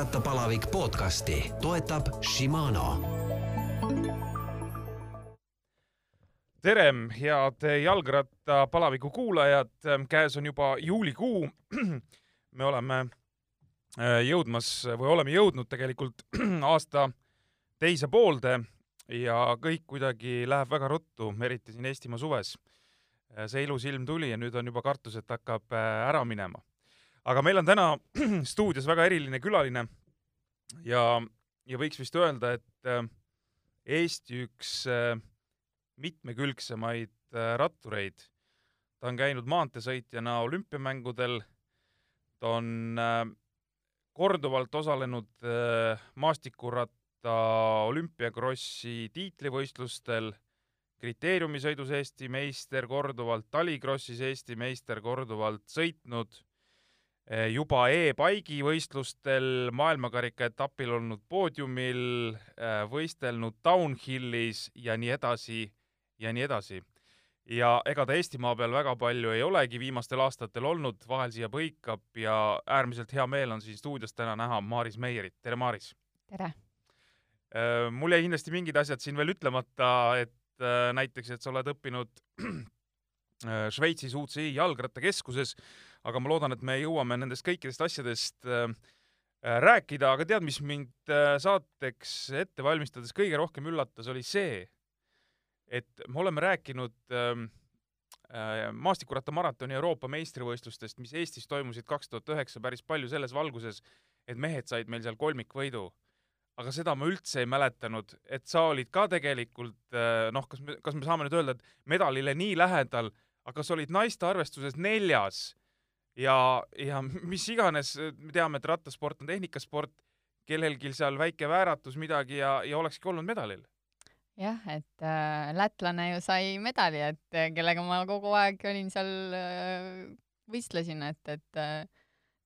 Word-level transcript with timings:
jalgrattapalavik 0.00 0.70
podcasti 0.70 1.52
toetab 1.60 2.06
Shimano. 2.22 3.00
tere, 6.62 6.94
head 7.20 7.82
jalgrattapalaviku 7.82 9.10
kuulajad, 9.10 9.68
käes 10.08 10.36
on 10.36 10.46
juba 10.46 10.76
juulikuu. 10.78 11.48
me 12.56 12.64
oleme 12.64 12.94
äh, 13.98 14.24
jõudmas 14.24 14.86
või 14.86 15.08
oleme 15.08 15.30
jõudnud 15.30 15.68
tegelikult 15.68 16.24
aasta 16.72 17.10
teise 17.78 18.08
poolde 18.08 18.60
ja 19.08 19.56
kõik 19.60 19.84
kuidagi 19.86 20.48
läheb 20.48 20.70
väga 20.70 20.88
ruttu, 20.88 21.34
eriti 21.44 21.72
siin 21.72 21.84
Eestimaa 21.84 22.18
suves. 22.18 22.56
Äh, 23.36 23.52
see 23.52 23.68
ilus 23.68 23.84
ilm 23.84 24.08
tuli 24.08 24.32
ja 24.32 24.40
nüüd 24.40 24.56
on 24.56 24.72
juba 24.72 24.80
kartus, 24.82 25.20
et 25.20 25.28
hakkab 25.28 25.76
äh, 25.76 26.08
ära 26.08 26.24
minema. 26.24 26.64
Aga 27.24 27.42
meil 27.44 27.60
on 27.60 27.68
täna 27.68 27.86
stuudios 28.52 28.88
väga 28.88 29.08
eriline 29.10 29.40
külaline. 29.42 29.86
Ja, 30.86 31.20
ja 31.66 31.80
võiks 31.80 31.98
vist 32.00 32.16
öelda, 32.16 32.54
et 32.58 32.88
äh, 32.90 33.02
Eesti 33.90 34.44
üks 34.44 34.84
mitmekülgsemaid 36.00 37.38
rattureid. 37.58 38.22
ta 39.00 39.08
on 39.08 39.16
käinud 39.16 39.48
maanteesõitjana 39.48 40.36
olümpiamängudel, 40.44 41.40
ta 42.38 42.52
on 42.58 43.00
korduvalt 44.12 44.74
osalenud 44.74 45.48
maastikurat-, 46.20 47.00
ta 47.24 47.34
olümpiakrossi 47.88 49.10
tiitlivõistlustel, 49.14 50.32
kriteeriumisõidus 51.00 51.92
Eesti 51.96 52.28
meister, 52.32 52.86
korduvalt 52.88 53.48
talikrossis 53.52 54.20
Eesti 54.24 54.56
meister, 54.60 55.00
korduvalt 55.04 55.64
sõitnud, 55.72 56.42
juba 57.52 57.84
e-paigi 57.94 58.60
võistlustel 58.66 59.70
maailmakarika 59.76 60.48
etapil 60.50 60.96
olnud 60.96 61.20
poodiumil, 61.30 62.34
eh, 62.56 62.84
võistelnud 62.90 63.60
downhillis 63.64 64.70
ja 64.74 64.96
nii 64.96 65.12
edasi 65.14 65.66
ja 66.18 66.32
nii 66.32 66.42
edasi. 66.48 66.82
ja 67.50 67.80
ega 67.88 68.04
ta 68.06 68.14
Eestimaa 68.14 68.54
peal 68.54 68.70
väga 68.70 68.92
palju 68.96 69.30
ei 69.34 69.42
olegi 69.42 69.78
viimastel 69.80 70.20
aastatel 70.20 70.64
olnud, 70.64 71.00
vahel 71.08 71.32
siia 71.34 71.48
põikab 71.48 72.02
ja 72.14 72.60
äärmiselt 72.66 73.12
hea 73.12 73.26
meel 73.26 73.50
on 73.50 73.60
siin 73.60 73.78
stuudios 73.78 74.12
täna 74.14 74.36
näha 74.36 74.60
Maaris 74.60 74.98
Meierit, 74.98 75.34
tere 75.42 75.56
Maaris! 75.56 75.94
tere! 76.30 76.52
Äh, 77.50 77.88
mul 77.90 78.14
jäi 78.14 78.22
kindlasti 78.22 78.52
mingid 78.54 78.76
asjad 78.78 79.02
siin 79.02 79.16
veel 79.18 79.32
ütlemata, 79.32 80.20
et 80.20 80.62
äh, 80.62 80.92
näiteks, 80.94 81.32
et 81.34 81.42
sa 81.42 81.50
oled 81.50 81.72
õppinud 81.72 82.22
äh, 82.44 83.66
Šveitsis 83.74 84.14
UCI 84.14 84.52
jalgrattakeskuses, 84.54 85.56
aga 86.08 86.20
ma 86.22 86.32
loodan, 86.32 86.54
et 86.56 86.64
me 86.64 86.78
jõuame 86.80 87.18
nendest 87.20 87.44
kõikidest 87.46 87.82
asjadest 87.84 88.48
rääkida, 89.40 90.12
aga 90.12 90.26
tead, 90.28 90.44
mis 90.44 90.60
mind 90.60 91.12
saateks 91.40 92.14
ette 92.42 92.64
valmistades 92.64 93.12
kõige 93.16 93.38
rohkem 93.40 93.68
üllatas, 93.72 94.08
oli 94.12 94.22
see, 94.24 94.66
et 95.70 96.04
me 96.08 96.20
oleme 96.20 96.42
rääkinud 96.44 97.14
ähm, 97.14 97.46
maastikurattamaratoni 98.72 99.74
Euroopa 99.74 100.10
meistrivõistlustest, 100.10 100.98
mis 101.02 101.14
Eestis 101.14 101.48
toimusid 101.50 101.86
kaks 101.88 102.10
tuhat 102.10 102.28
üheksa 102.34 102.62
päris 102.62 102.82
palju 102.82 103.08
selles 103.10 103.34
valguses, 103.34 103.80
et 104.26 104.38
mehed 104.38 104.68
said 104.70 104.90
meil 104.90 105.02
seal 105.02 105.18
kolmikvõidu. 105.18 105.88
Aga 106.60 106.74
seda 106.74 106.94
ma 106.98 107.06
üldse 107.08 107.40
ei 107.40 107.48
mäletanud, 107.48 108.12
et 108.28 108.44
sa 108.50 108.66
olid 108.72 108.90
ka 108.92 109.06
tegelikult 109.08 109.96
äh, 109.96 110.28
noh, 110.34 110.46
kas 110.50 110.60
me, 110.60 110.76
kas 110.84 110.98
me 110.98 111.06
saame 111.06 111.26
nüüd 111.26 111.38
öelda, 111.38 111.56
et 111.56 111.88
medalile 111.88 112.34
nii 112.36 112.58
lähedal, 112.58 113.08
aga 113.48 113.64
sa 113.64 113.74
olid 113.76 113.94
naiste 113.94 114.26
arvestuses 114.28 114.76
neljas 114.76 115.54
ja, 116.20 116.36
ja 116.78 117.02
mis 117.32 117.46
iganes, 117.52 117.94
me 118.18 118.32
teame, 118.34 118.60
et 118.60 118.70
rattasport 118.70 119.20
on 119.22 119.30
tehnikasport, 119.30 119.92
kellelgi 120.48 120.92
seal 120.96 121.18
väike 121.20 121.48
vääratus 121.50 121.98
midagi 122.00 122.40
ja, 122.40 122.60
ja 122.66 122.78
olekski 122.80 123.10
olnud 123.10 123.26
medalil. 123.26 123.62
jah, 124.40 124.60
et 124.72 125.04
äh, 125.04 125.50
lätlane 125.56 126.14
ju 126.14 126.20
sai 126.24 126.56
medali, 126.62 127.02
et 127.12 127.36
äh, 127.36 127.50
kellega 127.54 127.84
ma 127.84 128.02
kogu 128.08 128.32
aeg 128.38 128.62
olin 128.70 128.88
seal 128.92 129.10
äh,, 129.36 130.06
võistlesin, 130.50 131.02
et, 131.06 131.20
et 131.28 131.60
äh, 131.60 131.84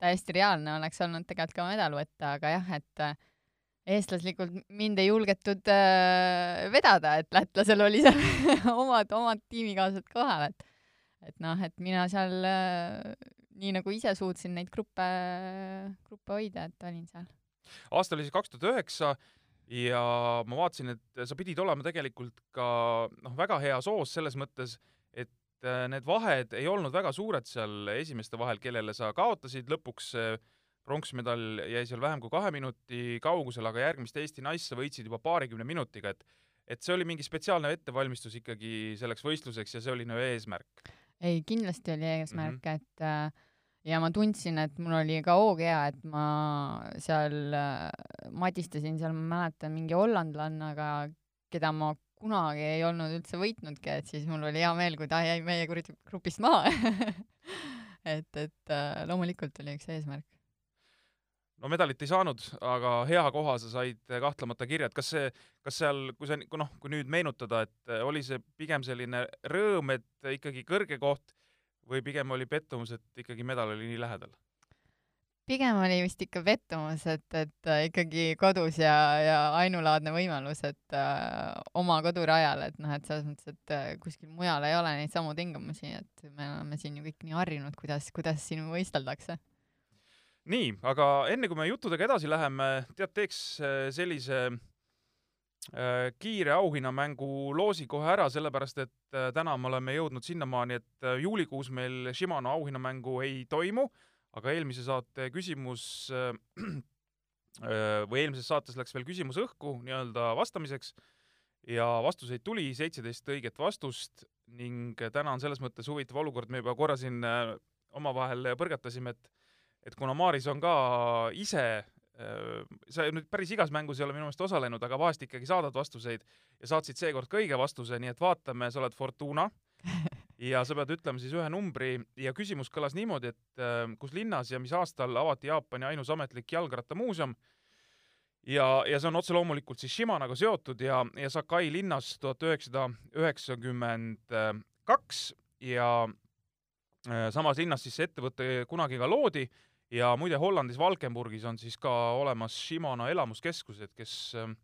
täiesti 0.02 0.34
reaalne 0.36 0.74
oleks 0.80 1.00
olnud 1.04 1.26
tegelikult 1.28 1.56
ka 1.56 1.68
medal 1.68 1.94
võtta, 1.96 2.34
aga 2.34 2.50
jah, 2.56 2.74
et 2.80 3.04
äh, 3.04 3.14
eestlaslikult 3.94 4.56
mind 4.72 5.00
ei 5.00 5.10
julgetud 5.10 5.70
äh, 5.70 6.66
vedada, 6.72 7.18
et 7.20 7.30
lätlasel 7.36 7.84
oli 7.84 8.02
seal 8.04 8.18
omad, 8.82 9.12
omad 9.14 9.44
tiimikaaslased 9.52 10.08
kohal, 10.12 10.48
et 10.50 10.70
et 11.24 11.38
noh, 11.40 11.56
et 11.64 11.72
mina 11.80 12.04
seal 12.12 12.44
äh, 12.44 13.14
nii 13.60 13.74
nagu 13.78 13.94
ise 13.94 14.14
suutsin 14.18 14.54
neid 14.56 14.70
gruppe, 14.72 15.06
gruppe 16.08 16.36
hoida, 16.36 16.68
et 16.68 16.86
olin 16.88 17.06
seal. 17.10 17.28
aasta 17.94 18.16
oli 18.16 18.26
siis 18.26 18.34
kaks 18.34 18.52
tuhat 18.52 18.68
üheksa 18.72 19.14
ja 19.72 20.02
ma 20.48 20.58
vaatasin, 20.64 20.94
et 20.96 21.24
sa 21.28 21.36
pidid 21.38 21.60
olema 21.62 21.86
tegelikult 21.86 22.42
ka 22.54 22.66
noh, 23.22 23.36
väga 23.38 23.60
heas 23.62 23.88
hoos 23.90 24.12
selles 24.16 24.36
mõttes, 24.40 24.76
et 25.12 25.30
äh, 25.64 25.86
need 25.92 26.04
vahed 26.06 26.56
ei 26.58 26.68
olnud 26.68 26.92
väga 26.94 27.14
suured 27.16 27.48
seal 27.48 27.94
esimeste 27.94 28.40
vahel, 28.40 28.60
kellele 28.62 28.96
sa 28.96 29.12
kaotasid 29.16 29.70
lõpuks 29.72 30.12
pronksmedal 30.84 31.62
jäi 31.70 31.84
seal 31.88 32.02
vähem 32.02 32.20
kui 32.20 32.32
kahe 32.32 32.50
minuti 32.52 33.18
kaugusel, 33.24 33.66
aga 33.70 33.86
järgmist 33.86 34.18
Eesti 34.20 34.44
naisse 34.44 34.76
võitsid 34.76 35.08
juba 35.08 35.20
paarikümne 35.22 35.66
minutiga, 35.66 36.12
et 36.12 36.26
et 36.64 36.80
see 36.80 36.94
oli 36.94 37.04
mingi 37.04 37.24
spetsiaalne 37.24 37.74
ettevalmistus 37.76 38.38
ikkagi 38.38 38.94
selleks 38.96 39.24
võistluseks 39.24 39.76
ja 39.76 39.82
see 39.84 39.92
oli 39.92 40.06
nagu 40.08 40.22
eesmärk? 40.24 40.84
Ei, 41.24 41.42
kindlasti 41.46 41.94
oli 41.94 42.08
eesmärk 42.18 42.60
mm, 42.60 42.68
-hmm. 42.68 42.74
et 42.74 43.04
äh, 43.04 43.44
ja 43.88 44.00
ma 44.00 44.10
tundsin, 44.14 44.58
et 44.62 44.78
mul 44.80 44.96
oli 45.00 45.20
ka 45.24 45.36
hoog 45.40 45.60
hea, 45.64 45.80
et 45.92 46.00
ma 46.08 46.24
seal 47.02 47.54
äh, 47.56 47.90
madistasin 48.32 48.98
seal, 49.00 49.16
ma 49.16 49.26
mäletan, 49.36 49.74
mingi 49.76 49.96
hollandlannaga, 49.96 50.90
keda 51.52 51.72
ma 51.72 51.92
kunagi 52.20 52.64
ei 52.64 52.84
olnud 52.86 53.12
üldse 53.18 53.38
võitnudki, 53.40 53.98
et 54.00 54.08
siis 54.08 54.24
mul 54.30 54.46
oli 54.48 54.62
hea 54.62 54.72
meel, 54.78 54.96
kui 54.96 55.08
ta 55.10 55.20
jäi 55.24 55.40
meie 55.44 55.66
grupist 55.68 56.40
maha 56.44 56.70
et, 58.14 58.30
et 58.36 58.72
äh, 58.72 59.04
loomulikult 59.08 59.60
oli 59.64 59.76
üks 59.78 59.90
eesmärk 59.92 60.24
no 61.62 61.70
medalit 61.72 62.02
ei 62.02 62.10
saanud, 62.10 62.42
aga 62.64 62.94
hea 63.08 63.24
koha 63.34 63.56
sa 63.62 63.70
said 63.72 64.16
kahtlemata 64.26 64.68
kirja, 64.68 64.90
et 64.90 64.96
kas 64.96 65.12
see, 65.14 65.30
kas 65.64 65.80
seal, 65.82 66.10
kui 66.18 66.30
sa, 66.30 66.38
noh, 66.38 66.72
kui 66.82 66.92
nüüd 66.92 67.10
meenutada, 67.10 67.64
et 67.66 67.96
oli 68.04 68.24
see 68.26 68.40
pigem 68.58 68.84
selline 68.86 69.24
rõõm, 69.52 69.94
et 69.96 70.34
ikkagi 70.34 70.66
kõrge 70.68 70.98
koht 71.02 71.36
või 71.88 72.02
pigem 72.04 72.30
oli 72.34 72.48
pettumus, 72.48 72.94
et 72.96 73.24
ikkagi 73.24 73.46
medal 73.46 73.74
oli 73.76 73.92
nii 73.92 74.02
lähedal? 74.02 74.34
pigem 75.44 75.76
oli 75.76 75.98
vist 76.00 76.22
ikka 76.24 76.40
pettumus, 76.44 77.02
et, 77.10 77.26
et 77.36 77.68
äh, 77.68 77.82
ikkagi 77.90 78.30
kodus 78.40 78.78
ja, 78.80 78.94
ja 79.20 79.38
ainulaadne 79.58 80.14
võimalus, 80.14 80.62
et 80.64 80.96
äh, 80.96 81.50
oma 81.76 81.98
kodurajal, 82.04 82.62
et 82.70 82.78
noh, 82.80 82.94
et 82.96 83.04
selles 83.08 83.26
mõttes, 83.28 83.52
et 83.52 83.74
äh, 83.76 83.90
kuskil 84.00 84.30
mujal 84.32 84.64
ei 84.64 84.76
ole 84.78 84.94
neid 84.96 85.12
samu 85.12 85.34
tingimusi, 85.36 85.92
et 86.00 86.24
me 86.30 86.48
oleme 86.48 86.80
siin 86.80 86.96
ju 86.96 87.04
kõik 87.04 87.28
nii 87.28 87.36
harjunud, 87.36 87.76
kuidas, 87.76 88.08
kuidas 88.16 88.40
siin 88.48 88.64
võisteldakse 88.72 89.36
nii, 90.50 90.74
aga 90.84 91.08
enne 91.32 91.48
kui 91.48 91.58
me 91.58 91.66
juttudega 91.68 92.06
edasi 92.08 92.28
läheme, 92.30 92.68
tead, 92.98 93.12
teeks 93.16 93.38
äh, 93.64 93.74
sellise 93.94 94.40
äh, 94.50 96.10
kiire 96.20 96.54
auhinnamängu 96.58 97.54
loosi 97.56 97.86
kohe 97.90 98.10
ära, 98.12 98.28
sellepärast 98.32 98.82
et 98.84 99.16
äh, 99.16 99.30
täna 99.36 99.56
me 99.60 99.70
oleme 99.70 99.96
jõudnud 99.96 100.26
sinnamaani, 100.26 100.80
et 100.80 101.08
juulikuus 101.22 101.70
meil 101.74 102.12
Shimano 102.12 102.52
auhinnamängu 102.58 103.20
ei 103.24 103.44
toimu, 103.50 103.88
aga 104.36 104.52
eelmise 104.52 104.84
saate 104.84 105.30
küsimus 105.32 106.10
või 108.10 108.24
eelmises 108.24 108.48
saates 108.50 108.76
läks 108.76 108.92
veel 108.96 109.06
küsimus 109.06 109.38
õhku 109.38 109.76
nii-öelda 109.86 110.32
vastamiseks 110.34 110.90
ja 111.70 111.86
vastuseid 112.04 112.42
tuli, 112.44 112.66
seitseteist 112.74 113.30
õiget 113.30 113.60
vastust 113.62 114.26
ning 114.58 114.98
täna 115.14 115.32
on 115.32 115.40
selles 115.40 115.62
mõttes 115.62 115.86
huvitav 115.88 116.18
olukord, 116.20 116.50
me 116.50 116.60
juba 116.60 116.74
korra 116.76 116.98
siin 116.98 117.22
omavahel 117.94 118.50
põrgatasime, 118.58 119.14
et 119.14 119.30
et 119.84 119.94
kuna 119.98 120.14
Maaris 120.16 120.46
on 120.50 120.60
ka 120.62 120.74
ise 121.36 121.64
äh, 122.18 122.64
sa 122.88 123.06
nüüd 123.12 123.28
päris 123.30 123.52
igas 123.54 123.72
mängus 123.74 124.00
ei 124.00 124.06
ole 124.06 124.16
minu 124.16 124.28
meelest 124.28 124.44
osalenud, 124.46 124.82
aga 124.82 124.98
vahest 124.98 125.24
ikkagi 125.26 125.48
saadad 125.48 125.74
vastuseid 125.74 126.24
ja 126.60 126.70
saatsid 126.74 127.00
seekord 127.00 127.28
ka 127.30 127.40
õige 127.42 127.58
vastuse, 127.58 127.98
nii 128.00 128.14
et 128.14 128.20
vaatame, 128.20 128.70
sa 128.70 128.82
oled 128.82 128.96
Fortuna 128.96 129.48
ja 130.50 130.64
sa 130.64 130.76
pead 130.78 130.94
ütlema 130.96 131.22
siis 131.22 131.34
ühe 131.36 131.46
numbri. 131.52 131.96
Ja 132.20 132.34
küsimus 132.36 132.70
kõlas 132.72 132.96
niimoodi, 132.96 133.34
et 133.34 133.62
äh, 133.62 133.84
kus 134.00 134.14
linnas 134.16 134.52
ja 134.52 134.62
mis 134.62 134.72
aastal 134.76 135.16
avati 135.20 135.50
Jaapani 135.52 135.92
ainus 135.92 136.12
ametlik 136.14 136.56
jalgrattamuuseum. 136.56 137.36
Ja, 138.44 138.66
ja 138.84 138.98
see 139.00 139.08
on 139.08 139.16
otse 139.16 139.32
loomulikult 139.32 139.80
siis 139.80 139.94
Shimanoga 139.94 140.36
seotud 140.36 140.80
ja, 140.84 140.98
ja 141.16 141.30
Sakai 141.32 141.70
linnas 141.72 142.18
tuhat 142.20 142.42
üheksasada 142.44 142.90
üheksakümmend 143.16 144.34
kaks 144.84 145.30
ja 145.64 145.88
äh, 147.08 147.30
samas 147.32 147.58
linnas 147.58 147.84
siis 147.86 147.96
see 147.96 148.08
ettevõte 148.08 148.48
kunagi 148.68 149.00
ka 149.00 149.08
loodi 149.08 149.46
ja 149.94 150.10
muide, 150.18 150.38
Hollandis 150.40 150.78
Valkenburgis 150.80 151.46
on 151.48 151.58
siis 151.60 151.78
ka 151.80 151.92
olemas 152.18 152.56
Shimano 152.66 153.06
elamuskeskused, 153.10 153.94
kes 153.94 154.14
äh, 154.40 154.54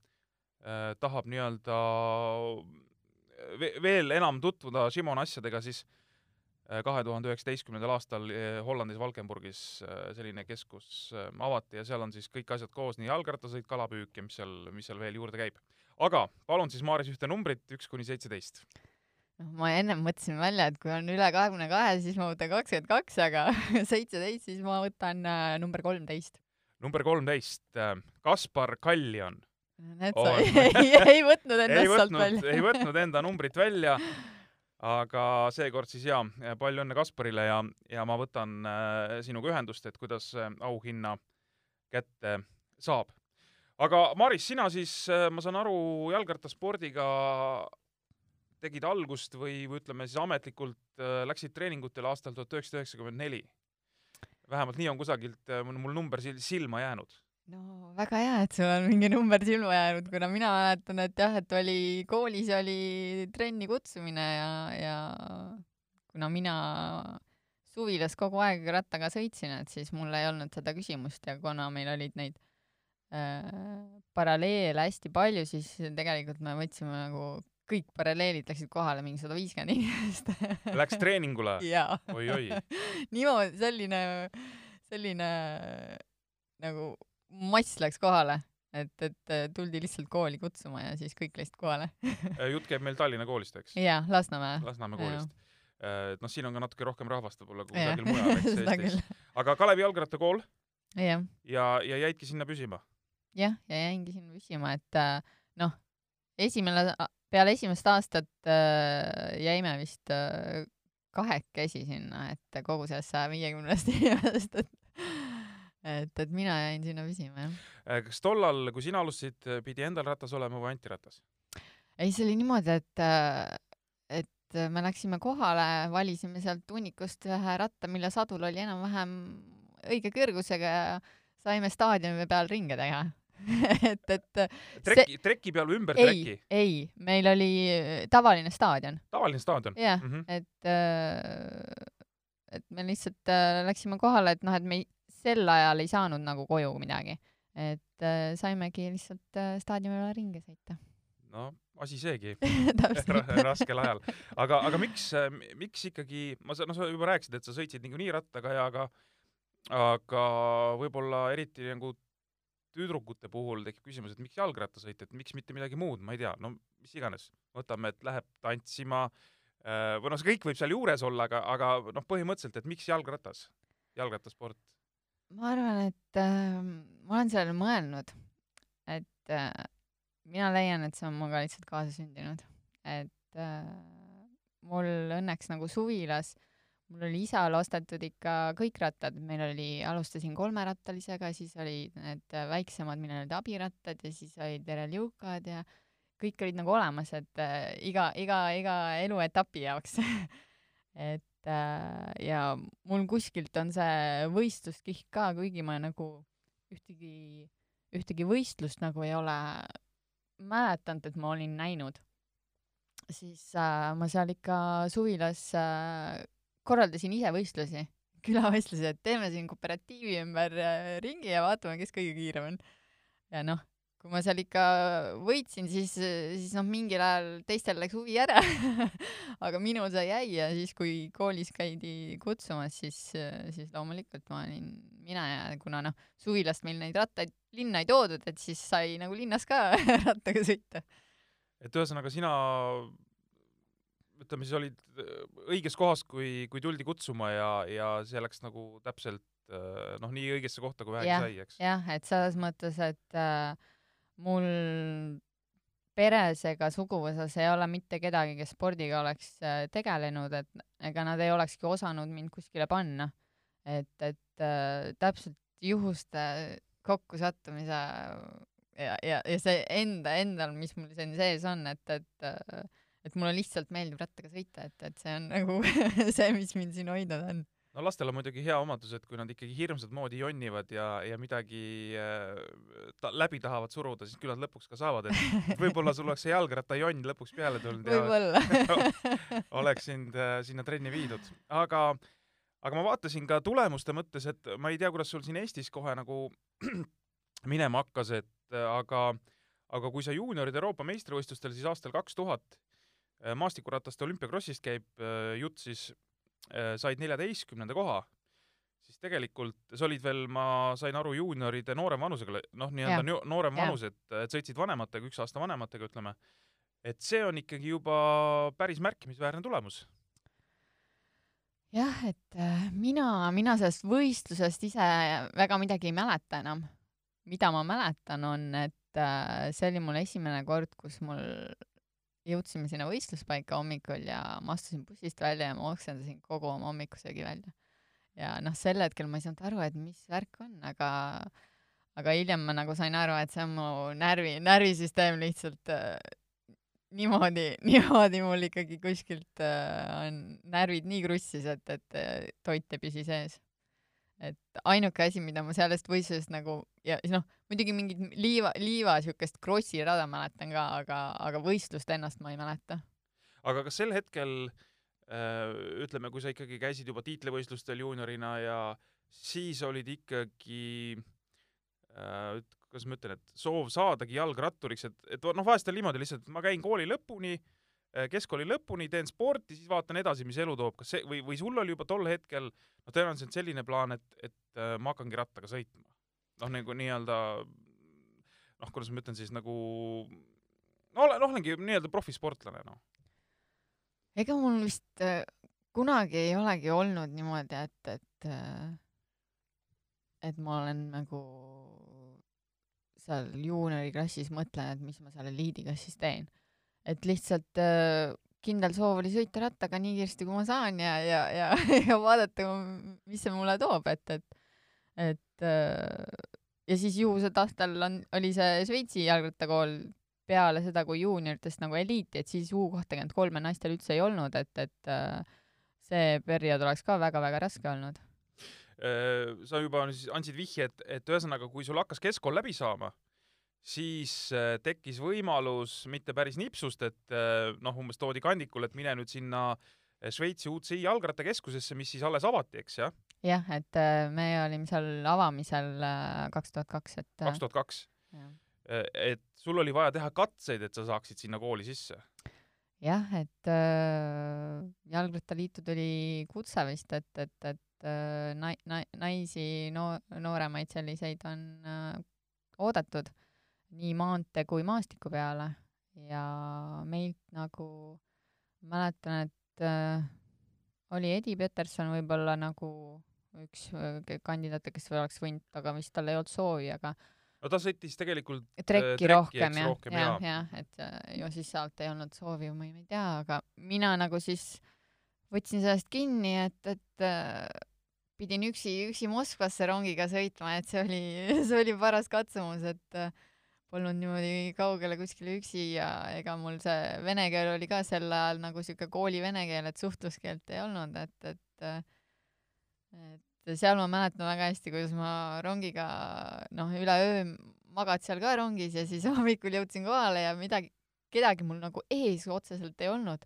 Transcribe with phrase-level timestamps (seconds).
[1.01, 1.79] tahab nii-öelda
[3.83, 5.85] veel enam tutvuda Shimano asjadega, siis
[6.87, 12.15] kahe tuhande üheksateistkümnendal aastal eh, Hollandis Valkenburgis äh, selline keskus äh, avati ja seal on
[12.15, 15.59] siis kõik asjad koos, nii jalgrattasõit, kalapüük ja mis seal, mis seal veel juurde käib.
[15.99, 18.63] aga palun siis, Maaris, ühte numbrit, üks kuni seitseteist.
[19.41, 22.91] noh, ma ennem mõtlesin välja, et kui on üle kahekümne kahe, siis ma võtan kakskümmend
[22.91, 23.49] kaks, aga
[23.93, 26.39] seitseteist, siis ma võtan äh, number kolmteist.
[26.81, 27.65] number kolmteist,
[28.25, 29.41] Kaspar Kaljan
[30.01, 30.35] näed sa
[30.83, 32.53] ei, ei võtnud ei endast sealt võtnud, välja.
[32.53, 33.97] ei võtnud enda numbrit välja,
[34.85, 36.23] aga seekord siis jaa,
[36.61, 37.61] palju õnne Kasparile ja,
[37.93, 41.17] ja ma võtan äh, sinuga ühendust, et kuidas äh, auhinna
[41.91, 42.39] kätte
[42.81, 43.11] saab.
[43.81, 45.75] aga Maris, sina siis, ma saan aru,
[46.15, 47.07] jalgrattaspordiga
[48.65, 53.43] tegid algust või, või ütleme siis ametlikult äh, läksid treeningutele aastal tuhat üheksasada üheksakümmend neli.
[54.51, 57.17] vähemalt nii on kusagilt äh, mul number sil- silma jäänud.
[57.55, 61.41] no väga hea, et sul on mingi number silma jäänud, kuna mina mäletan, et jah,
[61.41, 64.97] et oli koolis oli trenni kutsumine ja, ja
[66.13, 66.55] kuna mina
[67.75, 71.89] suvilas kogu aeg rattaga sõitsin, et siis mul ei olnud seda küsimust ja kuna meil
[71.95, 72.37] olid neid
[73.15, 73.47] äh,
[74.15, 77.25] paralleele hästi palju, siis tegelikult me võtsime nagu
[77.71, 80.31] kõik paralleelid läksid kohale mingi sada viiskümmend inimest.
[80.81, 81.59] Läks treeningule?
[82.15, 82.51] oi-oi,
[83.15, 84.01] niimoodi, selline,
[84.91, 85.31] selline
[86.65, 86.93] nagu
[87.51, 88.41] mass läks kohale,
[88.75, 91.91] et, et äh, tuldi lihtsalt kooli kutsuma ja siis kõik läksid kohale.
[92.53, 93.77] jutt käib meil Tallinna koolist, eks?
[93.79, 94.61] jaa, Lasnamäe.
[94.67, 95.37] Lasnamäe koolist.
[95.81, 99.55] et noh, siin on ka natuke rohkem rahvast võib-olla kui kusagil mujal, eks Eestis aga
[99.57, 100.43] Kalevi jalgrattakool
[100.99, 102.83] jah, ja, ja jäidki sinna püsima?
[103.39, 105.23] jah, ja jäingi sinna püsima, et äh,
[105.61, 105.73] noh,
[106.41, 106.95] esimene,
[107.31, 110.65] peale esimest aastat äh, jäime vist äh,
[111.15, 114.71] kahekesi sinna, et kogu sellest saja viiekümnest inimesest, et
[115.81, 117.55] et, et mina jäin sinna püsima, jah.
[117.87, 121.23] Äh, kas tollal, kui sina alustasid, pidi endal ratas olema või Anti ratas?
[122.01, 123.03] ei, see oli niimoodi, et,
[124.23, 129.11] et me läksime kohale, valisime sealt hunnikust ühe ratta, mille sadul oli enam-vähem
[129.89, 130.95] õige kõrgusega ja
[131.45, 133.05] saime staadiumi peal ringe teha.
[133.93, 134.41] et, et
[134.85, 136.75] treki, treki peal või ümber ei treki?, ei,
[137.07, 137.51] meil oli
[138.13, 139.75] tavaline staadion, tavaline staadion?
[139.81, 140.25] jah, Mhm.
[140.29, 140.71] et,
[142.59, 144.87] et me lihtsalt äh, läksime kohale, et noh, et me ei,
[145.21, 147.17] sel ajal ei saanud nagu koju midagi,
[147.55, 150.77] et äh, saimegi lihtsalt äh, staadioni peale ringi sõita.
[151.35, 151.51] no
[151.81, 152.35] asi seegi
[153.47, 154.01] raskel ajal.
[154.37, 155.11] aga, aga miks,
[155.57, 158.89] miks ikkagi, ma sa, no sa juba rääkisid, et sa sõitsid niikuinii rattaga ja aga,
[159.71, 160.25] aga
[160.81, 161.95] võib-olla eriti nagu
[162.77, 166.33] tüdrukute puhul tekib küsimus, et miks jalgrattasõit, et miks mitte midagi muud, ma ei tea,
[166.43, 171.05] no mis iganes, võtame, et läheb tantsima äh, või noh, see kõik võib seal juures
[171.07, 173.49] olla, aga, aga noh, põhimõtteliselt, et miks jalgratas,
[173.99, 174.59] jalgrattasport?
[175.37, 176.59] ma arvan, et äh,
[177.07, 178.15] ma olen sellele mõelnud,
[178.91, 179.51] et äh,
[180.31, 182.43] mina leian, et see on minuga lihtsalt kaasasündinud,
[182.99, 183.67] et äh,
[184.67, 184.89] mul
[185.19, 186.35] õnneks nagu suvilas,
[186.91, 192.99] mul oli isal ostetud ikka kõik rattad, meil oli, alustasin kolmerattalisega, siis olid need väiksemad,
[193.01, 195.63] millel olid abirattad ja siis olid Dereliukad ja
[196.21, 198.77] kõik olid nagu olemas, et äh, iga, iga, iga
[199.07, 199.99] eluetapi jaoks.
[201.01, 202.57] Et äh, ja
[202.91, 206.09] mul kuskilt on see võistluskihk ka, kuigi ma nagu
[206.75, 207.47] ühtegi,
[207.95, 209.37] ühtegi võistlust nagu ei ole
[210.51, 212.03] mäletanud, et ma olin näinud,
[213.07, 214.59] siis äh, ma seal ikka
[214.93, 216.19] suvilas äh,
[216.67, 217.87] korraldasin ise võistlusi,
[218.27, 222.61] külavõistlusi, et teeme siin kooperatiivi ümber äh, ringi ja vaatame, kes kõige kiirem on.
[223.33, 223.61] ja noh,
[224.01, 224.63] kui ma seal ikka
[225.21, 228.41] võitsin, siis, siis noh, mingil ajal teistel läks huvi ära
[229.47, 233.01] aga minul see jäi ja siis, kui koolis käidi kutsumas, siis,
[233.53, 234.73] siis loomulikult ma olin
[235.05, 239.17] mina ja kuna noh, suvilast meil neid rattaid linna ei toodud, et siis sai nagu
[239.17, 239.71] linnas ka
[240.07, 240.83] rattaga sõita.
[241.61, 242.33] et ühesõnaga sina
[244.21, 248.67] ütleme siis olid äh, õiges kohas, kui, kui tuldi kutsuma ja, ja see läks nagu
[248.85, 251.59] täpselt äh, noh, nii õigesse kohta, kui vähegi sai, eks.
[251.63, 253.55] jah, et selles mõttes, et äh,
[254.21, 254.47] mul
[255.97, 261.21] peres ega suguvõsas ei ole mitte kedagi, kes spordiga oleks äh, tegelenud, et ega nad
[261.21, 263.11] ei olekski osanud mind kuskile panna.
[263.69, 266.21] et, et äh, täpselt juhuste
[266.87, 267.81] kokkusattumise
[268.81, 272.31] ja, ja, ja see enda, endal, mis mul siin sees on, et, et
[273.07, 275.57] et mulle lihtsalt meeldib rattaga sõita, et, et see on nagu
[276.17, 277.41] see, mis mind siin hoidnud on.
[277.77, 281.19] no lastel on muidugi hea omadus, et kui nad ikkagi hirmsat moodi jonnivad ja, ja
[281.21, 281.63] midagi
[281.99, 282.41] äh,
[283.01, 286.35] ta, läbi tahavad suruda, siis küll nad lõpuks ka saavad, et võib-olla sul oleks see
[286.35, 288.01] jalgrattajonn lõpuks peale tulnud ja
[289.63, 291.91] oleks sind äh, sinna trenni viidud, aga
[292.61, 295.97] aga ma vaatasin ka tulemuste mõttes, et ma ei tea, kuidas sul siin Eestis kohe
[295.97, 296.27] nagu
[297.53, 299.15] minema hakkas, et aga
[299.71, 302.59] aga kui sa juunioride Euroopa meistrivõistlustel siis aastal kaks tuhat
[303.37, 305.91] maastikuratast olümpiakrossist käib äh, jutt, siis
[306.55, 308.01] äh, said neljateistkümnenda koha,
[308.87, 313.69] siis tegelikult sa olid veel, ma sain aru, juunioride noorem vanusega, noh, nii-öelda noorem Jah.
[313.69, 316.15] vanus, et, et sõitsid vanematega, üks aasta vanematega, ütleme.
[316.85, 317.97] et see on ikkagi juba
[318.59, 319.85] päris märkimisväärne tulemus.
[321.77, 324.91] jah, et äh, mina, mina sellest võistlusest ise
[325.37, 326.65] väga midagi ei mäleta enam.
[327.31, 331.21] mida ma mäletan, on, et äh, see oli mul esimene kord, kus mul
[332.31, 337.27] jõudsime sinna võistluspaika hommikul ja ma astusin bussist välja ja ma oksendasin kogu oma hommikusöögi
[337.27, 337.53] välja.
[338.19, 340.91] ja noh, sel hetkel ma ei saanud aru, et mis värk on, aga
[342.01, 343.69] aga hiljem ma nagu sain aru, et see on mu
[343.99, 345.99] närvi, närvisüsteem lihtsalt äh,
[346.97, 350.21] niimoodi, niimoodi mul ikkagi kuskilt äh, on
[350.51, 353.39] närvid nii krussis, et, et äh, toit ei püsi sees.
[354.21, 358.99] Et ainuke asi, mida ma sellest võistlusest nagu ja siis noh, muidugi mingit liiva, liiva
[359.05, 362.81] siukest krossi rada mäletan ka, aga, aga võistlust ennast ma ei mäleta.
[363.43, 364.35] aga kas sel hetkel
[365.09, 365.55] äh,
[365.87, 368.59] ütleme, kui sa ikkagi käisid juba tiitlivõistlustel juuniorina ja
[369.09, 370.99] siis olid ikkagi
[371.97, 376.29] äh, kuidas ma ütlen, et soov saadagi jalgratturiks, et, et noh, vahest on niimoodi lihtsalt,
[376.31, 377.35] ma käin kooli lõpuni,
[378.11, 381.59] keskkooli lõpuni, teen sporti, siis vaatan edasi, mis elu toob, kas see või, või sul
[381.59, 385.83] oli juba tol hetkel noh, tõenäoliselt selline plaan, et, et äh, ma hakkangi rattaga sõitma.
[386.45, 387.17] noh, nagu nii-öelda
[388.61, 389.55] noh, kuidas ma ütlen siis nagu
[390.07, 392.79] no olen, olengi nii-öelda profisportlane, noh.
[394.19, 395.25] ega mul vist äh,
[395.75, 398.71] kunagi ei olegi olnud niimoodi, et, et äh,
[400.23, 401.21] et ma olen nagu
[403.01, 406.29] seal juunioriklassis mõtlen, et mis ma seal eliidiga siis teen.
[406.91, 408.13] Et lihtsalt äh,
[408.45, 411.49] kindel soov oli sõita rattaga nii kiiresti, kui ma saan ja, ja, ja,
[411.89, 412.49] ja vaadata,
[413.11, 414.39] mis see mulle toob, et, et,
[415.11, 416.29] et äh,
[416.71, 419.81] ja siis juhuse tahtel on, oli see Šveitsi jalgrattakool
[420.31, 424.37] peale seda, kui juunioritest nagu eliiti, et siis U kahtekümmend kolme naistel üldse ei olnud,
[424.39, 425.37] et, et äh,
[425.91, 427.99] see periood oleks ka väga-väga raske olnud.
[428.81, 432.93] Äh, sa juba siis andsid vihje, et, et ühesõnaga, kui sul hakkas keskkool läbi saama,
[433.67, 438.95] siis äh, tekkis võimalus mitte päris nipsust, et äh, noh, umbes toodi kandikul, et mine
[438.99, 442.95] nüüd sinna äh, Šveitsi UCI jalgrattakeskusesse, mis siis alles avati, eks jah,
[443.27, 443.81] jah, et
[444.17, 445.75] me olime seal avamisel
[446.33, 447.85] kaks tuhat kaks, et kaks tuhat kaks.
[448.71, 451.99] et sul oli vaja teha katseid, et sa saaksid sinna kooli sisse.
[452.81, 459.93] jah, et äh, Jalgrattaliitu tuli kutse vist, et, et, et äh, nai-, nai-, naisi, no
[460.17, 461.99] nooremaid selliseid on äh,
[462.57, 463.13] oodatud
[463.79, 465.51] nii maantee kui maastiku peale
[466.09, 466.25] ja
[466.89, 467.69] meilt nagu
[468.67, 470.03] mäletan, et äh,
[470.97, 472.71] oli Edi Peterson võib-olla nagu
[473.45, 476.95] üks äh, kandidaate, kes oleks võinud, aga vist tal ei olnud soovi, aga
[477.41, 481.81] no ta sõitis tegelikult trekki trekki, rohkem jah, jah, jah, et äh, ju siis sealt
[481.81, 484.53] ei olnud soovi ma ei tea, aga mina nagu siis
[485.31, 487.47] võtsin sellest kinni, et, et äh,
[488.21, 491.03] pidin üksi, üksi Moskvasse rongiga sõitma, et see oli,
[491.49, 493.15] see oli paras katsumus, et äh,
[493.71, 498.43] polnud niimoodi kaugele kuskile üksi ja ega mul see vene keel oli ka sel ajal
[498.43, 501.87] nagu sihuke kooli vene keel, et suhtluskeelt ei olnud, et, et
[503.51, 505.13] et seal ma mäletan väga hästi, kuidas ma
[505.45, 505.87] rongiga
[506.57, 507.25] noh, üleöö
[507.77, 510.73] magad seal ka rongis ja siis hommikul jõudsin kohale ja midagi,
[511.15, 513.23] kedagi mul nagu ees otseselt ei olnud.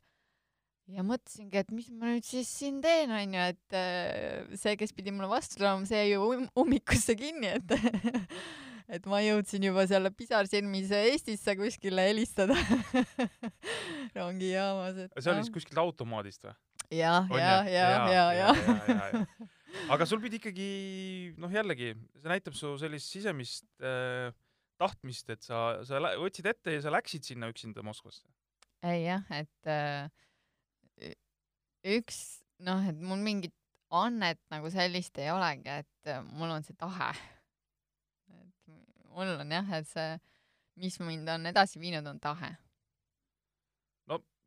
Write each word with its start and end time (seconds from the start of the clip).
ja 0.92 1.00
mõtlesingi, 1.00 1.56
et 1.56 1.70
mis 1.72 1.88
ma 1.96 2.10
nüüd 2.10 2.26
siis 2.28 2.48
siin 2.58 2.82
teen, 2.84 3.12
onju, 3.16 3.44
et 3.54 3.76
äh, 3.78 4.50
see, 4.60 4.74
kes 4.76 4.92
pidi 4.92 5.14
mulle 5.16 5.30
vastu 5.30 5.56
tulema, 5.56 5.86
see 5.88 6.10
ju 6.10 6.26
um- 6.28 6.50
ummikusse 6.60 7.16
kinni, 7.16 7.54
et 7.56 7.72
et 8.92 9.06
ma 9.08 9.20
jõudsin 9.24 9.64
juba 9.64 9.86
seal 9.88 10.10
pisarsilmis 10.16 10.92
Eestisse 10.98 11.56
kuskile 11.58 12.08
helistada 12.10 12.56
rongijaamas, 14.18 15.04
et 15.06 15.18
see 15.18 15.32
oli 15.32 15.44
siis 15.44 15.54
kuskilt 15.54 15.80
automaadist 15.80 16.44
või? 16.44 16.54
jah, 16.94 17.28
On 17.30 17.40
ja, 17.40 17.50
ju? 17.64 17.74
ja, 17.74 17.84
Jaa, 17.88 18.08
ja, 18.08 18.08
jaa, 18.12 18.32
ja 18.34 18.48
jaa, 18.92 19.10
jaa. 19.10 19.50
aga 19.96 20.06
sul 20.08 20.22
pidi 20.22 20.40
ikkagi 20.40 20.70
noh, 21.40 21.52
jällegi 21.52 21.94
see 21.94 22.30
näitab 22.30 22.56
su 22.58 22.74
sellist 22.80 23.10
sisemist 23.14 23.66
äh, 23.82 24.30
tahtmist, 24.80 25.30
et 25.30 25.44
sa, 25.46 25.80
sa 25.86 26.00
võtsid 26.20 26.48
ette 26.50 26.74
ja 26.76 26.82
sa 26.84 26.92
läksid 26.92 27.26
sinna 27.26 27.48
üksinda 27.52 27.84
Moskvasse. 27.86 28.26
ei 28.84 29.06
jah, 29.06 29.24
et 29.32 29.70
äh, 29.70 31.12
üks 31.84 32.42
noh, 32.64 32.84
et 32.88 32.98
mul 33.00 33.22
mingit 33.24 33.54
annet 33.94 34.40
nagu 34.52 34.70
sellist 34.72 35.18
ei 35.22 35.30
olegi, 35.32 35.70
et 35.70 36.10
äh, 36.10 36.22
mul 36.34 36.52
on 36.54 36.66
see 36.66 36.76
tahe. 36.78 37.12
Mul 39.14 39.34
on 39.38 39.56
jah, 39.56 39.72
et 39.78 39.88
see, 39.88 40.18
mis 40.82 40.98
mind 41.00 41.28
on 41.36 41.50
edasi 41.50 41.80
viinud, 41.82 42.06
on 42.10 42.20
tahe. 42.22 42.54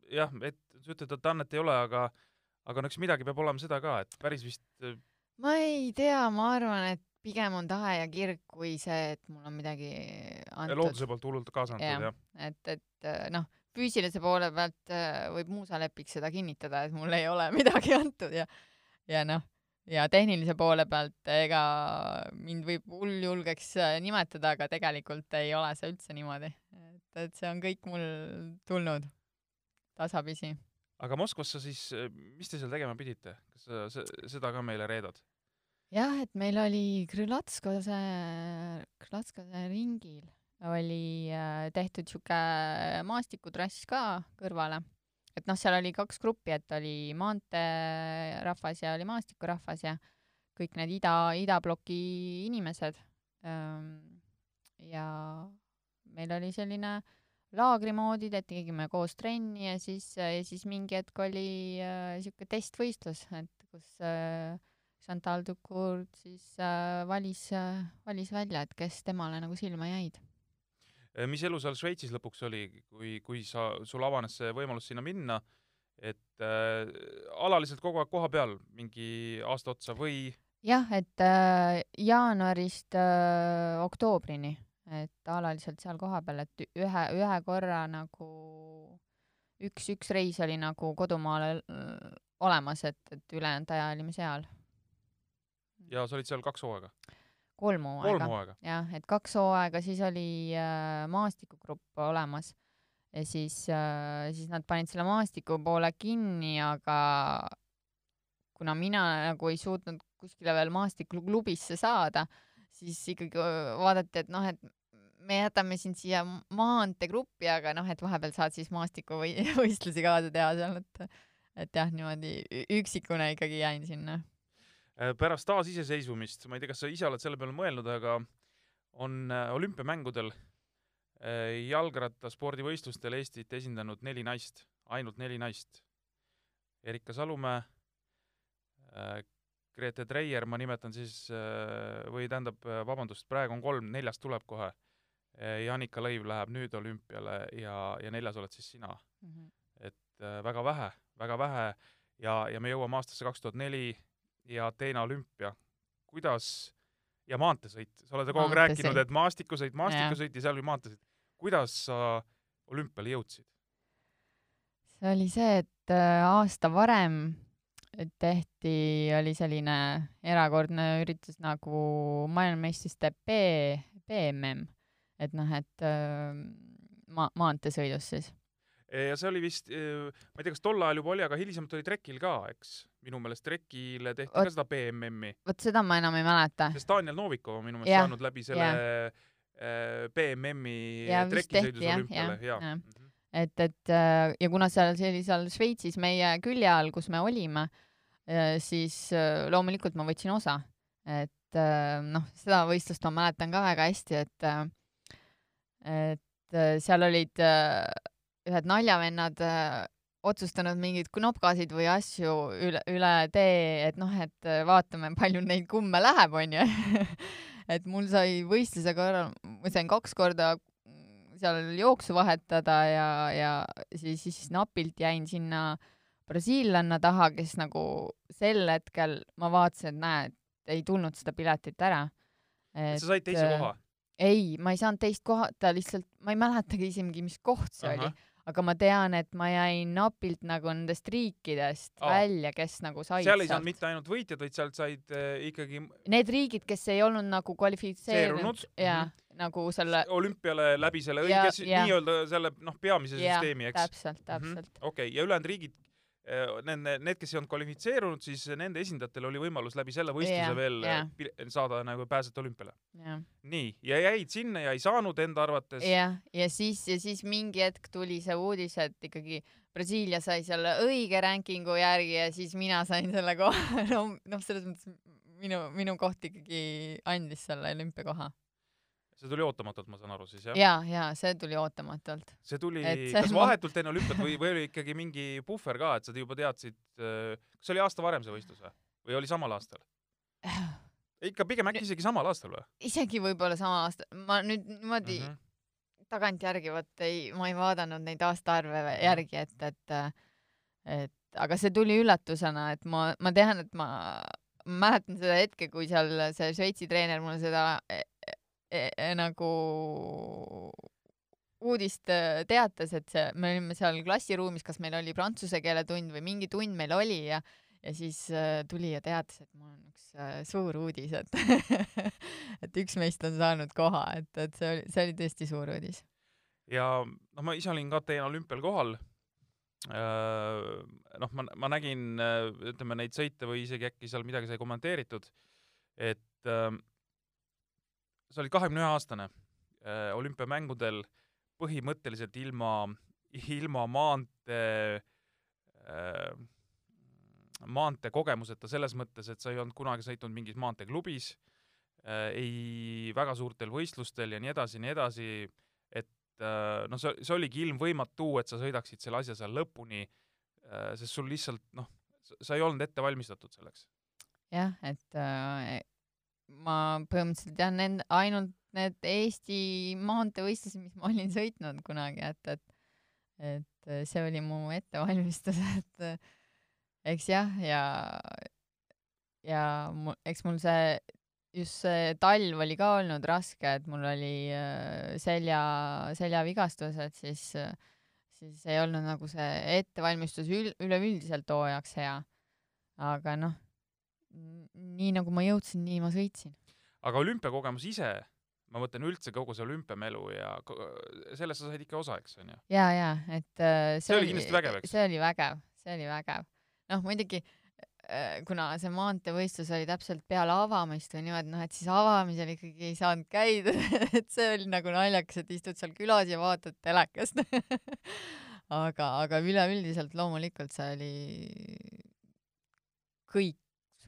jah, 0.07 0.31
et 0.47 0.55
sa 0.85 0.93
ütled, 0.93 1.11
et 1.11 1.25
annet 1.27 1.53
ei 1.53 1.59
ole, 1.59 1.73
aga 1.75 2.07
aga 2.67 2.83
no 2.83 2.89
eks 2.89 2.99
midagi 3.03 3.25
peab 3.27 3.39
olema 3.43 3.59
seda 3.59 3.79
ka, 3.83 4.01
et 4.05 4.15
päris 4.21 4.43
vist 4.45 4.63
äh, 4.83 4.95
ma 5.43 5.57
ei 5.59 5.91
tea, 5.95 6.21
ma 6.33 6.53
arvan, 6.55 6.85
et 6.93 7.03
pigem 7.27 7.57
on 7.59 7.67
tahe 7.67 7.97
ja 7.99 8.07
kirg 8.11 8.39
kui 8.47 8.75
see, 8.81 9.17
et 9.17 9.21
mul 9.31 9.45
on 9.49 9.57
midagi 9.57 9.91
antud. 10.55 10.77
looduse 10.79 11.07
poolt 11.09 11.27
hullult 11.27 11.51
kaasa 11.53 11.75
antud 11.75 11.87
Jah. 11.87 12.07
jah. 12.07 12.17
et, 12.47 12.73
et 12.77 13.09
äh, 13.09 13.27
noh, 13.33 13.47
füüsilise 13.75 14.21
poole 14.23 14.49
pealt 14.55 14.95
äh, 14.95 15.27
võib 15.35 15.51
Muusa 15.57 15.79
Lepik 15.81 16.09
seda 16.11 16.31
kinnitada, 16.33 16.85
et 16.87 16.95
mul 16.95 17.13
ei 17.17 17.27
ole 17.31 17.49
midagi 17.57 17.95
antud 17.97 18.33
ja 18.35 18.47
ja 19.11 19.23
noh, 19.27 19.43
ja 19.87 20.07
tehnilise 20.11 20.55
poole 20.59 20.85
pealt 20.89 21.29
ega 21.31 21.61
mind 22.35 22.65
võib 22.67 22.87
hulljulgeks 22.91 23.69
äh, 23.79 23.97
nimetada, 24.03 24.55
aga 24.57 24.67
tegelikult 24.71 25.37
ei 25.39 25.53
ole 25.55 25.73
see 25.79 25.91
üldse 25.93 26.15
niimoodi. 26.17 26.49
et, 26.51 27.21
et 27.23 27.35
see 27.39 27.49
on 27.49 27.61
kõik 27.63 27.87
mul 27.89 28.03
tulnud 28.67 29.05
tasapisi. 29.97 30.53
aga 30.99 31.17
Moskvas 31.19 31.55
sa 31.55 31.61
siis, 31.63 31.87
mis 32.37 32.49
te 32.51 32.59
seal 32.59 32.71
tegema 32.73 32.95
pidite, 32.99 33.35
kas 33.53 33.67
sa 33.69 33.87
se- 33.93 34.29
seda 34.35 34.51
ka 34.53 34.61
meile 34.65 34.87
reedad? 34.89 35.15
jah, 35.95 36.17
et 36.21 36.33
meil 36.35 36.57
oli 36.59 37.05
Krõlatskose, 37.11 38.01
Krõlatskose 38.99 39.67
ringil 39.71 40.25
oli 40.67 41.29
äh, 41.31 41.67
tehtud 41.73 42.09
sihuke 42.09 42.37
maastikutrass 43.05 43.85
ka 43.89 44.23
kõrvale, 44.39 44.81
et 45.37 45.45
noh, 45.49 45.57
seal 45.59 45.77
oli 45.77 45.93
kaks 45.93 46.19
gruppi, 46.23 46.55
et 46.55 46.77
oli 46.77 47.13
maanteerahvas 47.17 48.81
ja 48.83 48.95
oli 48.97 49.05
maastikurahvas 49.05 49.85
ja 49.85 49.93
kõik 50.57 50.77
need 50.79 50.97
ida, 50.97 51.13
idabloki 51.37 51.99
inimesed. 52.47 52.97
ja 54.91 55.05
meil 56.17 56.33
oli 56.33 56.49
selline 56.51 56.97
laagri 57.55 57.93
moodi, 57.95 58.29
tegime 58.31 58.87
koos 58.91 59.15
trenni 59.15 59.67
ja 59.69 59.77
siis, 59.79 60.09
ja 60.17 60.43
siis 60.43 60.65
mingi 60.67 60.97
hetk 60.97 61.19
oli 61.23 61.79
äh, 61.79 62.17
siuke 62.23 62.47
testvõistlus, 62.49 63.23
et 63.37 63.67
kus 63.71 63.93
äh, 64.03 64.57
Chantal 65.05 65.45
Ducourt 65.47 66.11
siis 66.19 66.43
äh, 66.59 67.05
valis 67.07 67.47
äh,, 67.55 67.85
valis 68.07 68.33
välja, 68.35 68.65
et 68.65 68.73
kes 68.77 69.03
temale 69.07 69.39
nagu 69.43 69.55
silma 69.55 69.87
jäid. 69.93 70.19
Mis 71.25 71.43
elu 71.47 71.57
seal 71.59 71.77
Šveitsis 71.77 72.11
lõpuks 72.13 72.43
oli, 72.45 72.67
kui, 72.85 73.17
kui 73.25 73.41
sa, 73.47 73.71
sul 73.89 74.03
avanes 74.05 74.37
see 74.37 74.51
võimalus 74.53 74.89
sinna 74.91 75.01
minna, 75.01 75.39
et 75.97 76.45
äh, 76.45 76.85
alaliselt 77.41 77.81
kogu 77.81 78.03
aeg 78.03 78.11
koha 78.11 78.29
peal 78.29 78.53
mingi 78.77 79.39
aasta 79.41 79.73
otsa 79.73 79.95
või 79.97 80.27
jah, 80.67 80.87
et 80.93 81.23
äh, 81.23 81.81
jaanuarist 81.97 82.95
äh, 82.97 83.81
oktoobrini, 83.83 84.53
et 85.01 85.31
alaliselt 85.33 85.81
seal 85.83 85.97
kohapeal, 85.99 86.43
et 86.45 86.67
ühe, 86.77 87.03
ühe 87.17 87.39
korra 87.45 87.83
nagu 87.91 88.29
üks, 89.63 89.89
üks 89.93 90.11
reis 90.15 90.39
oli 90.43 90.57
nagu 90.61 90.93
kodumaale 90.97 91.57
äh, 91.59 92.15
olemas, 92.45 92.83
et, 92.85 92.99
et 93.11 93.37
ülejäänud 93.39 93.73
aja 93.73 93.91
olime 93.95 94.13
seal. 94.15 94.45
ja 95.91 96.07
sa 96.07 96.17
olid 96.17 96.29
seal 96.29 96.43
kaks 96.45 96.63
hooaega, 96.65 96.91
kolm 97.57 97.85
hooaega. 97.89 98.55
jah, 98.65 98.95
et 98.97 99.05
kaks 99.09 99.35
hooaega, 99.39 99.81
siis 99.85 100.01
oli 100.05 100.27
äh, 100.57 101.05
maastikugrupp 101.11 102.03
olemas 102.07 102.53
ja 103.15 103.23
siis 103.25 103.63
äh,, 103.73 104.29
siis 104.35 104.49
nad 104.51 104.65
panid 104.67 104.89
selle 104.91 105.05
maastiku 105.07 105.59
poole 105.63 105.91
kinni, 105.97 106.57
aga 106.61 106.97
kuna 108.57 108.73
mina 108.77 109.03
nagu 109.29 109.51
ei 109.51 109.57
suutnud 109.61 110.01
kuskile 110.17 110.53
veel 110.57 110.71
maastikuklubisse 110.73 111.77
saada, 111.77 112.25
siis 112.73 112.99
ikkagi 113.13 113.37
öö, 113.37 113.75
vaadati, 113.77 114.23
et 114.23 114.31
noh, 114.33 114.45
et 114.49 114.57
me 115.27 115.41
jätame 115.41 115.77
sind 115.77 115.97
siia 115.99 116.23
maanteegruppi, 116.55 117.49
aga 117.51 117.75
noh, 117.77 117.87
et 117.91 118.01
vahepeal 118.01 118.33
saad 118.35 118.55
siis 118.55 118.71
maastikuvõistlusi 118.73 120.03
kaasa 120.05 120.33
teha 120.33 120.53
seal, 120.57 120.81
et 120.81 121.07
et 121.57 121.73
jah, 121.73 121.89
niimoodi 121.89 122.65
üksikuna 122.77 123.31
ikkagi 123.33 123.63
jäin 123.63 123.85
sinna. 123.87 124.19
Äh, 124.97 125.13
pärast 125.13 125.45
taasiseseisvumist, 125.45 126.47
ma 126.49 126.57
ei 126.57 126.63
tea, 126.63 126.71
kas 126.71 126.79
sa 126.81 126.87
ise 126.89 127.05
oled 127.05 127.21
selle 127.21 127.37
peale 127.37 127.53
mõelnud, 127.53 127.85
aga 127.93 128.15
on 129.03 129.17
äh, 129.29 129.51
olümpiamängudel 129.53 130.31
äh, 130.33 131.67
jalgrattaspordivõistlustel 131.69 133.19
Eestit 133.19 133.53
esindanud 133.53 134.01
neli 134.07 134.23
naist, 134.25 134.63
ainult 134.89 135.19
neli 135.21 135.37
naist. 135.37 135.83
Erika 136.87 137.13
Salumäe, 137.13 137.61
Grete 139.77 140.05
Treier, 140.07 140.45
ma 140.47 140.57
nimetan 140.57 140.93
siis, 140.95 141.27
või 142.13 142.29
tähendab, 142.31 142.61
vabandust, 142.87 143.25
praegu 143.27 143.53
on 143.57 143.61
kolm, 143.61 143.89
neljas 143.91 144.21
tuleb 144.21 144.45
kohe. 144.47 144.69
Janika 145.65 146.01
Lõiv 146.01 146.29
läheb 146.29 146.53
nüüd 146.53 146.77
olümpiale 146.79 147.35
ja, 147.59 147.75
ja 148.01 148.13
neljas 148.13 148.39
oled 148.39 148.55
siis 148.55 148.71
sina. 148.71 148.95
et 149.81 150.23
äh, 150.23 150.39
väga 150.45 150.63
vähe, 150.63 150.89
väga 151.19 151.37
vähe 151.37 151.65
ja, 152.23 152.49
ja 152.49 152.59
me 152.59 152.71
jõuame 152.71 152.97
aastasse 152.97 153.25
kaks 153.27 153.41
tuhat 153.41 153.57
neli 153.59 153.97
ja 154.49 154.67
Ateena 154.71 155.03
olümpia. 155.03 155.53
kuidas 156.07 156.73
ja 157.27 157.37
maanteesõit, 157.37 157.91
sa 158.05 158.15
oled 158.15 158.31
kogu 158.31 158.45
aeg 158.45 158.55
rääkinud, 158.61 158.97
et 158.97 159.11
maastikusõit, 159.11 159.75
maastikusõit 159.75 160.35
ja 160.35 160.41
seal 160.45 160.55
oli 160.55 160.65
maanteesõit. 160.65 161.01
kuidas 161.37 161.75
sa 161.85 162.23
olümpiale 162.71 163.15
jõudsid? 163.15 163.45
see 164.97 165.11
oli 165.11 165.27
see, 165.29 165.59
et 165.61 165.93
äh, 165.93 166.23
aasta 166.25 166.71
varem 166.73 167.35
tehti, 168.21 169.09
oli 169.17 169.33
selline 169.37 169.77
erakordne 170.23 170.87
üritus 171.01 171.39
nagu 171.41 171.81
maailmameistrite 172.33 173.11
B, 173.25 173.37
BMM, 174.07 174.65
et 175.19 175.33
noh, 175.37 175.53
et 175.57 175.85
äh, 175.85 176.33
ma-, 177.13 177.31
maanteesõidus 177.37 178.11
siis. 178.13 178.31
Ja 178.91 179.15
see 179.19 179.29
oli 179.29 179.41
vist, 179.43 179.71
ma 179.71 180.39
ei 180.39 180.45
tea, 180.45 180.53
kas 180.53 180.63
tol 180.63 180.81
ajal 180.81 181.01
juba 181.01 181.11
oli, 181.15 181.23
aga 181.25 181.39
hilisemalt 181.39 181.73
oli 181.77 181.85
trekil 181.85 182.19
ka, 182.23 182.35
eks? 182.53 182.77
minu 183.07 183.19
meelest 183.23 183.43
trekile 183.45 184.13
tehti 184.15 184.33
Ot- 184.33 184.49
ka 184.49 184.51
seda 184.51 184.65
BMM-i, 184.67 185.33
vot 185.47 185.63
seda 185.63 185.83
ma 185.85 185.99
enam 186.01 186.15
ei 186.19 186.25
mäleta. 186.27 186.69
sest 186.75 186.89
Daniel 186.89 187.15
Novikov 187.15 187.59
on 187.61 187.67
minu 187.67 187.81
meelest 187.81 188.03
saanud 188.03 188.23
läbi 188.23 188.43
selle 188.47 188.69
äh, 188.71 190.07
BMM-i 190.15 190.77
trekisõidus 191.31 191.83
olümpiale, 191.83 192.37
jaa. 192.43 192.59
Mhm. 192.61 193.11
et, 193.43 193.65
et 193.67 193.93
äh, 193.95 194.35
ja 194.39 194.51
kuna 194.53 194.69
seal, 194.73 194.95
see 194.99 195.11
oli 195.13 195.23
seal 195.27 195.47
Šveitsis 195.53 195.99
meie 196.03 196.35
külje 196.43 196.71
all, 196.71 196.91
kus 196.95 197.09
me 197.13 197.21
olime, 197.23 197.67
siis 198.63 198.95
äh, 199.15 199.45
loomulikult 199.51 199.95
ma 199.95 200.03
võtsin 200.07 200.33
osa. 200.35 200.59
et 201.07 201.55
äh, 201.55 201.99
noh, 202.03 202.27
seda 202.35 202.65
võistlust 202.67 203.03
ma 203.07 203.13
mäletan 203.21 203.51
ka 203.51 203.63
väga 203.63 203.87
hästi, 203.87 204.23
et 204.25 204.47
äh, 204.47 204.65
et 205.87 206.55
äh, 206.55 206.77
seal 206.83 207.03
olid 207.07 207.39
äh, 207.39 207.85
ühed 208.47 208.67
naljavennad 208.69 209.41
äh, 209.43 209.83
otsustanud 210.27 210.79
mingeid 210.81 211.09
knopkasid 211.13 211.71
või 211.75 211.87
asju 211.91 212.33
üle, 212.69 212.81
üle 212.89 213.11
tee, 213.33 213.87
et 213.87 213.99
noh, 213.99 214.11
et 214.23 214.49
äh, 214.49 214.63
vaatame, 214.67 215.13
palju 215.21 215.43
neid 215.45 215.67
kumme 215.71 216.01
läheb, 216.03 216.39
onju. 216.41 216.65
et 217.75 217.85
mul 217.89 218.07
sai 218.11 218.41
võistluse 218.47 218.95
korral, 218.97 219.33
ma 219.43 219.73
sain 219.73 219.89
kaks 219.91 220.15
korda 220.17 220.55
seal 221.37 221.71
jooksu 221.77 222.15
vahetada 222.17 222.77
ja, 222.89 223.09
ja 223.35 223.51
siis, 223.93 224.23
siis 224.23 224.49
napilt 224.53 224.99
jäin 224.99 225.27
sinna 225.29 225.77
brasiillanna 226.27 226.99
taha, 227.03 227.29
kes 227.35 227.55
nagu 227.59 227.81
sel 228.33 228.67
hetkel 228.71 229.19
ma 229.39 229.51
vaatasin, 229.53 229.93
et 229.93 230.01
näed, 230.01 230.37
ei 230.73 230.81
tulnud 230.87 231.15
seda 231.15 231.33
piletit 231.35 231.81
ära. 231.81 232.07
et 232.75 232.99
sa 232.99 233.13
said 233.13 233.27
teise 233.27 233.45
äh, 233.45 233.59
koha? 233.59 233.75
ei, 234.19 234.57
ma 234.59 234.73
ei 234.73 234.81
saanud 234.81 234.99
teist 235.01 235.23
kohta, 235.25 235.71
lihtsalt 235.75 236.07
ma 236.25 236.33
ei 236.33 236.39
mäletagi 236.41 236.89
isegi, 236.89 237.23
mis 237.23 237.37
koht 237.39 237.71
see 237.77 237.93
Ahah. 237.93 238.07
oli, 238.09 238.27
aga 238.47 238.63
ma 238.63 238.75
tean, 238.79 239.15
et 239.17 239.29
ma 239.37 239.49
jäin 239.51 239.91
napilt 239.95 240.43
nagu 240.47 240.71
nendest 240.71 241.09
riikidest 241.11 241.93
Aa. 241.99 242.11
välja, 242.13 242.53
kes 242.55 242.79
nagu 242.85 243.03
said 243.07 243.27
seal 243.27 243.43
ei 243.43 243.49
saanud 243.49 243.67
mitte 243.67 243.87
ainult 243.89 244.07
võitjad, 244.11 244.39
vaid 244.41 244.55
sealt 244.55 244.77
said 244.77 245.15
äh, 245.15 245.47
ikkagi 245.49 245.81
Need 246.13 246.31
riigid, 246.33 246.63
kes 246.67 246.87
ei 246.93 247.03
olnud 247.05 247.27
nagu 247.27 247.57
kvalifitseerunud 247.59 248.63
Seerunud, 248.63 248.63
ja 248.79 249.01
mhm. 249.03 249.25
nagu 249.43 249.65
selle, 249.75 250.05
olümpiale 250.15 250.75
läbi 250.79 251.03
selle 251.03 251.25
Ja- 251.27 251.43
õige 251.43 251.67
ja. 251.67 251.83
nii-öelda 251.87 252.19
selle 252.31 252.53
noh, 252.63 252.77
peamise 252.81 253.19
Jah, 253.19 253.41
süsteemi, 253.41 253.67
eks? 253.71 253.83
täpselt, 253.83 254.23
täpselt. 254.27 254.71
okei, 254.81 255.11
ja 255.11 255.27
ülejäänud 255.27 255.51
riigid, 255.51 255.75
need, 256.67 256.81
need, 257.05 257.17
kes 257.21 257.33
ei 257.33 257.37
olnud 257.39 257.49
kvalifitseerunud, 257.51 258.21
siis 258.23 258.43
nende 258.59 258.81
esindajatel 258.83 259.29
oli 259.29 259.39
võimalus 259.45 259.77
läbi 259.79 259.93
selle 259.95 260.11
võistluse 260.15 260.41
Jah, 260.43 260.55
veel 260.57 260.79
jah. 260.83 261.05
pil- 261.17 261.31
saada 261.53 261.79
nagu 261.87 262.05
pääseda 262.09 262.41
olümpiale. 262.43 262.73
jah, 263.03 263.21
nii, 263.47 263.69
ja 263.87 263.99
jäid 264.09 264.33
sinna 264.33 264.65
ja 264.65 264.73
ei 264.75 264.81
saanud 264.83 265.19
enda 265.23 265.43
arvates. 265.47 265.85
jah, 265.87 266.17
ja 266.35 266.49
siis, 266.51 266.83
ja 266.87 266.99
siis 266.99 267.23
mingi 267.23 267.63
hetk 267.63 267.87
tuli 267.93 268.19
see 268.21 268.35
uudis, 268.35 268.77
et 268.77 268.97
ikkagi 269.07 269.41
Brasiilia 269.77 270.19
sai 270.23 270.41
selle 270.43 270.71
õige 270.83 271.19
rankingu 271.21 271.75
järgi 271.77 272.15
ja 272.15 272.31
siis 272.33 272.55
mina 272.57 272.83
sain 272.89 273.11
selle 273.13 273.35
koha, 273.39 273.83
no, 273.93 274.03
noh, 274.25 274.41
selles 274.43 274.65
mõttes 274.65 274.89
minu, 275.37 275.59
minu 275.77 275.93
koht 276.01 276.23
ikkagi 276.27 276.61
andis 277.05 277.43
selle 277.45 277.71
olümpiakoha. 277.75 278.31
See 279.17 279.29
tuli 279.31 279.43
ootamatult, 279.45 279.89
ma 279.91 279.97
saan 279.99 280.13
aru 280.15 280.27
siis 280.29 280.45
jah 280.45 280.57
ja.? 280.57 280.73
ja, 280.85 280.97
ja 281.07 281.07
see 281.17 281.33
tuli 281.39 281.57
ootamatult. 281.59 282.33
see 282.45 282.59
tuli 282.61 282.83
see- 282.85 283.11
kas 283.15 283.33
vahetult 283.41 283.79
enne 283.81 283.93
olümpiat 283.93 284.21
või, 284.21 284.37
või 284.41 284.53
oli 284.53 284.67
ikkagi 284.69 284.95
mingi 284.97 285.27
puhver 285.47 285.79
ka, 285.81 285.95
et 285.97 286.07
sa 286.07 286.15
juba 286.15 286.37
teadsid, 286.37 286.77
kas 286.97 287.65
see 287.65 287.75
oli 287.75 287.83
aasta 287.85 288.05
varem 288.05 288.25
see 288.25 288.35
võistlus 288.35 288.61
või? 288.63 288.73
või 289.09 289.19
oli 289.21 289.31
samal 289.31 289.57
aastal? 289.57 289.81
ikka 291.31 291.47
pigem 291.49 291.71
äkki 291.71 291.85
isegi 291.87 292.05
samal 292.05 292.29
aastal 292.29 292.53
või 292.53 292.63
isegi 292.91 293.21
võib-olla 293.23 293.59
sama 293.59 293.83
aasta, 293.87 294.07
ma 294.29 294.41
nüüd 294.45 294.65
niimoodi 294.69 295.19
mm? 295.19 295.27
mm 295.27 295.35
-hmm. 295.35 296.09
tagantjärgi 296.13 296.73
vot 296.73 297.05
ei, 297.07 297.21
ma 297.33 297.49
ei 297.49 297.57
vaadanud 297.57 298.05
neid 298.05 298.21
aastaarve 298.21 298.83
vä- 298.89 298.97
järgi, 299.03 299.45
et, 299.45 299.71
et, 299.71 299.95
et 301.01 301.13
aga 301.37 301.57
see 301.57 301.73
tuli 301.73 301.97
üllatusena, 302.03 302.71
et 302.77 302.85
ma, 302.85 303.09
ma 303.19 303.33
tean, 303.33 303.65
et 303.65 303.73
ma 303.73 303.87
ma 304.67 304.91
mäletan 304.91 305.17
seda 305.19 305.39
hetke, 305.39 305.69
kui 305.71 305.87
seal 305.87 306.11
see 306.35 306.51
Šveitsi 306.55 306.87
treener 306.91 307.21
mulle 307.23 307.39
seda 307.39 307.79
e, 308.71 308.87
e, 308.87 308.91
e, 309.09 309.13
nagu 309.15 309.51
uudist 311.65 312.09
äh, 312.13 312.43
teatas, 312.49 312.93
et 312.97 313.07
see, 313.09 313.23
me 313.39 313.55
olime 313.55 313.77
seal 313.77 314.01
klassiruumis, 314.05 314.65
kas 314.65 314.79
meil 314.83 314.97
oli 314.99 315.15
prantsuse 315.17 315.61
keele 315.63 315.83
tund 315.89 316.13
või 316.13 316.23
mingi 316.25 316.49
tund 316.51 316.77
meil 316.77 316.93
oli 316.97 317.23
ja 317.29 317.41
ja 317.77 317.93
siis 317.95 318.19
äh, 318.33 318.63
tuli 318.69 318.91
ja 318.91 319.01
teatas, 319.05 319.41
et 319.43 319.49
mul 319.55 319.69
on 319.69 319.81
üks 319.87 320.07
äh, 320.17 320.39
suur 320.49 320.77
uudis, 320.81 321.13
et 321.17 321.37
et 322.65 322.79
üks 322.83 322.97
meist 322.99 323.23
on 323.25 323.37
saanud 323.37 323.73
koha, 323.77 324.03
et, 324.19 324.29
et 324.43 324.57
see 324.57 324.71
oli, 324.73 324.85
see 324.91 325.05
oli 325.07 325.17
tõesti 325.21 325.49
suur 325.49 325.71
uudis. 325.73 326.01
ja 326.73 326.87
noh, 327.05 327.45
ma 327.45 327.55
ise 327.57 327.71
olin 327.73 327.93
ka 327.93 328.01
Ateena 328.03 328.27
olümpial 328.29 328.61
kohal. 328.65 328.97
noh, 329.87 331.33
ma, 331.37 331.45
ma 331.55 331.69
nägin, 331.71 332.17
ütleme 332.73 332.97
neid 332.97 333.13
sõite 333.15 333.47
või 333.47 333.61
isegi 333.63 333.87
äkki 333.87 334.09
seal 334.09 334.25
midagi 334.27 334.49
sai 334.49 334.57
kommenteeritud, 334.59 335.29
et 336.01 336.49
äh, 336.49 336.73
sa 338.31 338.43
olid 338.43 338.53
kahekümne 338.53 338.83
ühe 338.83 338.89
aastane 338.91 339.29
äh, 339.29 340.11
olümpiamängudel 340.17 341.03
põhimõtteliselt 341.61 342.35
ilma, 342.37 342.87
ilma 343.55 343.87
maantee 343.89 344.99
äh, 345.87 346.31
maanteekogemuseta 347.65 348.69
selles 348.69 348.93
mõttes, 348.97 349.29
et 349.31 349.41
sa 349.41 349.51
ei 349.51 349.61
olnud 349.61 349.75
kunagi 349.77 350.05
sõitnud 350.05 350.33
mingis 350.33 350.57
maanteeklubis 350.59 351.31
äh,, 352.05 352.29
ei 352.37 353.13
väga 353.17 353.33
suurtel 353.37 353.71
võistlustel 353.73 354.35
ja 354.35 354.41
nii 354.43 354.53
edasi 354.53 354.77
ja 354.77 354.83
nii 354.83 354.93
edasi, 354.93 355.29
et 355.89 356.45
äh, 356.45 356.85
noh, 356.91 357.01
see, 357.01 357.15
see 357.23 357.35
oligi 357.35 357.63
ilmvõimatu, 357.65 358.35
et 358.41 358.51
sa 358.51 358.61
sõidaksid 358.61 359.01
selle 359.03 359.23
asja 359.23 359.37
seal 359.39 359.55
lõpuni 359.57 360.03
äh,, 360.05 360.93
sest 360.99 361.17
sul 361.17 361.29
lihtsalt 361.31 361.63
noh, 361.77 361.89
sa 362.21 362.57
ei 362.57 362.65
olnud 362.65 362.83
ette 362.85 363.03
valmistatud 363.03 363.53
selleks. 363.55 363.87
jah, 364.53 364.77
et 364.85 365.17
äh, 365.17 365.79
ma 366.47 366.77
põhimõtteliselt 367.11 367.59
jah, 367.59 367.73
need 367.73 368.03
ainult 368.13 368.53
need 368.77 368.97
Eesti 369.07 369.59
maanteevõistlused, 370.05 370.81
mis 370.81 370.95
ma 370.97 371.09
olin 371.09 371.31
sõitnud 371.33 371.83
kunagi, 371.87 372.23
et, 372.33 372.55
et 372.55 372.65
et 373.37 374.07
see 374.09 374.23
oli 374.25 374.41
mu 374.41 374.71
ettevalmistus, 374.73 375.57
et 375.79 376.07
eks 377.13 377.27
jah, 377.29 377.51
ja 377.61 377.81
ja 379.47 379.63
mu, 379.95 380.15
eks 380.27 380.43
mul 380.47 380.57
see, 380.61 380.97
just 381.55 381.83
see 381.85 382.15
talv 382.21 382.63
oli 382.65 382.77
ka 382.79 382.95
olnud 383.01 383.27
raske, 383.29 383.77
et 383.79 383.85
mul 383.89 384.03
oli 384.09 384.49
äh, 384.53 385.15
selja, 385.21 385.61
seljavigastused, 386.17 387.15
siis, 387.15 387.45
siis 388.39 388.65
ei 388.67 388.81
olnud 388.81 389.05
nagu 389.07 389.29
see 389.31 389.47
ettevalmistus 389.77 390.49
ül-, 390.51 390.73
üleüldiselt 390.83 391.47
hooajaks 391.53 391.95
hea. 392.01 392.17
aga 392.97 393.37
noh, 393.37 393.53
nii 394.97 395.13
nagu 395.17 395.33
ma 395.33 395.43
jõudsin, 395.45 395.83
nii 395.85 396.01
ma 396.03 396.11
sõitsin. 396.13 396.55
aga 397.07 397.21
olümpiakogemus 397.23 397.85
ise, 397.89 398.11
ma 398.73 398.81
mõtlen 398.83 399.07
üldse 399.07 399.31
kogu 399.35 399.55
see 399.55 399.65
olümpiamelu 399.65 400.23
ja 400.35 400.55
sellest 401.37 401.63
sa 401.63 401.71
said 401.71 401.85
ikka 401.85 402.01
osa, 402.01 402.17
eks 402.21 402.39
on 402.41 402.53
ju? 402.53 402.59
ja, 402.73 402.89
ja, 402.95 403.11
et 403.29 403.63
äh, 403.63 403.97
see, 403.97 404.09
see 404.09 404.19
oli 404.19 404.33
kindlasti 404.33 404.57
vägev, 404.57 404.81
eks? 404.81 404.91
see 404.93 405.05
oli 405.07 405.21
vägev, 405.23 405.63
see 405.83 405.95
oli 405.95 406.09
vägev 406.09 406.49
noh, 406.91 407.03
muidugi 407.05 407.41
äh, 408.07 408.41
kuna 408.47 408.69
see 408.81 408.91
maanteevõistlus 408.93 409.71
oli 409.75 409.87
täpselt 409.89 410.23
peale 410.29 410.55
avamist 410.65 411.15
või 411.15 411.27
niimoodi, 411.27 411.53
noh, 411.53 411.63
et 411.63 411.75
siis 411.75 411.91
avamisel 411.91 412.53
ikkagi 412.55 412.91
ei 412.91 412.97
saanud 412.99 413.29
käida 413.31 413.75
et 414.17 414.27
see 414.33 414.49
oli 414.55 414.67
nagu 414.71 414.93
naljakas, 414.93 415.43
et 415.43 415.55
istud 415.59 415.79
seal 415.79 415.95
külas 415.97 416.29
ja 416.31 416.41
vaatad 416.41 416.77
telekast 416.83 417.39
aga, 418.83 419.11
aga 419.23 419.41
üleüldiselt 419.43 420.15
loomulikult 420.17 420.75
see 420.75 420.91
oli, 420.97 421.13
kõik 423.31 423.59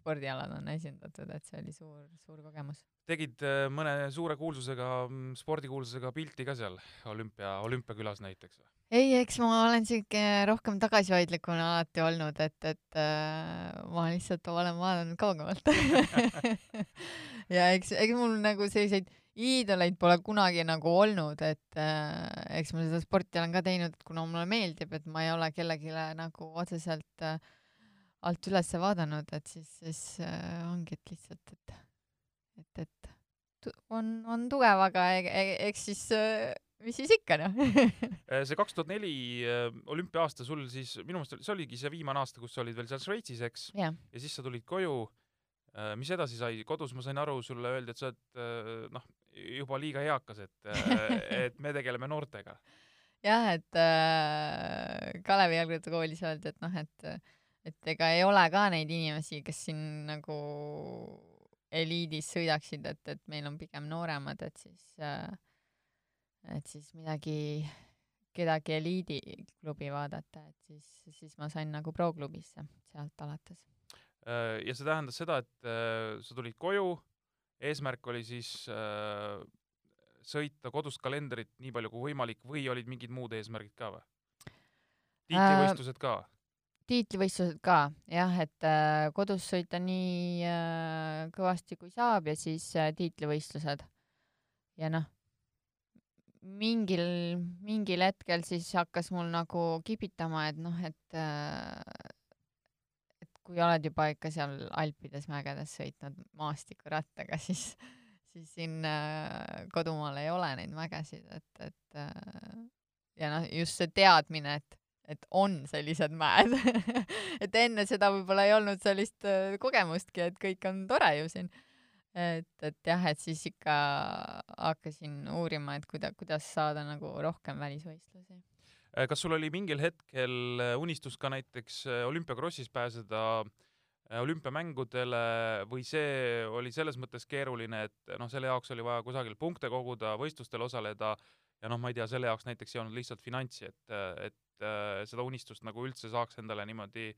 spordialad 0.10 0.56
on 0.58 0.70
esindatud, 0.74 1.30
et 1.36 1.46
see 1.46 1.60
oli 1.62 1.74
suur, 1.74 2.02
suur 2.26 2.42
kogemus. 2.42 2.82
tegid 3.10 3.44
äh, 3.46 3.68
mõne 3.74 4.10
suure 4.14 4.36
kuulsusega, 4.40 4.88
mm, 5.06 5.36
spordikuulsusega 5.38 6.12
pilti 6.16 6.46
ka 6.48 6.56
seal 6.58 6.78
olümpia, 7.10 7.60
olümpiakülas 7.66 8.24
näiteks 8.26 8.58
või? 8.58 8.70
ei, 8.98 9.14
eks 9.20 9.38
ma 9.44 9.52
olen 9.68 9.86
siuke 9.86 10.24
rohkem 10.50 10.80
tagasihoidlikuna 10.82 11.68
alati 11.76 12.02
olnud, 12.02 12.42
et, 12.42 12.58
et 12.72 12.98
äh, 12.98 13.70
ma 13.94 14.08
lihtsalt 14.10 14.50
olen 14.50 14.82
vaadanud 14.82 15.20
kaugemalt 15.22 15.70
ja 17.58 17.70
eks, 17.76 17.94
eks 17.94 18.18
mul 18.18 18.40
nagu 18.42 18.66
selliseid 18.72 19.14
iidoleid 19.40 19.96
pole 20.02 20.18
kunagi 20.26 20.66
nagu 20.68 20.90
olnud, 21.04 21.40
et 21.46 21.80
äh, 21.80 22.58
eks 22.60 22.74
ma 22.74 22.88
seda 22.88 23.04
sporti 23.04 23.40
olen 23.40 23.54
ka 23.54 23.62
teinud, 23.64 23.94
kuna 24.08 24.26
mulle 24.26 24.50
meeldib, 24.50 24.98
et 24.98 25.06
ma 25.06 25.28
ei 25.28 25.32
ole 25.36 25.54
kellelegi 25.54 25.94
nagu 26.18 26.50
otseselt 26.60 27.30
äh, 27.30 27.38
alt 28.28 28.50
üles 28.52 28.72
vaadanud, 28.82 29.30
et 29.36 29.48
siis, 29.48 29.68
siis 29.80 30.00
äh, 30.26 30.64
ongi, 30.70 30.98
et 30.98 31.14
lihtsalt, 31.14 31.54
et, 31.54 31.76
et, 32.60 32.82
et 32.84 33.70
on, 33.96 34.10
on 34.28 34.48
tugev, 34.52 34.82
aga 34.88 35.06
e, 35.18 35.22
e, 35.28 35.54
eks 35.70 35.86
siis 35.90 36.02
äh, 36.16 36.52
mis 36.84 36.96
siis 36.96 37.12
ikka 37.16 37.38
noh 37.42 37.56
äh, 38.32 38.44
see 38.48 38.58
kaks 38.60 38.76
tuhat 38.76 38.92
neli 38.92 39.14
olümpia-aasta 39.92 40.48
sul 40.48 40.66
siis 40.72 40.98
minu 41.04 41.22
meelest 41.22 41.44
see 41.44 41.56
oligi 41.56 41.80
see 41.80 41.92
viimane 41.96 42.24
aasta, 42.24 42.44
kus 42.44 42.56
sa 42.56 42.64
olid 42.64 42.78
veel 42.78 42.92
seal 42.92 43.04
Šveitsis, 43.04 43.44
eks 43.48 43.70
yeah.? 43.78 43.96
ja 44.12 44.24
siis 44.24 44.36
sa 44.36 44.46
tulid 44.46 44.68
koju. 44.68 45.02
Mis 46.02 46.10
edasi 46.12 46.36
sai, 46.36 46.64
kodus 46.68 46.96
ma 46.98 47.04
sain 47.06 47.20
aru, 47.22 47.36
sulle 47.46 47.70
öeldi, 47.70 47.94
et 47.94 48.00
sa 48.02 48.08
oled 48.10 48.88
noh, 48.92 49.04
juba 49.54 49.78
liiga 49.80 50.02
eakas, 50.02 50.42
et 50.42 50.72
et 51.46 51.60
me 51.62 51.72
tegeleme 51.78 52.10
noortega. 52.10 52.56
jah, 53.24 53.52
et 53.54 53.78
äh, 53.80 55.22
Kalevi 55.24 55.60
jalgrattakoolis 55.60 56.24
öeldi, 56.26 56.52
et 56.52 56.66
noh, 56.66 56.74
et 56.82 57.08
et 57.70 57.92
ega 57.94 58.12
ei 58.16 58.24
ole 58.26 58.44
ka 58.54 58.68
neid 58.74 58.90
inimesi, 58.90 59.44
kes 59.46 59.66
siin 59.70 59.82
nagu 60.10 60.38
eliidis 61.72 62.32
sõidaksid, 62.34 62.86
et, 62.90 63.02
et 63.14 63.22
meil 63.32 63.48
on 63.50 63.58
pigem 63.60 63.88
nooremad, 63.90 64.42
et 64.46 64.58
siis 64.62 64.86
äh, 65.04 65.30
et 66.56 66.72
siis 66.72 66.88
midagi, 66.98 67.66
kedagi 68.36 68.78
eliidiklubi 68.80 69.92
vaadata, 69.94 70.46
et 70.50 70.70
siis, 70.70 70.88
siis 71.20 71.36
ma 71.42 71.50
sain 71.52 71.72
nagu 71.74 71.94
pro-klubisse 71.96 72.66
sealt 72.90 73.26
alates. 73.26 73.62
Äh, 74.26 74.60
ja 74.66 74.76
see 74.76 74.88
tähendas 74.88 75.20
seda, 75.22 75.42
et 75.44 75.70
äh, 75.70 76.18
sa 76.26 76.38
tulid 76.38 76.58
koju, 76.58 76.96
eesmärk 77.60 78.08
oli 78.08 78.24
siis 78.24 78.54
sõita 80.30 80.72
kodust 80.72 81.02
kalendrit 81.04 81.50
nii 81.60 81.74
palju 81.76 81.92
kui 81.92 82.06
võimalik 82.08 82.40
või 82.48 82.64
olid 82.72 82.88
mingid 82.88 83.12
muud 83.12 83.34
eesmärgid 83.36 83.76
ka 83.76 83.90
või? 83.98 84.04
tiitlivõistlused 85.28 86.00
ka 86.00 86.14
äh,? 86.22 86.39
Tiitlivõistlused 86.90 87.60
ka, 87.66 87.92
jah, 88.10 88.34
et 88.42 88.66
äh, 88.66 89.10
kodus 89.16 89.46
sõita 89.52 89.80
nii 89.82 90.42
äh, 90.48 91.30
kõvasti 91.36 91.78
kui 91.78 91.92
saab 91.94 92.30
ja 92.32 92.36
siis 92.40 92.66
äh, 92.80 92.92
tiitlivõistlused. 92.98 93.86
ja 94.80 94.90
noh 94.94 95.06
mingil, 96.40 97.04
mingil 97.68 98.02
hetkel 98.06 98.46
siis 98.48 98.70
hakkas 98.74 99.12
mul 99.12 99.28
nagu 99.30 99.64
kipitama, 99.86 100.48
et 100.50 100.58
noh, 100.62 100.78
et 100.88 101.18
et 103.20 103.42
kui 103.44 103.60
oled 103.60 103.84
juba 103.84 104.08
ikka 104.14 104.32
seal 104.32 104.56
Alpides 104.72 105.28
mägedes 105.28 105.76
sõitnud 105.76 106.16
maastikurattaga, 106.40 107.38
siis, 107.48 107.76
siis 108.32 108.54
siin 108.56 108.80
kodumaal 109.76 110.18
ei 110.24 110.32
ole 110.32 110.54
neid 110.62 110.72
mägesid, 110.74 111.28
et, 111.28 111.68
et 111.68 112.00
ja 113.20 113.34
noh, 113.36 113.48
just 113.52 113.76
see 113.76 113.92
teadmine, 113.92 114.56
et, 114.62 114.79
et 115.10 115.26
on 115.32 115.64
sellised 115.70 116.14
mäed 116.14 116.54
et 117.44 117.56
enne 117.58 117.88
seda 117.90 118.12
võib-olla 118.14 118.46
ei 118.46 118.54
olnud 118.58 118.84
sellist 118.84 119.26
kogemustki, 119.60 120.30
et 120.30 120.38
kõik 120.42 120.70
on 120.70 120.86
tore 120.90 121.16
ju 121.22 121.32
siin 121.34 121.50
et, 122.16 122.52
et 122.66 122.92
jah, 122.92 123.06
et 123.12 123.22
siis 123.22 123.42
ikka 123.50 123.76
hakkasin 124.58 125.28
uurima, 125.36 125.78
et 125.78 125.88
kuida-, 125.90 126.14
kuidas 126.18 126.48
saada 126.54 126.84
nagu 126.88 127.12
rohkem 127.24 127.60
välisvõistlusi. 127.62 128.40
Äh, 128.98 129.08
kas 129.10 129.22
sul 129.22 129.36
oli 129.38 129.52
mingil 129.54 129.82
hetkel 129.82 130.64
äh, 130.64 130.76
unistus 130.80 131.18
ka 131.18 131.32
näiteks 131.34 131.84
äh, 131.88 132.06
olümpiakrossis 132.10 132.70
pääseda 132.74 133.46
olümpiamängudele 134.10 135.20
või 135.70 135.84
see 135.86 136.42
oli 136.50 136.72
selles 136.74 136.96
mõttes 136.98 137.28
keeruline, 137.30 137.84
et 137.86 138.14
noh, 138.18 138.26
selle 138.32 138.50
jaoks 138.50 138.74
oli 138.74 138.82
vaja 138.82 139.04
kusagil 139.06 139.36
punkte 139.38 139.70
koguda, 139.70 140.16
võistlustel 140.18 140.64
osaleda 140.66 141.12
ja 141.62 141.72
noh, 141.72 141.80
ma 141.82 141.92
ei 141.92 141.98
tea, 141.98 142.08
selle 142.08 142.30
jaoks 142.32 142.48
näiteks 142.48 142.76
ei 142.76 142.82
olnud 142.84 142.98
lihtsalt 142.98 143.24
finantsi, 143.24 143.70
et, 143.70 143.96
et 144.30 144.68
seda 145.08 145.24
unistust 145.24 145.64
nagu 145.64 145.86
üldse 145.88 146.12
saaks 146.12 146.42
endale 146.42 146.66
niimoodi 146.68 147.14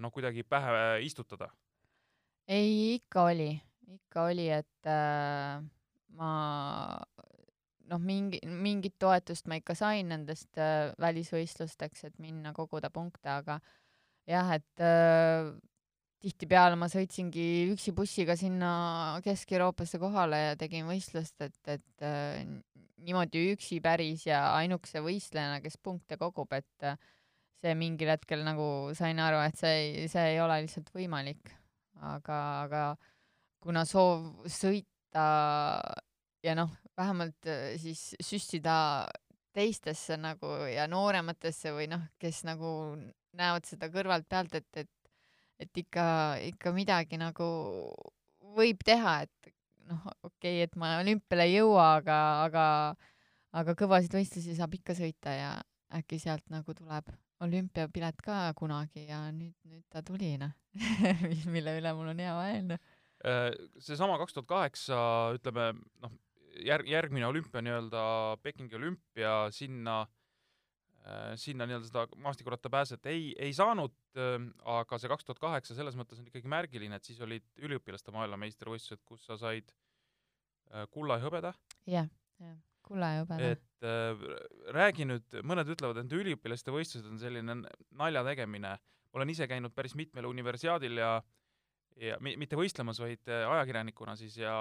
noh, 0.00 0.12
kuidagi 0.12 0.44
pähe 0.44 1.00
istutada? 1.06 1.48
ei, 2.50 2.96
ikka 2.98 3.28
oli 3.30 3.50
ikka 3.94 4.26
oli, 4.30 4.46
et 4.52 4.88
äh, 4.88 5.60
ma 6.18 6.32
noh, 7.90 8.02
mingi, 8.02 8.40
mingit 8.46 8.96
toetust 9.02 9.48
ma 9.50 9.58
ikka 9.60 9.76
sain 9.78 10.10
nendest 10.12 10.58
äh, 10.60 10.90
välisvõistlusteks, 11.00 12.06
et 12.08 12.18
minna 12.22 12.54
koguda 12.56 12.90
punkte, 12.94 13.30
aga 13.32 13.58
jah, 14.30 14.54
et 14.56 14.84
äh, 14.84 15.50
tihtipeale 16.20 16.76
ma 16.76 16.88
sõitsingi 16.92 17.44
üksi 17.72 17.94
bussiga 17.96 18.36
sinna 18.36 18.72
Kesk-Euroopasse 19.24 20.00
kohale 20.02 20.40
ja 20.50 20.58
tegin 20.60 20.88
võistlust, 20.88 21.38
et, 21.46 21.56
et 21.64 22.04
äh, 22.04 22.42
niimoodi 23.00 23.46
üksi 23.54 23.80
päris 23.84 24.26
ja 24.28 24.42
ainukese 24.58 25.00
võistlejana, 25.04 25.62
kes 25.64 25.78
punkte 25.80 26.18
kogub, 26.20 26.52
et 26.56 26.86
äh, 26.86 26.98
see 27.60 27.72
mingil 27.76 28.12
hetkel 28.12 28.44
nagu 28.44 28.66
sain 28.96 29.20
aru, 29.20 29.40
et 29.44 29.56
see 29.60 29.72
ei, 29.78 30.04
see 30.12 30.34
ei 30.34 30.42
ole 30.44 30.60
lihtsalt 30.64 30.92
võimalik. 30.96 31.56
aga, 32.00 32.36
aga 32.64 32.82
kuna 33.60 33.84
soov 33.84 34.46
sõita 34.48 35.24
ja 36.44 36.54
noh, 36.56 36.70
vähemalt 36.96 37.48
äh, 37.48 37.74
siis 37.80 38.14
süstida 38.20 39.08
teistesse 39.56 40.16
nagu 40.20 40.52
ja 40.70 40.86
noorematesse 40.88 41.72
või 41.74 41.88
noh, 41.90 42.06
kes 42.20 42.44
nagu 42.48 42.70
näevad 43.36 43.66
seda 43.66 43.90
kõrvalt 43.92 44.28
pealt, 44.30 44.54
et, 44.54 44.84
et 44.84 44.90
et 45.60 45.82
ikka, 45.82 46.04
ikka 46.50 46.72
midagi 46.76 47.20
nagu 47.20 47.48
võib 48.56 48.82
teha, 48.86 49.20
et 49.26 49.52
noh, 49.90 50.06
okei 50.26 50.60
okay,, 50.60 50.66
et 50.66 50.76
ma 50.80 50.96
olümpiale 51.00 51.46
ei 51.48 51.58
jõua, 51.58 51.96
aga, 52.00 52.20
aga 52.46 52.66
aga 53.60 53.74
kõvasid 53.78 54.14
võistlusi 54.14 54.54
saab 54.58 54.76
ikka 54.78 54.94
sõita 54.94 55.34
ja 55.34 55.50
äkki 55.98 56.20
sealt 56.22 56.46
nagu 56.54 56.74
tuleb 56.74 57.10
olümpiapilet 57.42 58.20
ka 58.22 58.42
kunagi 58.58 59.08
ja 59.08 59.24
nüüd, 59.34 59.56
nüüd 59.66 59.84
ta 59.90 60.04
tuli, 60.06 60.36
noh 60.38 60.54
mille 61.54 61.78
üle 61.80 61.92
mul 61.96 62.12
on 62.12 62.20
hea 62.22 62.34
meel, 62.38 62.76
Äh, 63.20 63.52
seesama 63.84 64.16
kaks 64.16 64.32
tuhat 64.32 64.48
kaheksa, 64.48 64.98
ütleme 65.36 65.74
noh, 66.00 66.12
järg, 66.64 66.88
järgmine 66.88 67.26
olümpia 67.28 67.60
nii-öelda 67.60 68.04
Pekingi 68.40 68.78
olümpia, 68.78 69.34
sinna 69.52 69.98
äh, 70.06 70.19
sinna 71.40 71.66
nii-öelda 71.66 71.88
seda 71.88 72.02
maastikurattapääset 72.20 73.06
ei, 73.08 73.30
ei 73.40 73.54
saanud 73.56 73.94
äh,, 74.20 74.34
aga 74.68 74.98
see 75.00 75.08
kaks 75.08 75.24
tuhat 75.24 75.40
kaheksa 75.42 75.76
selles 75.76 75.96
mõttes 75.98 76.20
on 76.20 76.26
ikkagi 76.28 76.50
märgiline, 76.50 76.98
et 76.98 77.08
siis 77.08 77.20
olid 77.24 77.46
üliõpilaste 77.62 78.12
maailmameistrivõistlused, 78.14 79.00
kus 79.08 79.24
sa 79.24 79.38
said 79.40 79.72
äh, 79.72 80.84
kulla 80.92 81.16
ja 81.18 81.24
hõbeda. 81.24 81.54
jah, 81.88 82.10
jah, 82.42 82.60
kulla 82.86 83.14
ja 83.14 83.24
hõbeda. 83.24 83.50
et 83.56 83.88
äh, 83.88 84.24
räägi 84.76 85.08
nüüd, 85.08 85.40
mõned 85.40 85.72
ütlevad, 85.72 86.02
et 86.02 86.16
üliõpilaste 86.20 86.74
võistlused 86.74 87.08
on 87.08 87.20
selline 87.22 87.62
nalja 87.90 88.24
tegemine. 88.28 88.76
olen 89.12 89.30
ise 89.32 89.48
käinud 89.48 89.74
päris 89.74 89.96
mitmel 89.98 90.28
universiaadil 90.28 91.00
ja 91.00 91.20
ja 92.00 92.16
mi-, 92.24 92.36
mitte 92.40 92.58
võistlemas, 92.58 93.00
vaid 93.02 93.28
äh, 93.30 93.44
ajakirjanikuna 93.48 94.16
siis 94.18 94.36
ja, 94.40 94.54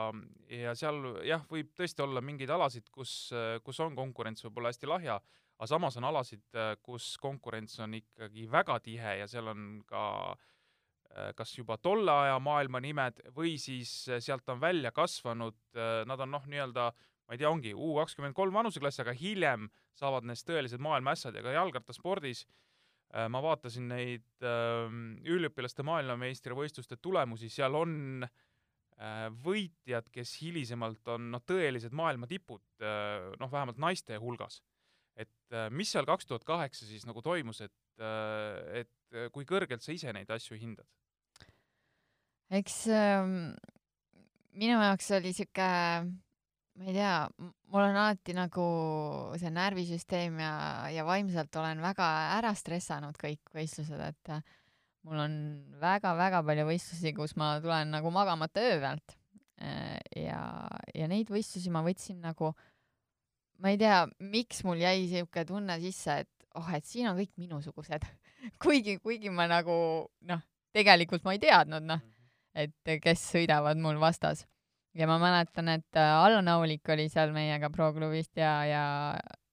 ja 0.52 0.73
seal 0.78 1.21
jah, 1.28 1.43
võib 1.52 1.71
tõesti 1.78 2.04
olla 2.04 2.23
mingeid 2.25 2.52
alasid, 2.54 2.89
kus, 2.93 3.32
äh, 3.36 3.58
kus 3.63 3.80
on 3.84 3.95
konkurents 3.97 4.43
võib-olla 4.45 4.73
hästi 4.73 4.89
lahja, 4.89 5.19
aga 5.59 5.67
samas 5.67 5.97
on 5.99 6.07
alasid, 6.09 6.45
äh, 6.55 6.73
kus 6.81 7.11
konkurents 7.21 7.79
on 7.83 7.97
ikkagi 7.99 8.47
väga 8.51 8.79
tihe 8.85 9.19
ja 9.21 9.27
seal 9.27 9.51
on 9.51 9.83
ka 9.87 10.35
kas 11.35 11.49
juba 11.57 11.73
tolle 11.81 12.13
aja 12.13 12.35
maailma 12.37 12.77
nimed 12.79 13.17
või 13.33 13.55
siis 13.57 13.89
sealt 14.21 14.51
on 14.53 14.59
välja 14.61 14.91
kasvanud, 14.93 15.55
nad 16.05 16.21
on 16.21 16.29
noh, 16.29 16.43
nii-öelda 16.45 16.83
ma 16.93 17.33
ei 17.33 17.41
tea, 17.41 17.49
ongi 17.49 17.71
U 17.73 17.95
kakskümmend 17.97 18.37
kolm 18.37 18.53
vanuseklass, 18.53 19.01
aga 19.01 19.15
hiljem 19.17 19.65
saavad 19.97 20.27
neist 20.29 20.45
tõelised 20.45 20.77
maailmaässad 20.85 21.33
ja 21.33 21.41
ka 21.41 21.55
jalgrattaspordis 21.55 22.43
äh, 22.45 22.53
Äh, 23.09 23.25
ma 23.25 23.41
vaatasin 23.41 23.87
neid 23.89 24.45
äh, 24.45 24.85
üliõpilaste 25.33 25.81
maailmameistrivõistluste 25.87 26.99
tulemusi, 27.01 27.49
seal 27.49 27.73
on 27.73 28.21
äh, 28.21 29.23
võitjad, 29.45 30.11
kes 30.13 30.35
hilisemalt 30.43 31.09
on 31.15 31.31
noh, 31.33 31.41
tõelised 31.41 31.95
maailma 31.97 32.29
tipud 32.29 32.61
äh,, 32.85 33.31
noh, 33.41 33.49
vähemalt 33.49 33.81
naiste 33.81 34.19
hulgas. 34.21 34.59
Äh, 35.55 35.67
mis 35.73 35.91
seal 35.93 36.07
kaks 36.09 36.29
tuhat 36.29 36.45
kaheksa 36.47 36.88
siis 36.89 37.05
nagu 37.09 37.23
toimus, 37.25 37.62
et 37.65 37.75
äh,, 38.01 38.83
et 38.83 39.15
äh, 39.15 39.29
kui 39.33 39.47
kõrgelt 39.49 39.85
sa 39.85 39.95
ise 39.95 40.13
neid 40.15 40.31
asju 40.31 40.57
hindad? 40.59 40.88
eks 42.49 42.81
ähm, 42.93 43.53
minu 44.57 44.79
jaoks 44.81 45.12
oli 45.19 45.35
sihuke 45.38 45.69
ma 46.79 46.88
ei 46.88 46.95
tea, 46.95 47.15
mul 47.67 47.83
on 47.83 47.97
alati 47.99 48.33
nagu 48.38 48.65
see 49.39 49.51
närvisüsteem 49.51 50.39
ja, 50.39 50.53
ja 50.93 51.03
vaimselt 51.07 51.55
olen 51.59 51.81
väga 51.83 52.07
ära 52.38 52.53
stressanud 52.55 53.19
kõik 53.19 53.51
võistlused, 53.55 53.99
et 53.99 54.31
äh, 54.31 54.43
mul 55.07 55.19
on 55.25 55.35
väga-väga 55.81 56.41
palju 56.47 56.67
võistlusi, 56.69 57.13
kus 57.17 57.35
ma 57.39 57.57
tulen 57.63 57.91
nagu 57.91 58.12
magamata 58.15 58.63
öö 58.63 58.79
pealt. 58.79 59.17
Äh, 59.59 59.97
ja, 60.15 60.41
ja 60.95 61.09
neid 61.12 61.31
võistlusi 61.33 61.71
ma 61.73 61.83
võtsin 61.83 62.21
nagu, 62.23 62.53
ma 63.59 63.73
ei 63.73 63.79
tea, 63.81 64.03
miks 64.19 64.63
mul 64.67 64.81
jäi 64.81 65.07
siuke 65.11 65.45
tunne 65.47 65.79
sisse, 65.83 66.21
et 66.23 66.47
oh, 66.59 66.69
et 66.75 66.85
siin 66.87 67.09
on 67.11 67.19
kõik 67.19 67.33
minusugused 67.39 68.05
kuigi, 68.63 68.99
kuigi 69.03 69.33
ma 69.33 69.47
nagu 69.51 69.75
noh, 70.29 70.45
tegelikult 70.75 71.25
ma 71.27 71.35
ei 71.35 71.43
teadnud 71.43 71.85
noh, 71.89 72.01
et 72.57 72.95
kes 73.03 73.27
sõidavad 73.33 73.79
mul 73.81 73.99
vastas 74.01 74.45
ja 74.97 75.07
ma 75.09 75.19
mäletan, 75.21 75.69
et 75.75 75.97
äh, 75.97 76.15
Allan 76.23 76.49
Aulik 76.55 76.89
oli 76.89 77.07
seal 77.11 77.33
meiega 77.35 77.69
Pro-klubist 77.73 78.39
ja, 78.39 78.53
ja, 78.67 78.83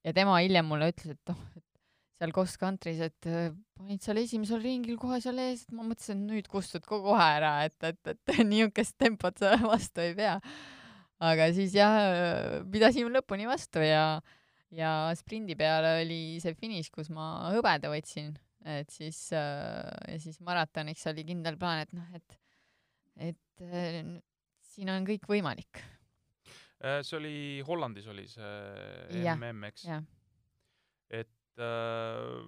ja 0.04 0.16
tema 0.16 0.38
hiljem 0.40 0.68
mulle 0.70 0.90
ütles, 0.92 1.16
et 1.16 1.32
oh, 1.32 1.42
et 1.56 1.64
seal 2.16 2.32
Cost 2.32 2.58
Country's, 2.60 3.02
et 3.04 3.28
äh, 3.28 3.50
panid 3.76 4.04
seal 4.04 4.22
esimesel 4.22 4.62
ringil 4.64 4.96
kohe 5.00 5.20
seal 5.22 5.38
ees, 5.42 5.66
et 5.66 5.76
ma 5.76 5.84
mõtlesin, 5.84 6.22
et 6.24 6.32
nüüd 6.32 6.50
kustud 6.52 6.86
kohe 6.88 7.20
ära, 7.20 7.58
et, 7.68 7.76
et, 7.84 8.00
et 8.14 8.34
niisugust 8.50 8.96
tempot 9.00 9.36
sa 9.42 9.56
vastu 9.66 10.04
ei 10.04 10.16
pea. 10.16 10.38
Aga 11.24 11.48
siis 11.57 11.76
jah, 11.76 12.62
pidasime 12.72 13.12
lõpuni 13.14 13.48
vastu 13.48 13.83
ja, 13.85 14.20
ja 14.74 14.90
sprindi 15.16 15.57
peale 15.59 16.00
oli 16.02 16.20
see 16.42 16.57
finiš, 16.59 16.90
kus 16.94 17.11
ma 17.14 17.50
hõbeda 17.55 17.90
võtsin, 17.92 18.35
et 18.66 18.92
siis 18.92 19.29
äh, 19.37 19.90
ja 20.12 20.18
siis 20.22 20.40
maratoniks 20.44 21.07
oli 21.12 21.26
kindel 21.29 21.59
plaan, 21.61 21.85
et 21.87 21.96
noh, 21.96 22.09
et, 22.16 22.38
et 23.33 23.66
siin 24.74 24.92
on 24.92 25.07
kõik 25.09 25.29
võimalik. 25.31 25.83
Äh, 26.85 27.00
see 27.07 27.16
oli 27.16 27.37
Hollandis 27.66 28.09
oli 28.12 28.26
see 28.29 29.24
MM, 29.33 29.64
eks? 29.70 29.87
et 31.16 31.62
äh, 31.62 32.42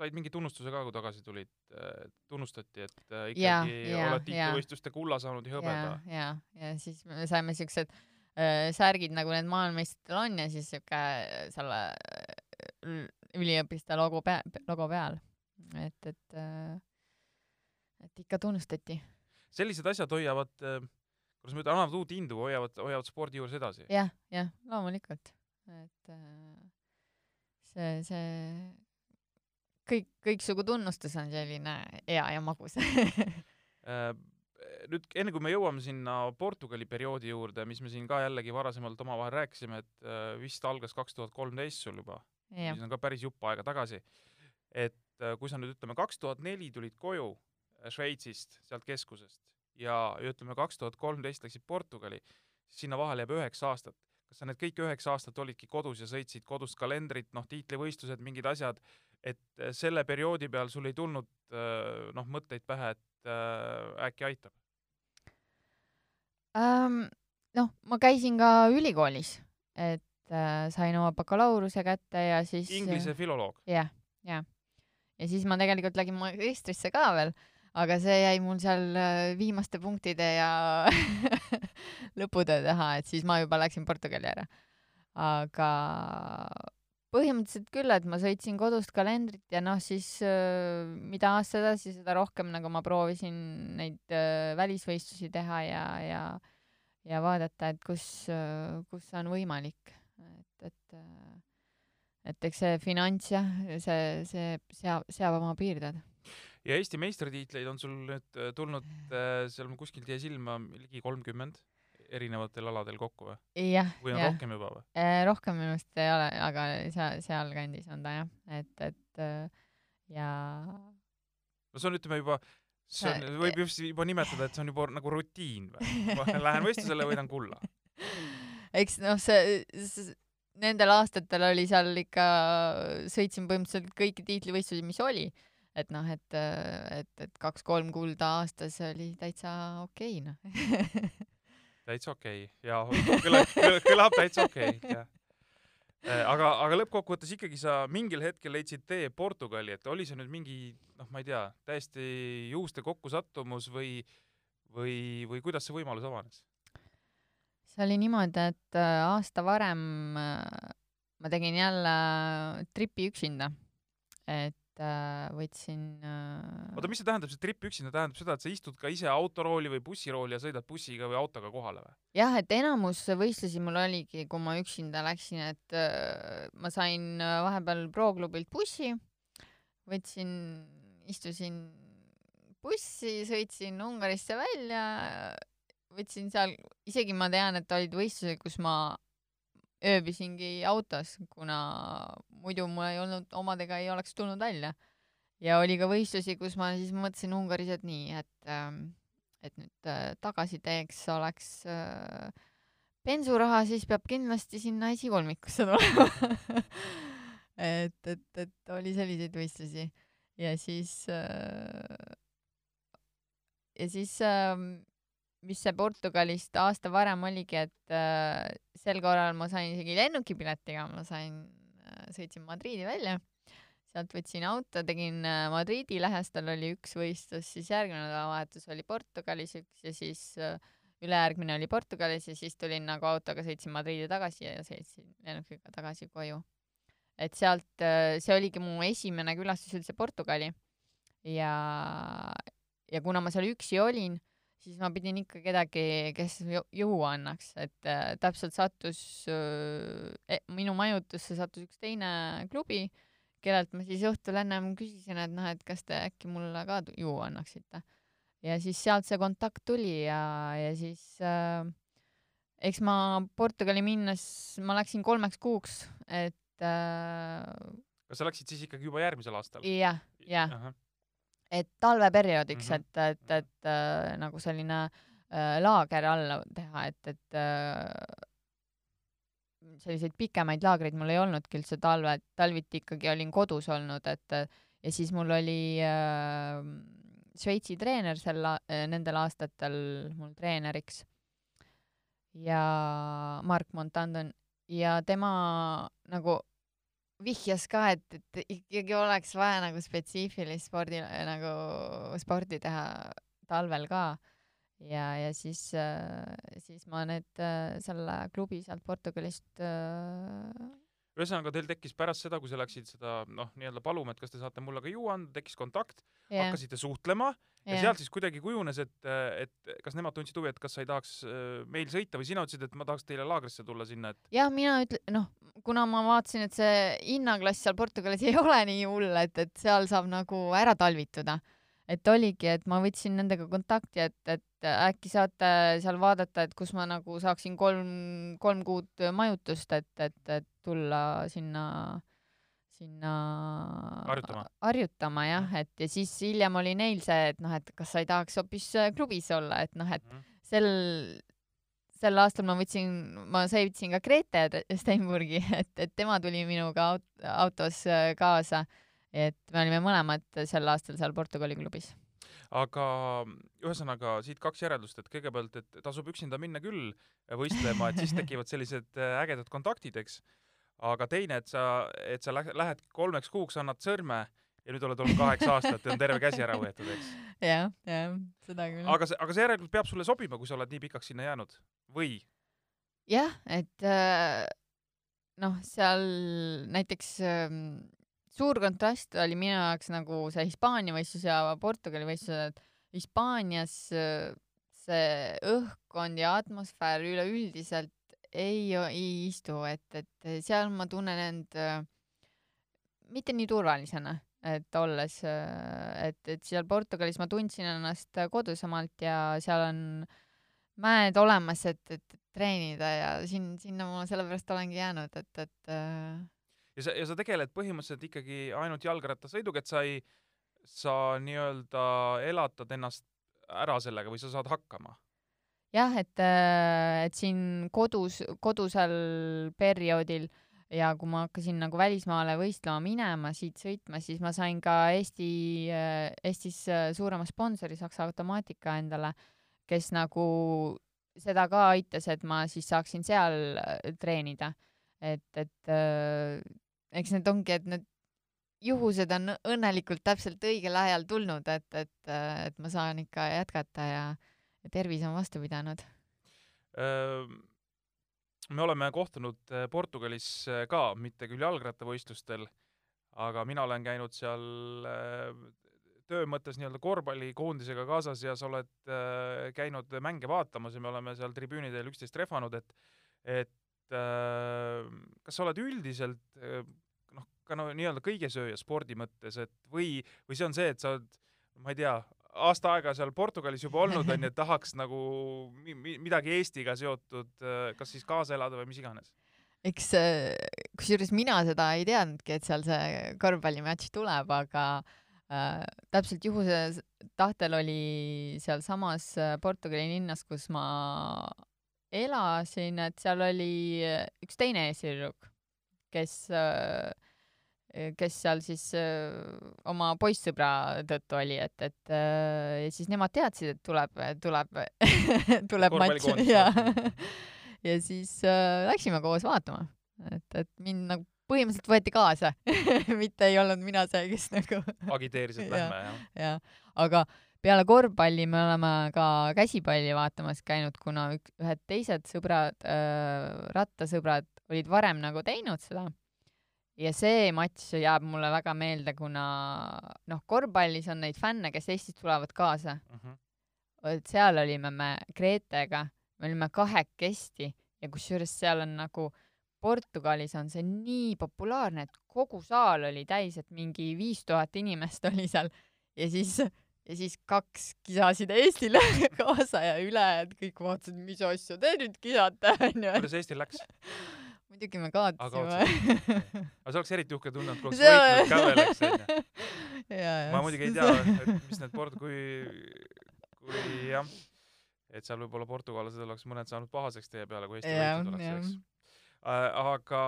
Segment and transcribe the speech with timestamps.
[0.00, 3.58] said mingi tunnustuse ka, kui tagasi tulid äh,, tunnustati, et äh, ikkagi ja,
[3.92, 5.96] ja, oled tiitlivõistluste kulla saanud ja hõbeda.
[6.08, 6.28] ja, ja,
[6.64, 11.48] ja siis me saime siuksed äh, särgid, nagu need maailmameistritel on ja siis siuke äh,
[11.54, 11.82] selle
[13.38, 15.20] üliõpilaste logo pea, logo peal.
[15.84, 16.78] et, et äh,,
[18.04, 18.98] et ikka tunnustati
[19.54, 23.90] sellised asjad hoiavad, kuidas ma ütlen, annavad uut indu, hoiavad, hoiavad spordi juures edasi ja,.
[24.02, 25.32] jah, jah, loomulikult,
[25.80, 26.70] et äh,
[27.72, 28.28] see, see
[29.90, 31.76] kõik, kõiksugu tunnustus on selline
[32.06, 34.12] hea ja magus äh,
[34.90, 39.00] nüüd enne kui me jõuame sinna Portugali perioodi juurde, mis me siin ka jällegi varasemalt
[39.04, 42.20] omavahel rääkisime, et äh, vist algas kaks tuhat kolmteist sul juba,
[42.54, 44.02] mis on ka päris jupp aega tagasi.
[44.70, 47.32] et äh, kui sa nüüd ütleme, kaks tuhat neli tulid koju
[47.90, 49.40] Šveitsist, sealt keskusest
[49.80, 52.20] ja, ütleme, kaks tuhat kolmteist läksid Portugali,
[52.68, 53.96] siis sinna vahele jääb üheksa aastat.
[54.30, 58.46] kas sa need kõik üheksa aastat olidki kodus ja sõitsid kodust kalendrit, noh, tiitlivõistlused, mingid
[58.46, 58.78] asjad,
[59.22, 64.28] et äh, selle perioodi peal sul ei tulnud äh, noh, mõtteid pähe, et äh, äkki
[64.30, 64.54] aitab
[66.56, 67.02] um,?
[67.58, 69.36] noh, ma käisin ka ülikoolis,
[69.74, 73.58] et äh, sain oma bakalaureuse kätte ja siis Inglise filoloog?
[73.68, 73.92] jah,
[74.26, 74.46] jah.
[75.18, 77.34] ja siis ma tegelikult lägin magistrisse ka veel
[77.80, 78.96] aga see jäi mul seal
[79.38, 80.50] viimaste punktide ja
[82.20, 84.46] lõputöö taha, et siis ma juba läksin Portugali ära.
[85.14, 85.70] aga
[87.10, 90.08] põhimõtteliselt küll, et ma sõitsin kodust kalendrit ja noh, siis
[91.10, 93.34] mida aasta edasi, seda rohkem nagu ma proovisin
[93.80, 94.14] neid
[94.60, 96.22] välisvõistlusi teha ja, ja
[97.08, 98.04] ja vaadata, et kus,
[98.92, 101.00] kus on võimalik, et, et
[102.28, 103.48] et eks see finants jah,
[103.82, 105.98] see, see seab, seab oma piirded.
[106.68, 111.56] Ja Eesti meistritiitleid on sul nüüd äh, tulnud äh, seal kuskilt jäi silma ligi kolmkümmend
[112.16, 113.36] erinevatel aladel kokku või?
[114.04, 114.30] või on ja.
[114.30, 114.84] rohkem juba või?
[114.98, 119.22] Äh, rohkem minu arust ei ole, aga seal, sealkandis on ta jah, et, et
[120.14, 120.30] ja.
[121.70, 122.38] no see on, ütleme juba,
[122.90, 125.92] see on, võib just juba nimetada, et see on juba nagu rutiin või?
[126.18, 127.60] ma lähen võistlusele, võidan kulla.
[128.76, 130.10] eks noh, see, see
[130.60, 132.24] nendel aastatel oli seal ikka,
[133.12, 135.30] sõitsin põhimõtteliselt kõiki tiitlivõistlusi, mis oli
[135.78, 139.52] et noh, et, et, et kaks-kolm kulda aastas oli täitsa
[139.84, 141.20] okei okay,, noh
[141.90, 142.70] täitsa okei okay.
[142.70, 142.82] ja
[143.24, 145.08] kõlab, kõlab täitsa okei okay,, jah.
[146.00, 150.30] Äh, aga, aga lõppkokkuvõttes ikkagi sa mingil hetkel leidsid tee Portugali, et oli see nüüd
[150.32, 150.56] mingi,
[150.96, 152.04] noh, ma ei tea, täiesti
[152.48, 153.98] juhuste kokkusattumus või,
[154.72, 154.94] või,
[155.28, 156.40] või kuidas see võimalus avanes?
[157.70, 159.82] see oli niimoodi, et äh, aasta varem
[160.18, 160.72] äh,
[161.20, 161.92] ma tegin jälle
[162.74, 163.50] tripi üksinda,
[164.24, 164.56] et
[165.36, 168.88] võtsin äh, oota, mis see tähendab, see trip üksinda tähendab seda, et sa istud ka
[168.92, 171.92] ise autorooli või bussirooli ja sõidad bussiga või autoga kohale või?
[172.16, 177.36] jah, et enamus võistlusi mul oligi, kui ma üksinda läksin, et äh, ma sain äh,
[177.44, 178.94] vahepeal Pro-klubilt bussi,
[179.90, 180.32] võtsin,
[181.12, 181.60] istusin
[182.64, 184.82] bussi, sõitsin Ungarisse välja,
[185.96, 186.56] võtsin seal,
[186.88, 188.94] isegi ma tean, et olid võistlused, kus ma
[189.80, 191.58] ööbisingi autos, kuna
[192.42, 194.74] muidu mul ei olnud, omadega ei oleks tulnud välja.
[195.40, 198.90] ja oli ka võistlusi, kus ma siis mõtlesin Ungaris, et nii, et ähm,
[199.42, 202.28] et nüüd äh, tagasi teeks oleks äh,
[203.08, 206.06] bensuraha, siis peab kindlasti sinna esikolmikusse tulema
[207.56, 209.86] et, et, et oli selliseid võistlusi
[210.40, 212.18] ja siis äh,
[213.80, 214.56] ja siis äh,
[215.46, 218.44] mis see Portugalist aasta varem oligi, et äh,
[218.76, 221.40] sel korral ma sain isegi lennukipiletiga, ma sain
[221.86, 223.16] äh,, sõitsin Madriidi välja,
[223.90, 229.56] sealt võtsin auto, tegin äh, Madriidi lähestal oli üks võistlus, siis järgmine nädalavahetus oli Portugalis
[229.62, 230.56] üks ja siis äh,
[231.00, 236.10] ülejärgmine oli Portugalis ja siis tulin nagu autoga, sõitsin Madriidi tagasi ja sõitsin lennukiga tagasi
[236.12, 236.42] koju.
[237.20, 237.82] et sealt,
[238.24, 240.46] see oligi mu esimene külastus üldse Portugali
[241.24, 241.52] ja,
[242.92, 244.16] ja kuna ma seal üksi olin,
[244.60, 245.84] siis ma pidin ikka kedagi,
[246.16, 246.40] kes
[246.76, 252.10] juua annaks, et äh, täpselt sattus äh,, minu majutusse sattus üks teine
[252.52, 252.84] klubi,
[253.44, 257.30] kellelt ma siis õhtul ennem küsisin, et noh, et kas te äkki mulle ka juua
[257.30, 257.82] annaksite.
[258.44, 260.20] ja siis sealt see kontakt tuli ja,
[260.56, 261.64] ja siis äh,
[262.60, 262.96] eks ma
[263.36, 264.22] Portugali minnes,
[264.64, 267.48] ma läksin kolmeks kuuks, et äh,
[268.10, 269.64] kas sa läksid siis ikkagi juba järgmisel aastal?
[269.64, 270.76] jah, jah, ahah,
[271.50, 272.80] et talveperioodiks mm, -hmm.
[272.80, 277.84] et, et, et äh, nagu selline äh, laager alla teha, et, et äh,
[279.78, 284.46] selliseid pikemaid laagreid mul ei olnudki üldse talve, talviti ikkagi olin kodus olnud, et äh,
[284.82, 286.62] ja siis mul oli äh,
[287.40, 289.74] Šveitsi treener sel, nendel aastatel
[290.18, 291.04] mul treeneriks
[292.34, 294.32] ja Mark Montandon
[294.68, 295.30] ja tema
[296.10, 296.40] nagu
[297.24, 301.52] vihjas ka, et, et ikkagi oleks vaja nagu spetsiifilist spordi nagu
[302.22, 302.84] sporti teha
[303.50, 304.04] talvel ka.
[304.80, 305.60] Ja, ja siis,
[306.64, 307.28] siis ma need,
[307.84, 310.70] selle klubi sealt Portugalist äh,
[311.20, 314.40] ühesõnaga teil tekkis pärast seda, kui sa läksid seda noh, nii-öelda paluma, et kas te
[314.40, 317.30] saate mulle ka juua anda, tekkis kontakt, jah, hakkasite suhtlema
[317.66, 317.84] ja jah.
[317.84, 318.92] sealt siis kuidagi kujunes, et,
[319.44, 322.44] et kas nemad tundsid huvi, et kas sa ei tahaks äh, meil sõita või sina
[322.46, 325.28] ütlesid, et ma tahaks teile laagrisse tulla sinna, et jah, mina ütle-, noh,
[325.66, 329.88] kuna ma vaatasin, et see hinnaklass seal Portugalis ei ole nii hull, et, et seal
[329.90, 331.40] saab nagu ära talvituda.
[331.90, 335.48] Et oligi, et ma võtsin nendega kontakti, et, et äkki saate
[335.82, 341.00] seal vaadata, et kus ma nagu saaksin kolm, kolm kuud majutust, et, et, et tulla
[341.32, 341.64] sinna,
[342.78, 343.14] sinna
[344.06, 344.44] Harjutama.
[344.64, 348.08] harjutama jah, et ja siis hiljem oli neil see, et noh, et kas sa ei
[348.08, 350.22] tahaks hoopis klubis olla, et noh, et Mhm.
[350.50, 350.68] sel,
[352.00, 352.88] sel aastal ma võtsin,
[353.30, 358.64] ma sõitsin ka Grete Steinburgi, et, et tema tuli minuga aut-, autos äh, kaasa.
[359.12, 361.90] Et me olime mõlemad sel aastal seal Portugali klubis.
[362.50, 362.84] aga
[363.62, 366.92] ühesõnaga siit kaks järeldust, et kõigepealt, et tasub üksinda minna küll
[367.38, 370.20] võistlema, et siis tekivad sellised äh, ägedad kontaktid, eks.
[370.82, 374.24] aga teine, et sa, et sa lähe- lähed kolmeks kuuks, annad sõrme
[374.64, 377.12] ja nüüd oled olnud kaheksa aastat ja on terve käsi ära võetud, eks.
[377.44, 378.88] jah, jah, seda küll.
[378.94, 381.54] aga see, aga see järelikult peab sulle sobima, kui sa oled nii pikaks sinna jäänud
[381.96, 382.18] või?
[383.10, 384.44] jah, et äh,
[385.40, 386.04] noh, seal
[386.74, 387.62] näiteks ähm,
[388.40, 394.30] suur kontrast oli minu jaoks nagu see Hispaania võistlus ja Portugali võistlused, et Hispaanias äh,
[394.80, 397.92] see õhkkond ja atmosfäär üleüldiselt
[398.30, 401.82] ei, ei istu, et, et seal ma tunnen end äh,
[403.10, 404.14] mitte nii turvalisena,
[404.46, 409.80] et olles, et, et seal Portugalis ma tundsin ennast kodusemalt ja seal on
[410.80, 416.22] mäed olemas, et, et treenida ja siin, sinna ma sellepärast olengi jäänud, et, et äh,
[416.80, 420.00] ja sa, ja sa tegeled põhimõtteliselt ikkagi ainult jalgrattasõiduga, et sa ei,
[420.66, 421.84] sa nii-öelda
[422.28, 423.06] elatad ennast
[423.50, 424.96] ära sellega või sa saad hakkama?
[425.74, 428.94] jah, et, et siin kodus, kodusel
[429.58, 430.26] perioodil
[430.70, 435.30] ja kui ma hakkasin nagu välismaale võistlema minema, siit sõitma, siis ma sain ka Eesti,
[436.26, 439.12] Eestis äh, suurema sponsori Saksa Automaatika endale,
[439.70, 440.24] kes nagu
[441.20, 444.54] seda ka aitas, et ma siis saaksin seal äh, treenida.
[445.00, 446.42] et, et äh,
[446.92, 447.86] eks need ongi, et need
[448.64, 454.02] juhused on õnnelikult täpselt õigel ajal tulnud, et, et, et ma saan ikka jätkata ja
[454.72, 455.80] tervis on vastu pidanud.
[458.50, 462.46] me oleme kohtunud äh, Portugalis äh, ka, mitte küll jalgrattavõistlustel,
[463.24, 465.32] aga mina olen käinud seal äh,
[466.10, 468.70] töö mõttes nii-öelda korvpallikoondisega kaasas ja sa oled
[469.54, 472.74] käinud mänge vaatamas ja me oleme seal tribüünidel üksteist rehvanud, et
[473.22, 473.52] et
[473.90, 476.62] kas sa oled üldiselt äh,
[477.16, 480.94] noh, ka no nii-öelda kõigesööja spordi mõttes, et või, või see on see, et sa
[480.94, 481.06] oled,
[481.60, 481.96] ma ei tea,
[482.46, 485.00] aasta aega seal Portugalis juba olnud on ju, et tahaks nagu
[485.64, 487.32] mi mi midagi Eestiga seotud,
[487.76, 489.10] kas siis kaasa elada või mis iganes?
[489.66, 489.90] eks
[490.80, 494.62] kusjuures mina seda ei teadnudki, et seal see korvpallimatš tuleb, aga
[495.28, 496.80] äh, täpselt juhuse
[497.20, 497.82] tahtel oli
[498.40, 499.12] sealsamas
[499.42, 500.64] Portugali linnas, kus ma
[501.92, 503.52] elasin, et seal oli
[504.24, 505.30] üks teine Eesti tüdruk,
[505.90, 506.90] kes äh,
[507.70, 509.12] kes seal siis äh,
[509.70, 514.62] oma poissõbra tõttu oli, et, et äh, ja siis nemad teadsid, et tuleb, tuleb
[515.52, 516.48] tuleb matš ja
[517.68, 519.68] ja siis äh, läksime koos vaatama,
[520.10, 522.32] et, et mind nagu põhimõtteliselt võeti kaasa
[523.02, 526.00] mitte ei olnud mina see, kes nagu agiteeris, et lähme, jah?
[526.18, 527.04] jah, aga
[527.42, 534.68] peale korvpalli me oleme ka käsipalli vaatamas käinud, kuna ühed teised sõbrad äh,, rattasõbrad olid
[534.68, 535.86] varem nagu teinud seda
[536.80, 539.24] ja see matš jääb mulle väga meelde, kuna
[540.10, 543.00] noh, korvpallis on neid fänne, kes Eestist tulevad kaasa uh.
[543.00, 543.16] -huh.
[543.94, 545.86] et seal olime me Gretega,
[546.18, 547.50] me olime kahekesti
[547.82, 549.10] ja kusjuures seal on nagu
[549.60, 555.04] Portugalis on see nii populaarne, et kogu saal oli täis, et mingi viis tuhat inimest
[555.04, 555.50] oli seal
[555.96, 556.38] ja siis
[556.90, 558.80] ja siis kaks kisasid Eestile
[559.20, 562.94] kaasa ja ülejäänud kõik vaatasid, mis asja te nüüd kisate, onju.
[562.96, 563.62] kuidas Eestil läks?
[564.50, 565.60] muidugi me kaotasime.
[565.60, 569.20] aga see oleks eriti uhke tunne, kui oleks võitnud ka veel, eks onju.
[570.34, 572.18] ma muidugi ei tea, et mis need port-, kui,
[573.38, 573.62] kui
[573.92, 574.10] jah,
[574.90, 578.58] et seal võib-olla portugallased oleks mõned saanud pahaseks teie peale, kui Eesti võitnud oleks, eks.
[579.20, 580.02] Äh, aga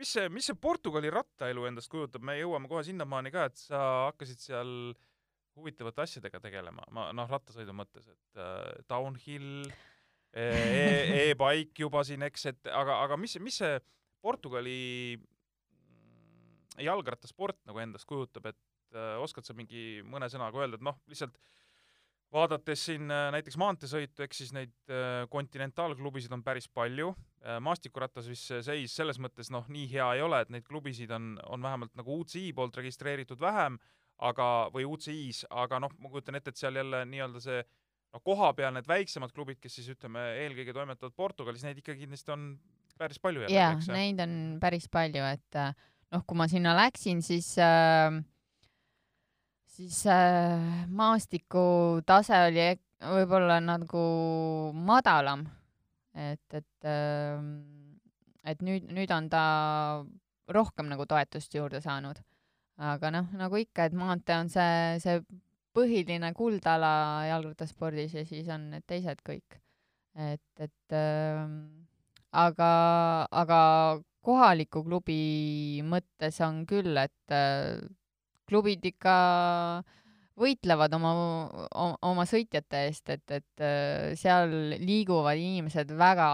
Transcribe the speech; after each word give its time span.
mis 0.00 0.12
see, 0.16 0.28
mis 0.32 0.48
see 0.50 0.58
Portugali 0.58 1.12
rattaelu 1.12 1.68
endast 1.68 1.90
kujutab, 1.92 2.24
me 2.26 2.34
jõuame 2.38 2.68
kohe 2.68 2.82
sinnamaani 2.86 3.32
ka, 3.32 3.46
et 3.48 3.60
sa 3.60 3.80
hakkasid 4.10 4.42
seal 4.42 4.72
huvitavate 5.60 6.04
asjadega 6.04 6.40
tegelema, 6.42 6.86
ma 6.94 7.10
noh, 7.16 7.28
rattasõidu 7.30 7.74
mõttes, 7.76 8.08
et 8.10 8.40
äh, 8.40 8.82
downhill 8.90 9.68
e, 10.32 10.46
e-bike 11.28 11.84
juba 11.84 12.02
siin, 12.06 12.24
eks, 12.26 12.48
et 12.52 12.72
aga, 12.72 13.02
aga 13.04 13.20
mis, 13.20 13.36
mis 13.44 13.60
see 13.62 13.78
Portugali 14.24 14.80
mm, 15.20 16.82
jalgrattasport 16.84 17.60
nagu 17.68 17.80
endast 17.84 18.08
kujutab, 18.08 18.50
et 18.52 18.98
äh, 18.98 19.16
oskad 19.22 19.46
sa 19.46 19.56
mingi 19.56 20.00
mõne 20.06 20.28
sõnaga 20.32 20.64
öelda, 20.64 20.80
et 20.80 20.86
noh, 20.86 20.98
lihtsalt 21.10 21.38
vaadates 22.34 22.84
siin 22.86 23.10
äh, 23.10 23.28
näiteks 23.34 23.58
maanteesõitu, 23.60 24.24
eks 24.24 24.42
siis 24.42 24.52
neid 24.54 24.72
äh, 24.92 25.24
kontinentaalklubisid 25.32 26.32
on 26.34 26.44
päris 26.46 26.68
palju. 26.68 27.12
Äh,, 27.42 27.58
maastikurattas 27.64 28.28
vist 28.30 28.50
see 28.50 28.60
seis 28.66 28.94
selles 28.96 29.18
mõttes 29.22 29.50
noh, 29.52 29.66
nii 29.68 29.88
hea 29.90 30.06
ei 30.16 30.24
ole, 30.24 30.42
et 30.44 30.52
neid 30.54 30.66
klubisid 30.68 31.10
on, 31.16 31.34
on 31.50 31.62
vähemalt 31.62 31.96
nagu 31.98 32.20
UCI 32.22 32.50
poolt 32.56 32.78
registreeritud 32.80 33.40
vähem, 33.42 33.78
aga, 34.20 34.46
või 34.74 34.86
UCI-s, 34.88 35.46
aga 35.50 35.80
noh, 35.82 35.92
ma 36.00 36.10
kujutan 36.12 36.38
ette, 36.38 36.52
et 36.52 36.60
seal 36.60 36.76
jälle 36.80 37.04
nii-öelda 37.08 37.42
see 37.44 37.60
noh, 37.60 38.22
kohapeal 38.24 38.74
need 38.74 38.88
väiksemad 38.90 39.32
klubid, 39.34 39.60
kes 39.62 39.78
siis 39.78 39.92
ütleme, 39.94 40.22
eelkõige 40.44 40.74
toimetavad 40.76 41.16
Portugalis, 41.16 41.64
neid 41.66 41.80
ikka 41.80 41.96
kindlasti 41.98 42.34
on 42.34 42.50
päris 43.00 43.22
palju. 43.22 43.46
jaa, 43.52 43.72
neid 43.94 44.20
on 44.24 44.36
päris 44.62 44.90
palju, 44.92 45.24
et 45.30 45.60
äh, 45.60 45.72
noh, 46.14 46.26
kui 46.26 46.38
ma 46.38 46.48
sinna 46.50 46.74
läksin, 46.78 47.22
siis 47.24 47.52
äh, 47.62 48.20
siis 49.80 50.02
äh, 50.10 50.86
maastiku 50.88 52.02
tase 52.06 52.44
oli 52.48 52.70
võib-olla 53.00 53.60
nagu 53.64 54.06
madalam, 54.76 55.46
et, 56.12 56.44
et 56.52 56.88
äh, 56.88 57.38
et 58.50 58.62
nüüd, 58.64 58.88
nüüd 58.92 59.12
on 59.14 59.28
ta 59.32 59.44
rohkem 60.50 60.88
nagu 60.90 61.06
toetust 61.08 61.54
juurde 61.54 61.80
saanud. 61.84 62.20
Aga 62.80 63.10
noh, 63.12 63.30
nagu 63.36 63.60
ikka, 63.60 63.88
et 63.88 63.96
maantee 63.96 64.36
on 64.40 64.48
see, 64.52 64.98
see 65.02 65.20
põhiline 65.76 66.32
kuldala 66.36 66.92
jalgrattaspordis 67.28 68.16
ja 68.16 68.24
siis 68.26 68.48
on 68.52 68.70
need 68.74 68.86
teised 68.88 69.20
kõik. 69.26 69.60
et, 70.16 70.42
et 70.58 70.96
äh, 70.96 71.44
aga, 72.32 72.70
aga 73.30 73.60
kohaliku 74.26 74.82
klubi 74.84 75.82
mõttes 75.86 76.40
on 76.44 76.64
küll, 76.68 76.96
et 76.98 77.34
äh, 77.34 77.78
klubid 78.48 78.84
ikka 78.84 79.16
võitlevad 80.40 80.94
oma, 80.96 81.12
oma 82.08 82.24
sõitjate 82.28 82.86
eest, 82.88 83.12
et, 83.12 83.36
et 83.36 83.64
äh, 83.64 84.10
seal 84.18 84.54
liiguvad 84.80 85.38
inimesed 85.40 85.92
väga 85.98 86.30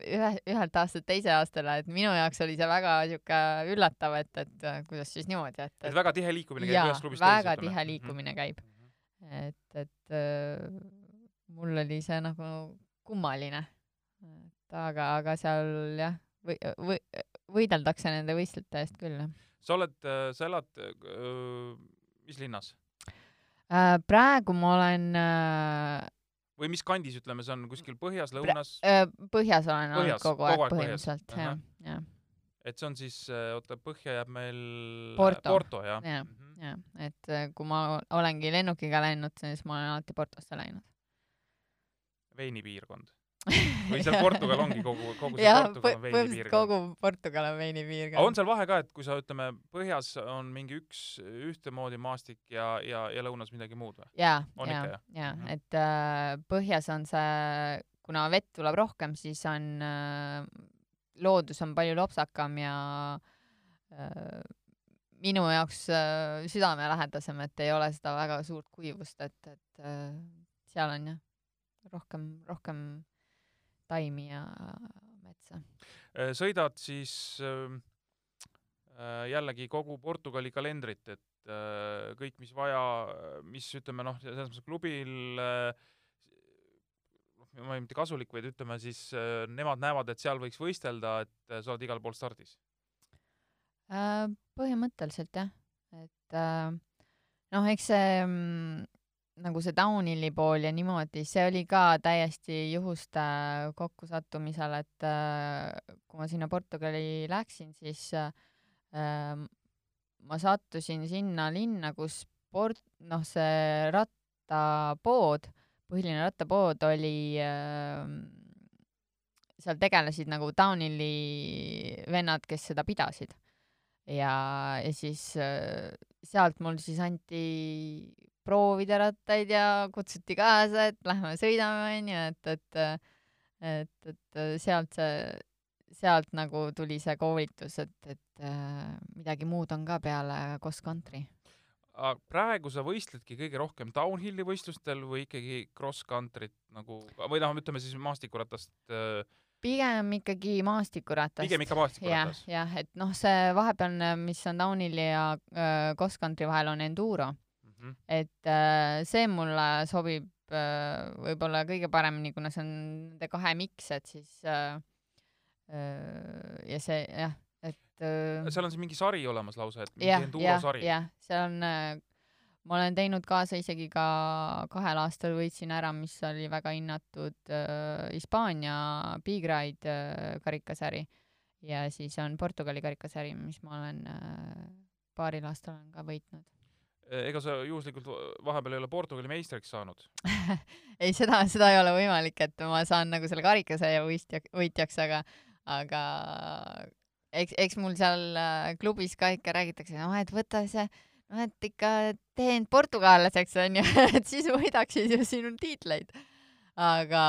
ühe, 0.00 0.32
ühelt 0.48 0.80
aastalt 0.80 1.06
teise 1.08 1.32
aastale, 1.36 1.80
et 1.82 1.90
minu 1.92 2.12
jaoks 2.16 2.40
oli 2.46 2.56
see 2.56 2.70
väga 2.70 2.96
sihuke 3.10 3.40
üllatav, 3.74 4.16
et, 4.22 4.44
et 4.46 4.68
kuidas 4.88 5.12
siis 5.12 5.28
niimoodi, 5.28 5.60
et, 5.60 5.76
et. 5.76 5.90
et 5.92 5.96
väga 6.00 6.16
tihe 6.16 6.34
liikumine 6.34 6.70
käib 6.70 6.90
ühest 6.90 7.04
klubist 7.04 7.20
teise. 7.20 7.36
väga 7.36 7.56
tihe 7.60 7.86
liikumine 7.92 8.36
käib 8.36 8.56
mm. 8.56 8.66
-hmm 8.66 8.80
et, 9.28 9.76
et 9.76 10.14
äh, 10.14 10.80
mul 11.54 11.76
oli 11.84 12.00
see 12.04 12.18
nagu 12.24 12.48
kummaline. 13.06 13.62
et 14.20 14.76
aga, 14.76 15.14
aga 15.18 15.36
seal 15.40 15.98
jah, 15.98 16.18
või, 16.46 16.56
või, 16.78 16.98
võideldakse 17.50 18.12
nende 18.12 18.36
võistlejate 18.38 18.84
eest 18.84 18.98
küll, 19.00 19.22
sa 19.64 19.76
oled, 19.76 19.96
äh, 20.06 20.28
sa 20.36 20.46
elad 20.48 20.68
äh, 20.80 21.74
mis 22.28 22.40
linnas 22.42 22.72
äh,? 22.72 22.79
Praegu 24.10 24.56
ma 24.56 24.74
olen 24.76 25.04
äh, 25.18 26.08
või 26.60 26.72
mis 26.74 26.82
kandis, 26.84 27.16
ütleme, 27.20 27.44
see 27.46 27.54
on 27.54 27.68
kuskil 27.70 27.96
põhjas, 28.00 28.34
lõunas? 28.36 28.76
Äh, 28.84 29.06
põhjas 29.32 29.68
olen 29.70 29.96
olnud 29.96 30.22
kogu 30.22 30.48
aeg 30.48 30.66
põhimõtteliselt, 30.66 31.36
jah, 31.38 31.56
jah. 31.86 32.04
et 32.66 32.78
see 32.80 32.90
on 32.90 32.98
siis, 32.98 33.22
oota, 33.30 33.78
põhja 33.80 34.20
jääb 34.20 34.32
meil 34.36 34.60
Porto, 35.16 35.48
Porto, 35.48 35.84
jah 35.86 36.04
ja. 36.04 36.22
Mm? 36.24 36.28
-hmm 36.28 36.40
jah, 36.60 36.80
et 37.00 37.32
äh, 37.32 37.48
kui 37.56 37.68
ma 37.68 38.00
olengi 38.16 38.52
lennukiga 38.52 39.00
läinud, 39.04 39.32
siis 39.40 39.64
ma 39.64 39.78
olen 39.78 39.94
alati 39.94 40.16
Portosse 40.16 40.58
läinud. 40.58 40.84
veinipiirkond 42.36 43.10
või 43.48 44.02
seal 44.04 44.18
Portugal 44.20 44.60
ongi 44.66 44.82
kogu, 44.84 45.14
kogu 45.16 45.38
see 45.38 45.46
ja, 45.46 45.54
Portugal 45.64 45.94
on 45.96 46.02
veinipiirkond? 46.04 46.52
kogu 46.52 46.78
Portugal 47.00 47.46
on 47.48 47.56
veinipiirkond. 47.60 48.18
aga 48.18 48.28
on 48.28 48.36
seal 48.36 48.48
vahe 48.50 48.66
ka, 48.68 48.80
et 48.84 48.90
kui 48.96 49.06
sa 49.06 49.16
ütleme, 49.20 49.46
põhjas 49.72 50.10
on 50.20 50.50
mingi 50.52 50.76
üks 50.82 51.00
ühtemoodi 51.24 52.00
maastik 52.00 52.40
ja, 52.52 52.74
ja, 52.84 53.06
ja 53.14 53.24
lõunas 53.24 53.52
midagi 53.54 53.78
muud 53.80 53.96
või? 53.96 54.10
jaa, 54.20 54.42
jaa, 54.68 55.00
jaa, 55.16 55.32
mhm. 55.32 55.48
et 55.56 55.80
äh, 55.80 56.34
põhjas 56.52 56.90
on 56.92 57.08
see, 57.08 57.80
kuna 58.04 58.26
vett 58.32 58.50
tuleb 58.56 58.76
rohkem, 58.82 59.16
siis 59.16 59.40
on 59.48 59.72
äh, 59.88 60.44
loodus 61.24 61.64
on 61.64 61.74
palju 61.76 61.96
lopsakam 61.96 62.60
ja 62.60 62.76
äh, 63.96 64.40
minu 65.24 65.48
jaoks 65.48 65.86
äh, 65.92 66.44
südamelähedasem, 66.52 67.40
et 67.44 67.64
ei 67.64 67.72
ole 67.72 67.88
seda 67.96 68.14
väga 68.20 68.42
suurt 68.44 68.68
kuivust, 68.72 69.20
et, 69.24 69.36
et 69.48 69.84
äh, 69.84 70.12
seal 70.72 70.92
on 70.92 71.14
jah, 71.14 71.22
rohkem, 71.92 72.34
rohkem 72.48 72.84
taimi 73.90 74.28
ja 74.30 74.44
metsa. 75.24 75.60
Äh, 76.14 76.32
sõidad 76.36 76.78
siis 76.80 77.12
ähm, 77.44 77.80
äh, 78.96 79.26
jällegi 79.32 79.68
kogu 79.70 79.98
Portugali 80.02 80.52
kalendrit, 80.54 81.02
et 81.08 81.50
äh, 81.50 82.10
kõik, 82.20 82.36
mis 82.42 82.52
vaja, 82.56 82.82
mis 83.46 83.68
ütleme 83.78 84.06
noh, 84.06 84.18
selles 84.22 84.48
mõttes 84.48 84.66
klubil 84.66 85.42
äh, 85.42 85.88
ma 87.60 87.76
ei 87.76 87.82
mitte 87.82 87.96
kasulik, 87.98 88.30
vaid 88.30 88.46
ütleme 88.52 88.76
siis 88.78 89.08
nemad 89.50 89.80
näevad, 89.82 90.12
et 90.12 90.20
seal 90.22 90.38
võiks 90.38 90.60
võistelda, 90.60 91.16
et 91.24 91.54
sa 91.64 91.72
oled 91.72 91.82
igal 91.82 91.98
pool 92.02 92.14
stardis? 92.14 92.52
Põhimõtteliselt 93.90 95.34
jah, 95.34 95.50
et 95.98 96.36
noh, 96.38 97.66
eks 97.72 97.88
see 97.90 98.20
mm, 98.22 98.84
nagu 99.44 99.60
see 99.64 99.74
downhill'i 99.76 100.30
pool 100.36 100.66
ja 100.66 100.72
niimoodi, 100.74 101.24
see 101.28 101.46
oli 101.48 101.62
ka 101.68 101.98
täiesti 102.02 102.70
juhuste 102.72 103.22
kokkusattumisel, 103.78 104.76
et 104.80 105.06
äh, 105.06 105.96
kui 106.08 106.20
ma 106.20 106.28
sinna 106.30 106.48
Portugali 106.50 107.28
läksin, 107.30 107.72
siis 107.78 108.10
äh, 108.18 108.30
ma 110.26 110.40
sattusin 110.40 111.06
sinna 111.08 111.48
linna, 111.54 111.94
kus 111.96 112.24
sport, 112.24 112.82
noh, 113.08 113.24
see 113.26 113.88
rattapood, 113.94 115.48
põhiline 115.90 116.24
rattapood 116.26 116.82
oli 116.90 117.38
äh,, 117.42 118.04
seal 119.60 119.78
tegelesid 119.80 120.30
nagu 120.32 120.50
downhill'i 120.56 122.06
vennad, 122.10 122.46
kes 122.48 122.70
seda 122.72 122.84
pidasid. 122.86 123.34
ja, 124.10 124.32
ja 124.82 124.92
siis 124.96 125.36
äh, 125.38 125.92
sealt 126.26 126.58
mul 126.60 126.80
siis 126.82 126.98
anti 127.00 127.44
proovida 128.50 128.98
rattaid 129.06 129.54
ja 129.54 129.64
kutsuti 129.94 130.34
kaasa, 130.38 130.90
et 130.90 130.98
lähme 131.06 131.36
sõidame, 131.38 131.94
onju, 132.02 132.26
et, 132.34 132.52
et 132.56 133.08
et, 133.60 134.08
et 134.08 134.40
sealt 134.60 134.96
see, 134.96 135.34
sealt 136.00 136.30
nagu 136.36 136.68
tuli 136.76 136.98
see 137.02 137.16
koolitus, 137.20 137.76
et, 137.82 137.92
et 138.08 138.46
äh, 138.46 138.94
midagi 139.16 139.48
muud 139.48 139.72
on 139.76 139.84
ka 139.88 140.00
peale 140.02 140.38
cross 140.62 140.80
country. 140.84 141.26
praegu 142.32 142.70
sa 142.72 142.84
võistledki 142.86 143.36
kõige 143.36 143.60
rohkem 143.60 143.90
downhill'i 143.92 144.46
võistlustel 144.46 145.02
või 145.04 145.26
ikkagi 145.26 145.66
cross 145.76 146.06
country't 146.08 146.56
nagu, 146.72 147.02
või 147.28 147.42
noh, 147.42 147.52
ütleme 147.60 147.82
siis 147.82 147.98
maastikuratast 148.00 148.72
äh, 148.88 149.20
pigem 149.60 150.14
ikkagi 150.20 150.62
maastikuratast. 150.64 151.44
pigem 151.44 151.66
ikka 151.66 151.76
maastikuratast 151.76 152.48
ja,? 152.48 152.62
jah, 152.62 152.78
et 152.80 152.88
noh, 152.96 153.12
see 153.16 153.52
vahepealne, 153.56 154.14
mis 154.22 154.40
on 154.48 154.64
downhill'i 154.64 155.06
ja 155.10 155.26
äh, 155.36 155.92
cross 156.00 156.16
country 156.22 156.48
vahel, 156.48 156.72
on 156.72 156.86
enduro. 156.86 157.28
-hmm. 157.80 157.96
et 158.08 158.46
äh, 158.46 159.02
see 159.08 159.26
mulle 159.30 159.86
sobib 159.90 160.28
äh, 160.52 161.10
võib-olla 161.16 161.64
kõige 161.68 161.90
paremini, 161.92 162.32
kuna 162.36 162.50
see 162.50 162.62
on 162.64 162.72
nende 163.10 163.28
kahe 163.28 163.54
miks, 163.58 163.90
et 163.96 164.06
siis 164.06 164.44
äh, 164.44 164.80
äh, 165.72 166.60
ja 166.68 166.80
see 166.82 167.02
jah, 167.06 167.34
et 167.62 168.04
äh, 168.04 168.50
seal 168.50 168.64
on 168.64 168.70
siis 168.70 168.80
mingi 168.80 168.98
sari 168.98 169.26
olemas 169.26 169.56
lausa, 169.56 169.82
et 169.86 169.94
mingi 169.96 170.12
enduro 170.28 170.60
sari? 170.60 170.84
jah, 170.84 171.08
seal 171.24 171.46
on 171.48 171.62
äh, 171.62 172.00
ma 172.68 172.76
olen 172.76 172.94
teinud 172.94 173.24
kaasa 173.26 173.56
isegi 173.56 173.88
ka 173.88 174.66
kahel 174.70 175.00
aastal 175.00 175.32
võitsin 175.38 175.72
ära, 175.72 175.94
mis 175.96 176.18
oli 176.28 176.44
väga 176.52 176.74
hinnatud 176.76 177.54
Hispaania 178.12 179.16
Big 179.24 179.46
Ride 179.48 179.94
karikasari 180.44 181.00
ja 181.64 181.86
siis 181.90 182.18
on 182.20 182.36
Portugali 182.36 182.82
karikasari, 182.84 183.32
mis 183.34 183.62
ma 183.64 183.80
olen 183.80 184.04
paaril 185.16 185.46
aastal 185.48 185.76
olen 185.76 185.90
ka 185.94 186.04
võitnud. 186.06 186.44
E, 187.10 187.24
ega 187.26 187.42
sa 187.42 187.56
juhuslikult 187.66 188.06
vahepeal 188.46 188.76
ei 188.76 188.80
ole 188.82 188.88
Portugali 188.90 189.30
meistriks 189.30 189.72
saanud 189.74 189.98
ei, 191.02 191.10
seda, 191.16 191.42
seda 191.50 191.72
ei 191.72 191.80
ole 191.80 191.96
võimalik, 191.96 192.38
et 192.46 192.66
ma 192.70 192.84
saan 192.86 193.10
nagu 193.10 193.26
selle 193.30 193.42
karikasarja 193.42 194.04
võistja, 194.06 194.42
võitjaks, 194.54 194.98
aga, 195.02 195.22
aga 195.78 196.02
eks, 197.34 197.54
eks 197.58 197.78
mul 197.82 197.96
seal 197.98 198.22
äh, 198.38 198.72
klubis 198.80 199.16
ka 199.18 199.32
ikka 199.34 199.54
räägitakse, 199.56 199.98
noh, 199.98 200.14
et 200.18 200.30
võta 200.34 200.62
see 200.70 200.86
noh, 200.86 201.44
et 201.46 201.70
ikka 201.70 201.92
tee 202.38 202.56
end 202.56 202.70
portugallaseks 202.70 203.58
onju 203.64 203.84
et 204.18 204.30
siis 204.30 204.46
võidaksid 204.50 205.16
ju 205.16 205.26
sinu 205.26 205.54
tiitleid. 205.60 206.14
Aga 206.80 207.22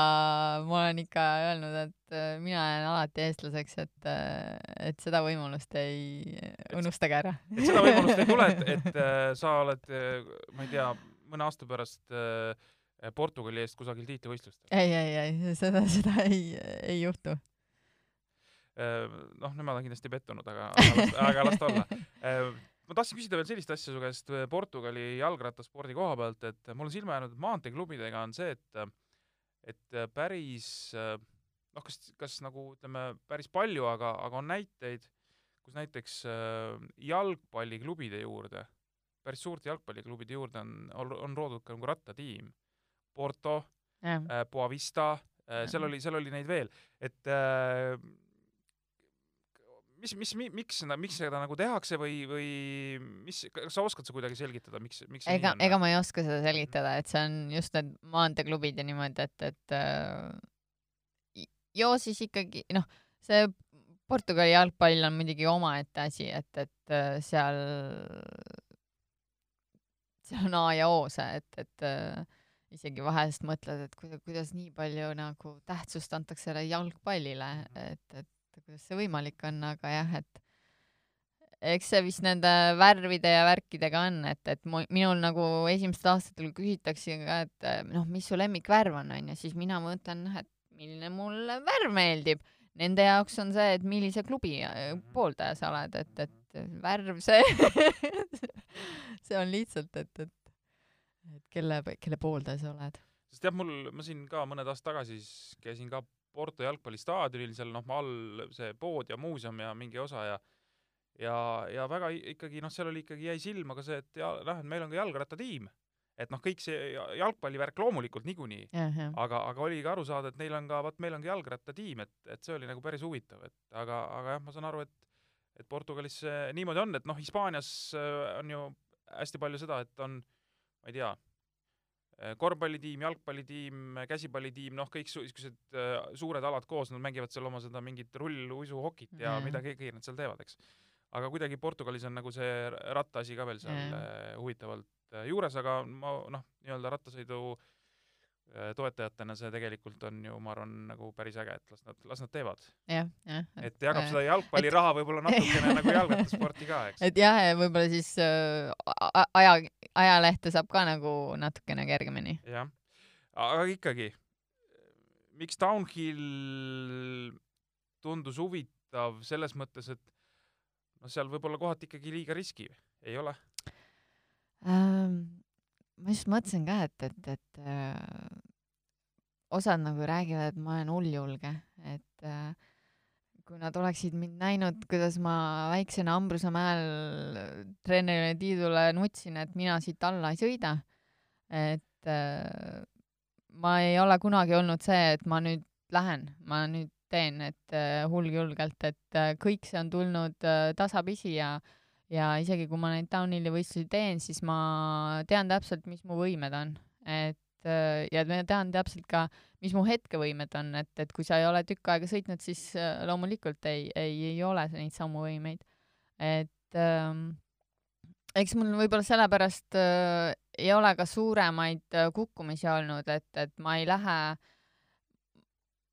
ma 0.64 0.78
olen 0.80 1.02
ikka 1.02 1.22
öelnud, 1.46 1.74
et 1.82 2.16
äh, 2.16 2.36
mina 2.40 2.62
jään 2.62 2.86
alati 2.88 3.24
eestlaseks, 3.26 3.78
et, 3.84 4.08
äh, 4.08 4.56
et 4.88 5.04
seda 5.04 5.20
võimalust 5.24 5.76
ei, 5.80 6.32
unustage 6.78 7.18
ära. 7.18 7.34
et 7.52 7.64
seda 7.68 7.84
võimalust 7.84 8.22
ei 8.22 8.28
tule, 8.30 8.48
et, 8.54 8.62
et 8.78 8.96
äh, 8.96 9.28
sa 9.38 9.58
oled, 9.66 9.84
ma 10.56 10.64
ei 10.66 10.72
tea, 10.72 10.88
mõne 11.32 11.48
aasta 11.48 11.68
pärast 11.68 12.02
Portugali 13.16 13.64
eest 13.64 13.76
kusagil 13.76 14.08
tiitlivõistlustel? 14.08 14.68
ei, 14.72 14.92
ei, 14.96 15.14
ei, 15.26 15.56
seda, 15.58 15.84
seda 15.90 16.16
ei, 16.24 16.56
ei 16.88 17.00
juhtu 17.02 17.36
noh, 18.72 19.52
nemad 19.52 19.76
on 19.76 19.84
kindlasti 19.84 20.08
pettunud, 20.08 20.46
aga, 20.48 20.70
aga 21.26 21.42
las, 21.44 21.58
ta 21.60 21.68
olla 21.68 21.82
ma 22.88 22.96
tahtsin 22.96 23.18
küsida 23.18 23.36
veel 23.36 23.50
sellist 23.50 23.72
asja 23.74 23.92
su 23.92 24.00
käest 24.00 24.32
Portugali 24.50 25.18
jalgrattaspordi 25.18 25.96
koha 25.96 26.16
pealt, 26.16 26.46
et 26.48 26.72
mul 26.72 26.88
on 26.88 26.94
silma 26.94 27.18
jäänud 27.18 27.36
maanteeklubidega 27.44 28.24
on 28.24 28.32
see, 28.36 28.56
et 28.56 28.80
et 29.68 30.00
päris 30.14 30.70
noh, 31.76 31.84
kas, 31.86 31.98
kas 32.20 32.38
nagu 32.44 32.72
ütleme, 32.76 33.12
päris 33.30 33.50
palju, 33.52 33.86
aga, 33.90 34.14
aga 34.26 34.40
on 34.40 34.48
näiteid, 34.50 35.06
kus 35.62 35.76
näiteks 35.76 36.22
äh, 36.28 36.86
jalgpalliklubide 37.08 38.22
juurde, 38.24 38.64
päris 39.22 39.44
suurte 39.44 39.70
jalgpalliklubide 39.70 40.36
juurde 40.36 40.62
on, 40.62 40.74
on, 40.98 41.14
on 41.28 41.36
loodud 41.38 41.64
ka 41.64 41.76
nagu 41.76 41.88
rattatiim. 41.92 42.50
Porto, 43.12 43.58
äh, 44.04 44.22
Boavista 44.50 45.12
äh,, 45.12 45.66
seal 45.68 45.84
oli, 45.84 46.00
seal 46.00 46.16
oli 46.16 46.32
neid 46.32 46.48
veel, 46.48 46.70
et 47.00 47.28
äh, 47.30 47.94
mis, 50.02 50.14
mis, 50.18 50.32
miks 50.58 50.80
seda, 50.82 50.96
miks 51.00 51.18
seda 51.20 51.40
nagu 51.42 51.56
tehakse 51.58 51.98
või, 52.00 52.22
või 52.28 52.48
mis, 53.26 53.44
kas 53.54 53.76
sa 53.76 53.84
oskad 53.86 54.08
sa 54.08 54.14
kuidagi 54.16 54.38
selgitada, 54.38 54.80
miks, 54.82 55.04
miks 55.12 55.28
ega, 55.30 55.54
ega 55.62 55.78
ma 55.80 55.92
ei 55.92 55.98
oska 55.98 56.24
seda 56.26 56.40
selgitada, 56.44 56.96
et 56.98 57.10
see 57.10 57.22
on 57.22 57.36
just 57.54 57.74
need 57.76 57.92
maanteeklubid 58.14 58.80
ja 58.80 58.86
niimoodi, 58.88 59.28
et, 59.28 59.46
et 59.52 59.76
äh, 59.78 61.46
joo 61.78 61.94
siis 62.02 62.20
ikkagi, 62.26 62.64
noh, 62.76 62.86
see 63.22 63.46
Portugali 64.10 64.52
jalgpall 64.52 65.06
on 65.08 65.16
muidugi 65.16 65.46
omaette 65.48 66.06
asi, 66.08 66.28
et, 66.28 66.50
et 66.60 66.92
äh, 66.92 67.16
seal, 67.24 67.62
seal 70.28 70.50
on 70.50 70.58
A 70.58 70.66
ja 70.76 70.90
O 70.92 71.06
see, 71.12 71.40
et, 71.40 71.62
et 71.62 71.86
äh, 71.88 72.26
isegi 72.72 73.04
vahest 73.04 73.44
mõtled, 73.46 73.86
et 73.86 73.96
kuidas, 73.98 74.20
kuidas 74.26 74.52
nii 74.56 74.72
palju 74.76 75.12
nagu 75.16 75.56
tähtsust 75.68 76.12
antakse 76.16 76.50
sellele 76.50 76.68
jalgpallile, 76.70 77.52
mhm. 77.70 77.92
et, 77.92 78.22
et 78.58 78.64
kuidas 78.64 78.86
see 78.86 78.98
võimalik 78.98 79.42
on, 79.48 79.60
aga 79.72 79.92
jah, 79.92 80.16
et 80.22 80.42
eks 81.72 81.92
see 81.92 82.02
vist 82.02 82.22
nende 82.24 82.50
värvide 82.78 83.30
ja 83.30 83.44
värkidega 83.46 84.06
on, 84.08 84.22
et, 84.30 84.42
et 84.50 84.62
minul 84.66 85.20
nagu 85.22 85.44
esimestel 85.70 86.16
aastatel 86.16 86.50
küsitakse 86.56 87.18
ka, 87.22 87.42
et 87.46 87.68
noh, 87.92 88.06
mis 88.10 88.26
su 88.26 88.38
lemmikvärv 88.38 88.98
on, 89.02 89.12
onju, 89.18 89.36
siis 89.38 89.54
mina 89.58 89.78
mõtlen, 89.82 90.24
noh, 90.26 90.40
et 90.42 90.50
milline 90.74 91.12
mulle 91.14 91.60
värv 91.62 91.94
meeldib. 91.94 92.42
Nende 92.80 93.04
jaoks 93.04 93.36
on 93.42 93.50
see, 93.52 93.74
et 93.76 93.82
millise 93.84 94.22
klubi 94.24 94.54
äh, 94.64 94.94
pooldaja 95.12 95.58
sa 95.58 95.68
oled, 95.68 95.98
et, 96.00 96.22
et 96.24 96.60
värv, 96.82 97.20
see 97.20 97.42
see 99.26 99.36
on 99.36 99.52
lihtsalt, 99.52 99.92
et, 100.00 100.24
et, 100.24 100.54
et 101.36 101.44
kelle, 101.52 101.82
kelle 102.00 102.18
pooldaja 102.20 102.62
sa 102.62 102.72
oled. 102.72 102.96
sest 103.32 103.44
jah, 103.44 103.54
mul, 103.54 103.92
ma 103.92 104.04
siin 104.04 104.24
ka 104.28 104.46
mõned 104.48 104.68
aastad 104.68 104.90
tagasi 104.92 105.20
siis 105.20 105.60
käisin 105.64 105.92
ka 105.92 106.02
Porto 106.32 106.64
jalgpallistaadionil, 106.64 107.52
seal 107.56 107.72
noh, 107.74 107.84
all 107.92 108.46
see 108.56 108.72
pood 108.80 109.10
ja 109.12 109.18
muuseum 109.20 109.60
ja 109.60 109.74
mingi 109.76 110.00
osa 110.00 110.24
ja 110.30 110.40
ja, 111.20 111.36
ja 111.68 111.86
väga 111.90 112.10
ikkagi 112.34 112.62
noh, 112.64 112.72
seal 112.72 112.90
oli 112.90 113.04
ikkagi, 113.04 113.28
jäi 113.28 113.38
silma 113.42 113.76
ka 113.76 113.84
see, 113.84 114.00
et 114.02 114.20
ja 114.22 114.32
noh, 114.46 114.60
et 114.62 114.68
meil 114.68 114.84
on 114.86 114.92
ka 114.92 115.00
jalgrattatiim. 115.00 115.68
et 116.22 116.30
noh, 116.30 116.40
kõik 116.44 116.60
see 116.60 116.92
jalgpallivärk 117.18 117.78
loomulikult 117.80 118.26
niikuinii, 118.28 118.66
aga, 119.16 119.38
aga 119.48 119.62
oli 119.64 119.80
ka 119.82 119.94
aru 119.94 120.04
saada, 120.04 120.28
et 120.28 120.36
neil 120.38 120.52
on 120.54 120.68
ka, 120.68 120.82
vot 120.84 120.98
meil 121.00 121.16
ongi 121.16 121.30
jalgrattatiim, 121.30 122.02
et, 122.04 122.12
et 122.34 122.44
see 122.44 122.54
oli 122.54 122.68
nagu 122.68 122.82
päris 122.84 123.02
huvitav, 123.02 123.40
et 123.48 123.54
aga, 123.80 124.02
aga 124.18 124.36
jah, 124.36 124.42
ma 124.44 124.52
saan 124.52 124.68
aru, 124.68 124.84
et 124.86 124.92
et 125.60 125.68
Portugalis 125.68 126.14
see 126.22 126.52
niimoodi 126.56 126.80
on, 126.80 126.94
et 126.96 127.04
noh, 127.08 127.16
Hispaanias 127.18 127.68
äh, 127.98 128.38
on 128.38 128.50
ju 128.50 128.60
hästi 129.12 129.40
palju 129.40 129.60
seda, 129.60 129.82
et 129.84 130.00
on, 130.04 130.16
ma 130.16 130.88
ei 130.88 130.96
tea, 130.96 131.10
korvpallitiim, 132.38 133.02
jalgpallitiim, 133.06 133.98
käsipallitiim, 134.10 134.76
noh, 134.78 134.90
kõik 134.92 135.08
niisugused 135.08 135.76
äh, 135.78 135.98
suured 136.18 136.44
alad 136.46 136.68
koos, 136.70 136.92
nad 136.94 137.02
mängivad 137.02 137.34
seal 137.34 137.48
oma 137.48 137.60
seda 137.64 137.82
mingit 137.84 138.14
rulluisuhokit 138.22 139.18
ja 139.18 139.36
mm. 139.36 139.50
mida 139.50 139.62
kõike 139.64 139.92
nad 139.96 140.06
seal 140.06 140.18
teevad, 140.18 140.40
eks. 140.44 140.58
aga 141.18 141.30
kuidagi 141.32 141.60
Portugalis 141.60 142.06
on 142.08 142.16
nagu 142.20 142.32
see 142.34 142.54
rattaasi 142.98 143.38
ka 143.38 143.48
veel 143.48 143.60
seal 143.62 143.76
mm. 143.76 144.40
huvitavalt 144.40 145.16
äh, 145.16 145.28
juures, 145.30 145.58
aga 145.60 145.80
ma 145.86 146.16
noh, 146.36 146.46
nii-öelda 146.62 146.96
rattasõidu 146.96 147.44
äh, 147.52 147.62
Äh, 147.62 147.71
toetajatena 148.76 149.34
see 149.36 149.50
tegelikult 149.52 150.02
on 150.08 150.18
ju, 150.26 150.38
ma 150.42 150.52
arvan, 150.52 150.72
nagu 150.90 151.08
päris 151.16 151.38
äge, 151.40 151.54
et 151.56 151.72
las 151.72 151.84
nad, 151.86 151.96
las 152.10 152.20
nad 152.20 152.32
teevad. 152.32 152.60
jah, 152.90 153.08
jah. 153.28 153.46
et 153.64 153.86
jagab 153.86 154.08
seda 154.10 154.24
jalgpalliraha 154.26 154.92
võib-olla 154.98 155.24
natukene 155.24 155.72
nagu 155.78 155.94
jalgrattasporti 155.96 156.68
ka, 156.68 156.80
eks. 156.92 157.04
et 157.08 157.20
jah, 157.22 157.40
võib-olla 157.56 157.88
siis 157.92 158.10
äh, 158.20 158.68
aja, 159.40 159.54
ajalehte 160.04 160.52
saab 160.52 160.68
ka 160.72 160.84
nagu 160.88 161.14
natukene 161.40 161.86
kergemini. 161.88 162.36
jah, 162.44 162.68
aga 163.32 163.64
ikkagi, 163.72 164.10
miks 165.40 165.60
Downhill 165.60 167.32
tundus 168.04 168.40
huvitav 168.42 169.22
selles 169.24 169.56
mõttes, 169.56 169.88
et 169.94 170.02
noh, 171.00 171.12
seal 171.12 171.32
võib 171.32 171.48
olla 171.48 171.60
kohati 171.62 171.88
ikkagi 171.88 172.12
liiga 172.20 172.36
riski, 172.36 172.68
ei 173.08 173.16
ole 173.16 173.32
ähm,? 174.68 175.41
Ma 176.00 176.14
just 176.14 176.28
mõtlesin 176.30 176.66
ka, 176.66 176.78
et, 176.86 177.08
et, 177.08 177.32
et 177.36 177.62
äh, 177.66 177.96
osad 179.52 179.82
nagu 179.84 180.06
räägivad, 180.08 180.52
et 180.52 180.60
ma 180.60 180.78
olen 180.78 180.92
hulljulge, 180.92 181.52
et 181.92 182.26
äh, 182.26 182.52
kui 183.46 183.58
nad 183.60 183.76
oleksid 183.76 184.14
mind 184.16 184.38
näinud, 184.40 184.86
kuidas 184.88 185.18
ma 185.22 185.34
väiksena 185.74 186.14
Ambrusemäel 186.16 187.36
treenerile 187.84 188.38
Tiidule 188.40 188.86
nutsin, 188.96 189.36
et 189.42 189.54
mina 189.58 189.76
siit 189.82 190.02
alla 190.06 190.32
ei 190.32 190.40
sõida, 190.40 190.76
et 191.52 192.10
äh, 192.10 192.80
ma 193.62 193.76
ei 193.84 193.98
ole 194.00 194.18
kunagi 194.22 194.56
olnud 194.56 194.82
see, 194.84 195.12
et 195.16 195.26
ma 195.28 195.42
nüüd 195.44 195.64
lähen, 195.92 196.28
ma 196.48 196.64
nüüd 196.70 196.90
teen, 197.12 197.40
et 197.44 197.76
äh, 197.76 198.02
hulgjulgelt, 198.08 198.78
et 198.88 199.18
äh, 199.18 199.34
kõik 199.40 199.68
see 199.68 199.80
on 199.82 199.90
tulnud 199.92 200.48
äh, 200.48 200.72
tasapisi 200.78 201.36
ja 201.36 201.56
ja 202.12 202.34
isegi 202.42 202.68
kui 202.70 202.80
ma 202.80 202.92
neid 202.94 203.08
downhilli 203.12 203.52
võistlusi 203.54 203.88
teen, 203.90 204.20
siis 204.20 204.42
ma 204.46 205.22
tean 205.28 205.50
täpselt, 205.50 205.86
mis 205.90 206.02
mu 206.08 206.18
võimed 206.20 206.54
on, 206.56 206.74
et 207.08 207.68
äh, 207.68 208.04
ja 208.12 208.24
ma 208.28 208.42
tean 208.48 208.72
täpselt 208.74 209.06
ka, 209.10 209.26
mis 209.64 209.74
mu 209.76 209.84
hetkevõimed 209.88 210.58
on, 210.60 210.74
et, 210.82 210.92
et 211.00 211.14
kui 211.14 211.26
sa 211.26 211.40
ei 211.40 211.48
ole 211.48 211.64
tükk 211.68 211.94
aega 211.94 212.10
sõitnud, 212.10 212.42
siis 212.44 212.72
äh, 212.76 213.04
loomulikult 213.08 213.70
ei, 213.70 213.88
ei, 213.96 214.18
ei 214.34 214.42
ole 214.46 214.66
neid 214.74 214.94
samu 214.94 215.24
võimeid. 215.24 215.64
et 216.22 216.78
ähm, 216.78 217.32
eks 218.38 218.54
mul 218.56 218.72
võib-olla 218.78 219.04
sellepärast 219.06 219.76
äh, 219.78 220.32
ei 220.58 220.72
ole 220.74 220.92
ka 220.96 221.06
suuremaid 221.08 221.96
äh, 221.96 222.10
kukkumisi 222.14 222.68
olnud, 222.70 223.08
et, 223.08 223.28
et 223.36 223.52
ma 223.62 223.78
ei 223.80 223.88
lähe, 223.88 224.18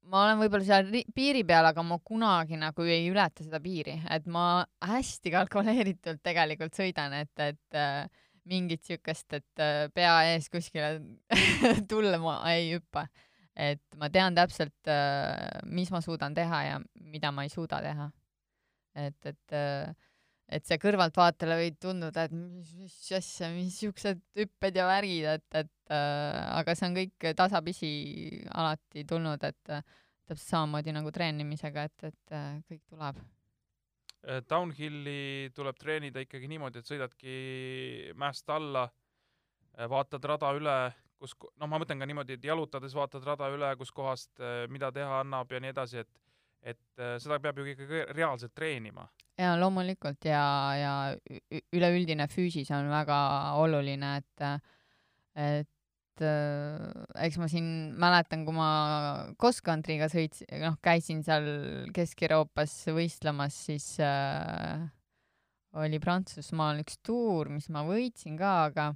ma 0.10 0.24
olen 0.26 0.39
võib-olla 0.41 0.66
seal 0.66 0.89
ri- 0.93 1.06
piiri 1.16 1.43
peal, 1.47 1.68
aga 1.70 1.84
ma 1.86 2.00
kunagi 2.06 2.58
nagu 2.60 2.86
ei 2.88 3.08
ületa 3.12 3.43
seda 3.45 3.60
piiri, 3.64 4.00
et 4.10 4.26
ma 4.32 4.64
hästi 4.86 5.34
kalkuleeritult 5.36 6.22
tegelikult 6.26 6.78
sõidan, 6.78 7.14
et, 7.20 7.34
et 7.43 7.78
äh, 7.78 8.06
mingit 8.50 8.86
siukest, 8.88 9.34
et 9.38 9.64
äh, 9.64 9.88
pea 9.93 10.16
ees 10.32 10.50
kuskile 10.50 10.95
tulle 11.91 12.18
ma 12.22 12.39
ei 12.54 12.74
hüppa. 12.76 13.08
et 13.60 13.84
ma 14.00 14.08
tean 14.10 14.36
täpselt, 14.38 14.88
mis 15.68 15.89
ma 15.91 16.00
suudan 16.00 16.34
teha 16.34 16.60
ja 16.64 16.76
mida 17.12 17.32
ma 17.36 17.43
ei 17.43 17.50
suuda 17.52 17.82
teha. 17.84 18.06
et, 18.95 19.26
et, 19.26 19.58
et 20.50 20.66
see 20.66 20.80
kõrvaltvaatajale 20.82 21.58
võib 21.60 21.80
tunduda, 21.82 22.26
et 22.26 22.34
mis, 22.34 22.72
mis 22.80 22.93
asja, 23.18 23.50
mis 23.54 23.76
siuksed 23.78 24.22
hüpped 24.39 24.78
ja 24.80 24.88
värgid, 24.89 25.28
et, 25.38 25.47
et 25.62 25.93
äh, 25.93 26.38
aga 26.58 26.76
see 26.78 26.89
on 26.89 26.95
kõik 26.97 27.28
tasapisi 27.38 27.91
alati 28.50 29.06
tulnud, 29.10 29.43
et 29.45 29.74
äh, 29.76 29.84
täpselt 30.30 30.47
samamoodi 30.47 30.95
nagu 30.95 31.14
treenimisega, 31.14 31.86
et, 31.89 32.08
et 32.10 32.38
äh, 32.38 32.47
kõik 32.70 32.82
tuleb. 32.89 33.20
Äh, 34.26 34.41
Downhilli 34.50 35.52
tuleb 35.58 35.78
treenida 35.82 36.26
ikkagi 36.26 36.50
niimoodi, 36.50 36.82
et 36.82 36.89
sõidadki 36.89 37.36
mäest 38.18 38.50
alla, 38.54 38.88
vaatad 39.89 40.26
rada 40.28 40.50
üle, 40.58 40.80
kus, 41.22 41.38
noh, 41.62 41.70
ma 41.70 41.78
mõtlen 41.80 42.02
ka 42.02 42.08
niimoodi, 42.10 42.39
et 42.39 42.50
jalutades 42.50 42.95
vaatad 42.97 43.24
rada 43.24 43.47
üle, 43.54 43.70
kuskohast, 43.80 44.41
mida 44.74 44.89
teha 44.91 45.22
annab 45.22 45.54
ja 45.54 45.62
nii 45.62 45.72
edasi, 45.72 46.02
et 46.02 46.10
et 46.62 46.99
äh, 46.99 47.16
seda 47.22 47.39
peab 47.41 47.60
ju 47.60 47.68
ikkagi 47.72 48.03
reaalselt 48.16 48.53
treenima. 48.55 49.07
ja 49.39 49.53
loomulikult 49.55 50.26
ja, 50.28 50.43
ja 50.76 50.93
üleüldine 51.72 52.28
füüsis 52.28 52.72
on 52.76 52.89
väga 52.91 53.20
oluline, 53.62 54.18
et, 54.20 54.43
et 55.39 56.26
äh, 56.28 57.24
eks 57.26 57.39
ma 57.39 57.47
siin 57.51 57.70
mäletan, 57.99 58.43
kui 58.47 58.57
ma 58.57 58.70
cross-country'ga 59.39 60.10
sõits-, 60.12 60.43
noh, 60.60 60.76
käisin 60.84 61.24
seal 61.24 61.47
Kesk-Euroopas 61.95 62.76
võistlemas, 62.95 63.62
siis 63.70 63.93
äh, 64.03 64.84
oli 65.80 66.01
Prantsusmaal 66.03 66.84
üks 66.84 66.99
tuur, 67.05 67.51
mis 67.53 67.70
ma 67.72 67.86
võitsin 67.88 68.36
ka, 68.39 68.51
aga 68.68 68.89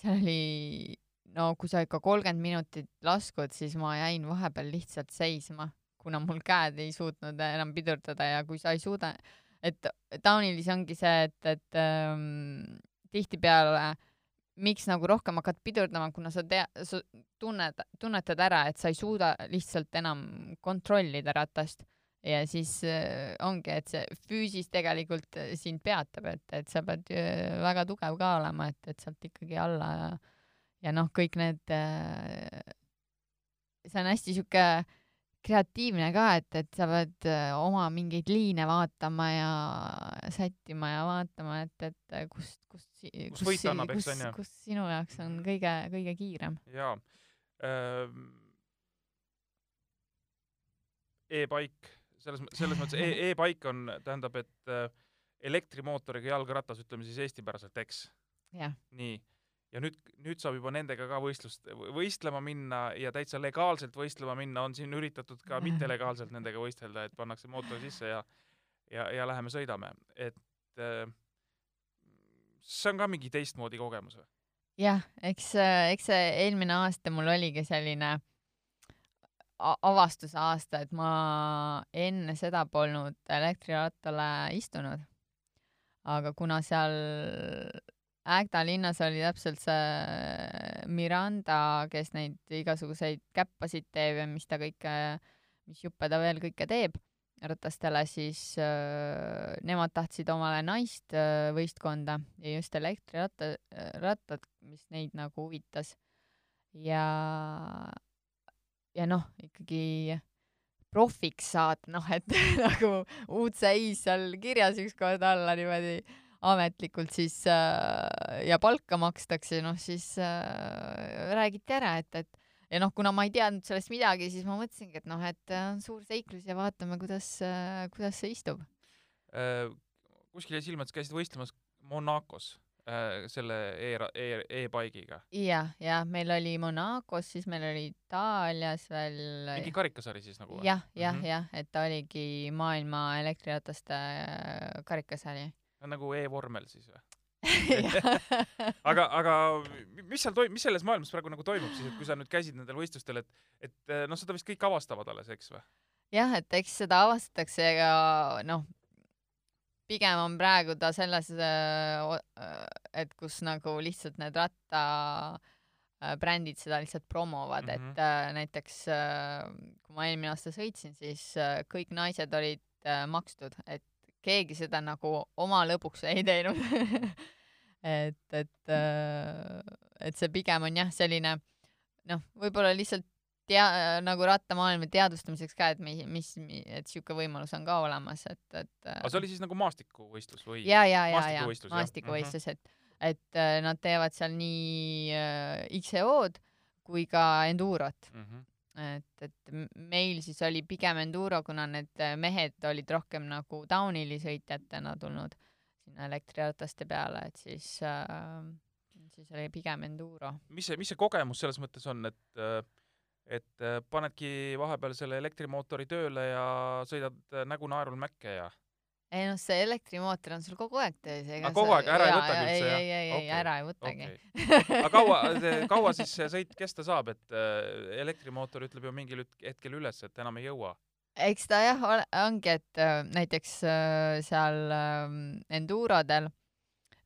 seal 0.00 0.22
oli, 0.22 0.96
no 1.36 1.52
kui 1.60 1.68
sa 1.68 1.84
ikka 1.84 2.00
kolmkümmend 2.00 2.40
minutit 2.40 2.88
laskud, 3.04 3.52
siis 3.52 3.76
ma 3.76 3.98
jäin 3.98 4.24
vahepeal 4.30 4.72
lihtsalt 4.72 5.12
seisma 5.12 5.68
kuna 6.02 6.20
mul 6.22 6.42
käed 6.44 6.78
ei 6.82 6.92
suutnud 6.94 7.40
enam 7.46 7.72
pidurdada 7.74 8.28
ja 8.28 8.44
kui 8.48 8.58
sa 8.58 8.74
ei 8.74 8.82
suuda, 8.82 9.12
et 9.62 9.90
downhillis 10.24 10.68
ongi 10.74 10.96
see, 10.98 11.28
et, 11.28 11.38
et 11.54 11.78
ähm, 11.78 12.80
tihtipeale 13.12 13.92
miks 14.60 14.84
nagu 14.90 15.08
rohkem 15.08 15.38
hakkad 15.40 15.60
pidurdama, 15.64 16.10
kuna 16.12 16.30
sa 16.32 16.44
tea-, 16.44 16.84
sa 16.84 17.00
tunned, 17.40 17.80
tunnetad 18.00 18.42
ära, 18.44 18.66
et 18.68 18.80
sa 18.80 18.92
ei 18.92 18.98
suuda 18.98 19.32
lihtsalt 19.52 20.00
enam 20.02 20.26
kontrollida 20.60 21.34
ratast. 21.36 21.86
Ja 22.22 22.44
siis 22.46 22.76
äh, 22.86 23.32
ongi, 23.42 23.72
et 23.74 23.88
see 23.90 24.02
füüsis 24.28 24.68
tegelikult 24.70 25.40
äh, 25.42 25.56
sind 25.58 25.82
peatab, 25.82 26.28
et, 26.36 26.44
et 26.54 26.68
sa 26.70 26.84
pead 26.86 27.08
äh, 27.10 27.56
väga 27.64 27.82
tugev 27.88 28.18
ka 28.20 28.36
olema, 28.38 28.68
et, 28.70 28.92
et 28.92 29.02
sealt 29.02 29.26
ikkagi 29.26 29.58
alla 29.58 29.88
ja, 29.96 30.10
ja 30.86 30.92
noh, 30.94 31.10
kõik 31.10 31.34
need 31.40 31.74
äh,, 31.74 32.62
see 33.88 34.04
on 34.04 34.10
hästi 34.12 34.36
sihuke 34.36 34.66
kreatiivne 35.46 36.08
ka, 36.14 36.26
et, 36.40 36.48
et 36.62 36.76
sa 36.76 36.86
pead 36.90 37.28
äh, 37.30 37.50
oma 37.58 37.86
mingeid 37.94 38.28
liine 38.30 38.66
vaatama 38.68 39.28
ja 39.32 39.50
sättima 40.34 40.92
ja 40.92 41.02
vaatama, 41.08 41.62
et, 41.66 41.88
et 41.88 42.16
äh, 42.18 42.28
kust, 42.32 42.60
kust, 42.70 42.88
Kus 43.34 43.64
on 43.66 43.82
ju? 43.82 44.30
kus 44.36 44.52
sinu 44.62 44.84
jaoks 44.86 45.18
on 45.24 45.40
kõige, 45.46 45.72
kõige 45.94 46.14
kiirem. 46.18 46.60
jaa 46.74 46.94
ähm,. 47.66 48.30
E-bike, 51.32 51.88
selles, 52.20 52.42
selles 52.52 52.76
mõttes 52.76 52.98
e-, 53.00 53.14
e-bike 53.30 53.70
on, 53.70 53.86
tähendab, 54.04 54.36
et 54.42 54.70
äh, 54.70 54.86
elektrimootoriga 55.48 56.34
jalgratas, 56.34 56.82
ütleme 56.84 57.06
siis 57.08 57.18
eestipäraselt, 57.24 57.74
eks 57.80 58.04
nii, 58.98 59.16
ja 59.72 59.80
nüüd, 59.80 59.96
nüüd 60.24 60.42
saab 60.42 60.58
juba 60.58 60.72
nendega 60.74 61.06
ka 61.08 61.20
võistlust, 61.22 61.68
võistlema 61.96 62.42
minna 62.44 62.84
ja 62.98 63.12
täitsa 63.14 63.40
legaalselt 63.40 63.96
võistlema 63.96 64.36
minna, 64.38 64.66
on 64.68 64.76
siin 64.76 64.92
üritatud 64.94 65.40
ka 65.48 65.60
mittelegaalselt 65.64 66.32
nendega 66.34 66.60
võistelda, 66.60 67.06
et 67.08 67.16
pannakse 67.16 67.48
mootor 67.48 67.80
sisse 67.82 68.10
ja 68.12 68.22
ja, 68.92 69.08
ja 69.14 69.26
läheme 69.28 69.52
sõidame, 69.52 69.92
et 70.16 70.82
äh, 70.82 71.06
see 72.62 72.92
on 72.92 73.00
ka 73.00 73.08
mingi 73.10 73.30
teistmoodi 73.32 73.80
kogemus 73.80 74.18
või? 74.18 74.28
jah, 74.82 75.02
eks, 75.22 75.54
eks 75.92 76.10
see 76.10 76.28
eelmine 76.46 76.76
aasta 76.84 77.12
mul 77.14 77.30
oligi 77.32 77.64
selline 77.64 78.18
avastuse 79.62 80.38
aasta, 80.38 80.82
et 80.82 80.92
ma 80.96 81.82
enne 81.94 82.34
seda 82.38 82.64
polnud 82.66 83.14
elektrirattale 83.30 84.28
istunud. 84.58 85.04
aga 86.02 86.32
kuna 86.34 86.58
seal 86.66 86.96
Ägda 88.22 88.60
linnas 88.62 89.00
oli 89.02 89.18
täpselt 89.18 89.58
see 89.58 90.86
Miranda, 90.94 91.88
kes 91.90 92.12
neid 92.14 92.36
igasuguseid 92.54 93.18
käppasid 93.34 93.88
teeb 93.90 94.20
ja 94.20 94.26
mis 94.30 94.46
ta 94.46 94.60
kõike, 94.62 94.92
mis 95.66 95.82
juppe 95.82 96.06
ta 96.10 96.20
veel 96.22 96.38
kõike 96.42 96.68
teeb 96.70 96.94
ratastele, 97.42 98.04
siis 98.06 98.54
äh, 98.62 99.56
nemad 99.66 99.90
tahtsid 99.90 100.30
omale 100.30 100.60
naist 100.62 101.14
äh, 101.18 101.50
võistkonda 101.56 102.20
ja 102.38 102.54
just 102.54 102.78
elektriratta, 102.78 103.56
rattad, 103.98 104.46
mis 104.70 104.84
neid 104.94 105.16
nagu 105.18 105.34
huvitas. 105.48 105.96
ja, 106.78 107.02
ja 108.94 109.06
noh, 109.10 109.26
ikkagi 109.42 110.20
profiks 110.92 111.50
saad, 111.56 111.82
noh 111.90 112.06
et 112.12 112.26
nagu 112.62 113.02
UCI-s 113.26 114.06
seal 114.06 114.30
kirjas 114.40 114.78
ükskord 114.78 115.24
alla 115.26 115.56
niimoodi 115.58 115.98
ametlikult 116.42 117.12
siis 117.14 117.42
äh, 117.50 118.42
ja 118.48 118.58
palka 118.62 118.98
makstakse, 119.00 119.60
noh 119.64 119.78
siis 119.80 120.12
äh, 120.18 121.34
räägiti 121.36 121.76
ära, 121.78 121.96
et, 122.02 122.22
et 122.24 122.42
ja 122.72 122.80
noh, 122.82 122.92
kuna 122.96 123.12
ma 123.14 123.26
ei 123.28 123.34
teadnud 123.34 123.66
sellest 123.66 123.92
midagi, 123.92 124.30
siis 124.32 124.46
ma 124.48 124.56
mõtlesingi, 124.60 125.02
et 125.02 125.08
noh, 125.10 125.22
et 125.28 125.54
äh, 125.54 125.68
on 125.74 125.80
suur 125.84 126.02
seiklus 126.08 126.46
ja 126.48 126.56
vaatame, 126.58 126.98
kuidas 127.00 127.28
äh,, 127.46 127.86
kuidas 127.94 128.18
see 128.22 128.32
istub. 128.34 128.62
Äh, 129.36 129.68
kuskil 130.32 130.58
jäi 130.58 130.66
silma, 130.70 130.84
et 130.86 130.92
sa 130.92 130.98
käisid 130.98 131.14
võistlemas 131.16 131.54
Monacos 131.90 132.54
äh, 132.88 133.28
selle 133.32 133.56
e-, 133.76 134.10
e-, 134.14 134.44
e-bike'iga. 134.62 135.22
jah, 135.36 135.72
jah, 135.82 136.04
meil 136.08 136.30
oli 136.34 136.56
Monacos, 136.62 137.28
siis 137.36 137.46
meil 137.50 137.64
oli 137.70 137.88
Itaalias 137.92 138.88
veel 138.90 139.18
mingi 139.54 139.74
karikasari 139.74 140.22
siis 140.24 140.40
nagu 140.42 140.60
jah, 140.64 140.84
jah 140.98 141.16
Mhm., 141.16 141.26
jah, 141.28 141.48
et 141.52 141.70
ta 141.72 141.86
oligi 141.86 142.50
maailma 142.54 143.20
elektrirataste 143.22 143.98
äh, 143.98 144.80
karikasari. 144.88 145.50
On 145.82 145.92
nagu 145.94 146.12
e-vormel 146.18 146.66
siis 146.70 146.88
või? 146.88 147.00
aga, 148.90 149.08
aga 149.18 149.36
mis 150.06 150.22
seal 150.22 150.34
toimub, 150.36 150.54
mis 150.54 150.62
selles 150.62 150.84
maailmas 150.86 151.10
praegu 151.10 151.32
nagu 151.32 151.42
toimub 151.46 151.72
siis, 151.74 151.88
et 151.90 151.96
kui 151.98 152.06
sa 152.06 152.14
nüüd 152.18 152.30
käisid 152.30 152.54
nendel 152.58 152.78
võistlustel, 152.78 153.22
et, 153.22 153.32
et 153.60 153.96
noh, 154.10 154.18
seda 154.18 154.36
vist 154.36 154.46
kõik 154.46 154.62
avastavad 154.68 155.10
alles, 155.10 155.32
eks 155.34 155.50
või? 155.54 155.62
jah, 156.14 156.36
et 156.38 156.54
eks 156.60 156.76
seda 156.84 157.02
avastatakse 157.08 157.66
ja 157.80 157.92
noh, 158.46 158.62
pigem 159.90 160.20
on 160.22 160.36
praegu 160.40 160.76
ta 160.80 160.92
selles, 160.94 161.30
et 162.92 163.14
kus 163.18 163.40
nagu 163.44 163.74
lihtsalt 163.82 164.20
need 164.22 164.36
ratta 164.38 164.82
äh, 165.34 166.14
brändid 166.20 166.60
seda 166.60 166.78
lihtsalt 166.84 167.08
promovad 167.08 167.66
mm, 167.66 167.72
Mhm. 167.72 167.88
-hmm. 167.88 167.92
et 167.92 167.98
äh, 167.98 168.32
näiteks 168.38 168.76
äh, 168.88 169.48
kui 169.82 169.94
ma 169.96 170.06
eelmine 170.06 170.30
aasta 170.32 170.52
sõitsin, 170.54 170.94
siis 170.94 171.36
äh, 171.36 171.64
kõik 171.74 171.90
naised 171.90 172.32
olid 172.34 172.62
äh, 172.86 173.06
makstud, 173.06 173.56
et 173.66 173.82
keegi 174.22 174.54
seda 174.58 174.80
nagu 174.84 175.14
oma 175.36 175.62
lõbuks 175.68 176.04
ei 176.10 176.22
teinud 176.26 176.58
et, 177.82 178.18
et, 178.32 178.74
et 180.02 180.18
see 180.18 180.28
pigem 180.34 180.68
on 180.68 180.76
jah, 180.82 180.90
selline 180.94 181.36
noh, 182.10 182.22
võib-olla 182.38 182.72
lihtsalt 182.76 183.06
tea-, 183.50 183.98
nagu 184.06 184.26
rattamaailma 184.28 184.86
teadvustamiseks 184.90 185.56
ka, 185.58 185.72
et 185.74 185.82
mi- 185.82 186.06
mis, 186.10 186.28
et 186.66 186.86
siuke 186.90 187.14
võimalus 187.18 187.52
on 187.58 187.66
ka 187.66 187.80
olemas, 187.84 188.22
et, 188.30 188.42
et 188.62 188.92
aga 188.94 189.10
see 189.10 189.20
oli 189.22 189.32
siis 189.32 189.42
nagu 189.42 189.58
maastikuvõistlus 189.58 190.46
või? 190.46 190.62
ja, 190.66 190.84
ja, 190.88 191.08
ja, 191.10 191.24
ja 191.40 191.48
maastikuvõistlus, 191.74 192.46
et, 192.54 192.72
et 193.12 193.38
äh, 193.42 193.58
nad 193.66 193.80
teevad 193.82 194.14
seal 194.14 194.34
nii 194.38 195.10
äh, 195.18 195.66
XEO-d 195.82 196.38
kui 196.86 197.04
ka 197.10 197.26
endurot, 197.50 198.10
Mhm. 198.14 198.46
et, 198.80 199.24
et 199.26 199.54
meil 199.76 200.22
siis 200.24 200.40
oli 200.46 200.62
pigem 200.68 201.02
enduro, 201.02 201.42
kuna 201.44 201.66
need 201.70 201.92
äh, 202.00 202.16
mehed 202.16 202.56
olid 202.68 202.90
rohkem 202.90 203.28
nagu 203.30 203.64
downhill'i 203.68 204.20
sõitjatena 204.22 204.96
tulnud 205.00 205.34
sinna 205.82 206.06
elektrirataste 206.06 206.86
peale, 206.88 207.26
et 207.28 207.40
siis 207.40 207.66
äh,, 207.84 208.38
siis 209.12 209.32
oli 209.34 209.48
pigem 209.52 209.88
enduro. 209.88 210.36
mis 210.48 210.70
see, 210.70 210.78
mis 210.80 210.92
see 210.92 211.00
kogemus 211.00 211.42
selles 211.42 211.60
mõttes 211.60 211.88
on, 211.90 212.06
et 212.08 212.70
et 213.30 213.62
äh, 213.62 213.78
panedki 213.90 214.56
vahepeal 214.58 214.94
selle 214.96 215.18
elektrimootori 215.22 215.86
tööle 215.90 216.26
ja 216.32 216.46
sõidad 216.88 217.18
äh, 217.32 217.46
nägu 217.48 217.68
naerul 217.70 217.98
mäkke 218.00 218.38
ja 218.40 218.48
ei 219.12 219.26
noh, 219.28 219.38
see 219.40 219.58
elektrimootor 219.66 220.36
on 220.38 220.44
sul 220.44 220.56
kogu 220.56 220.80
aeg 220.80 220.96
töös, 221.04 221.28
kogu 221.52 221.74
aeg 221.76 221.90
ära 221.92 222.06
ei 222.08 222.14
võtagi 222.16 222.44
üldse, 222.44 222.68
jah? 222.68 222.78
ei, 222.78 222.86
ei, 222.90 223.02
ei 223.02 223.16
Okei, 223.18 223.32
ära 223.38 223.56
ei 223.60 223.66
võtagi 223.68 224.06
okei. 224.08 224.78
aga 224.78 224.92
kaua, 224.94 225.18
kaua 225.72 225.92
siis 225.98 226.14
see 226.16 226.30
sõit 226.32 226.54
kesta 226.58 226.86
saab, 226.86 227.12
et 227.12 227.36
äh, 227.36 227.98
elektrimootor 228.02 228.64
ütleb 228.68 228.88
ju 228.88 228.94
mingil 228.96 229.24
hetkel 229.44 229.76
üles, 229.80 230.00
et 230.06 230.24
enam 230.24 230.40
ei 230.40 230.48
jõua. 230.48 230.72
eks 231.28 231.50
ta 231.50 231.60
jah, 231.66 231.82
ongi, 232.24 232.56
et 232.56 232.80
äh, 232.80 233.02
näiteks 233.12 233.58
äh, 233.68 234.22
seal 234.24 234.62
äh, 234.72 235.18
endurodel 235.60 236.32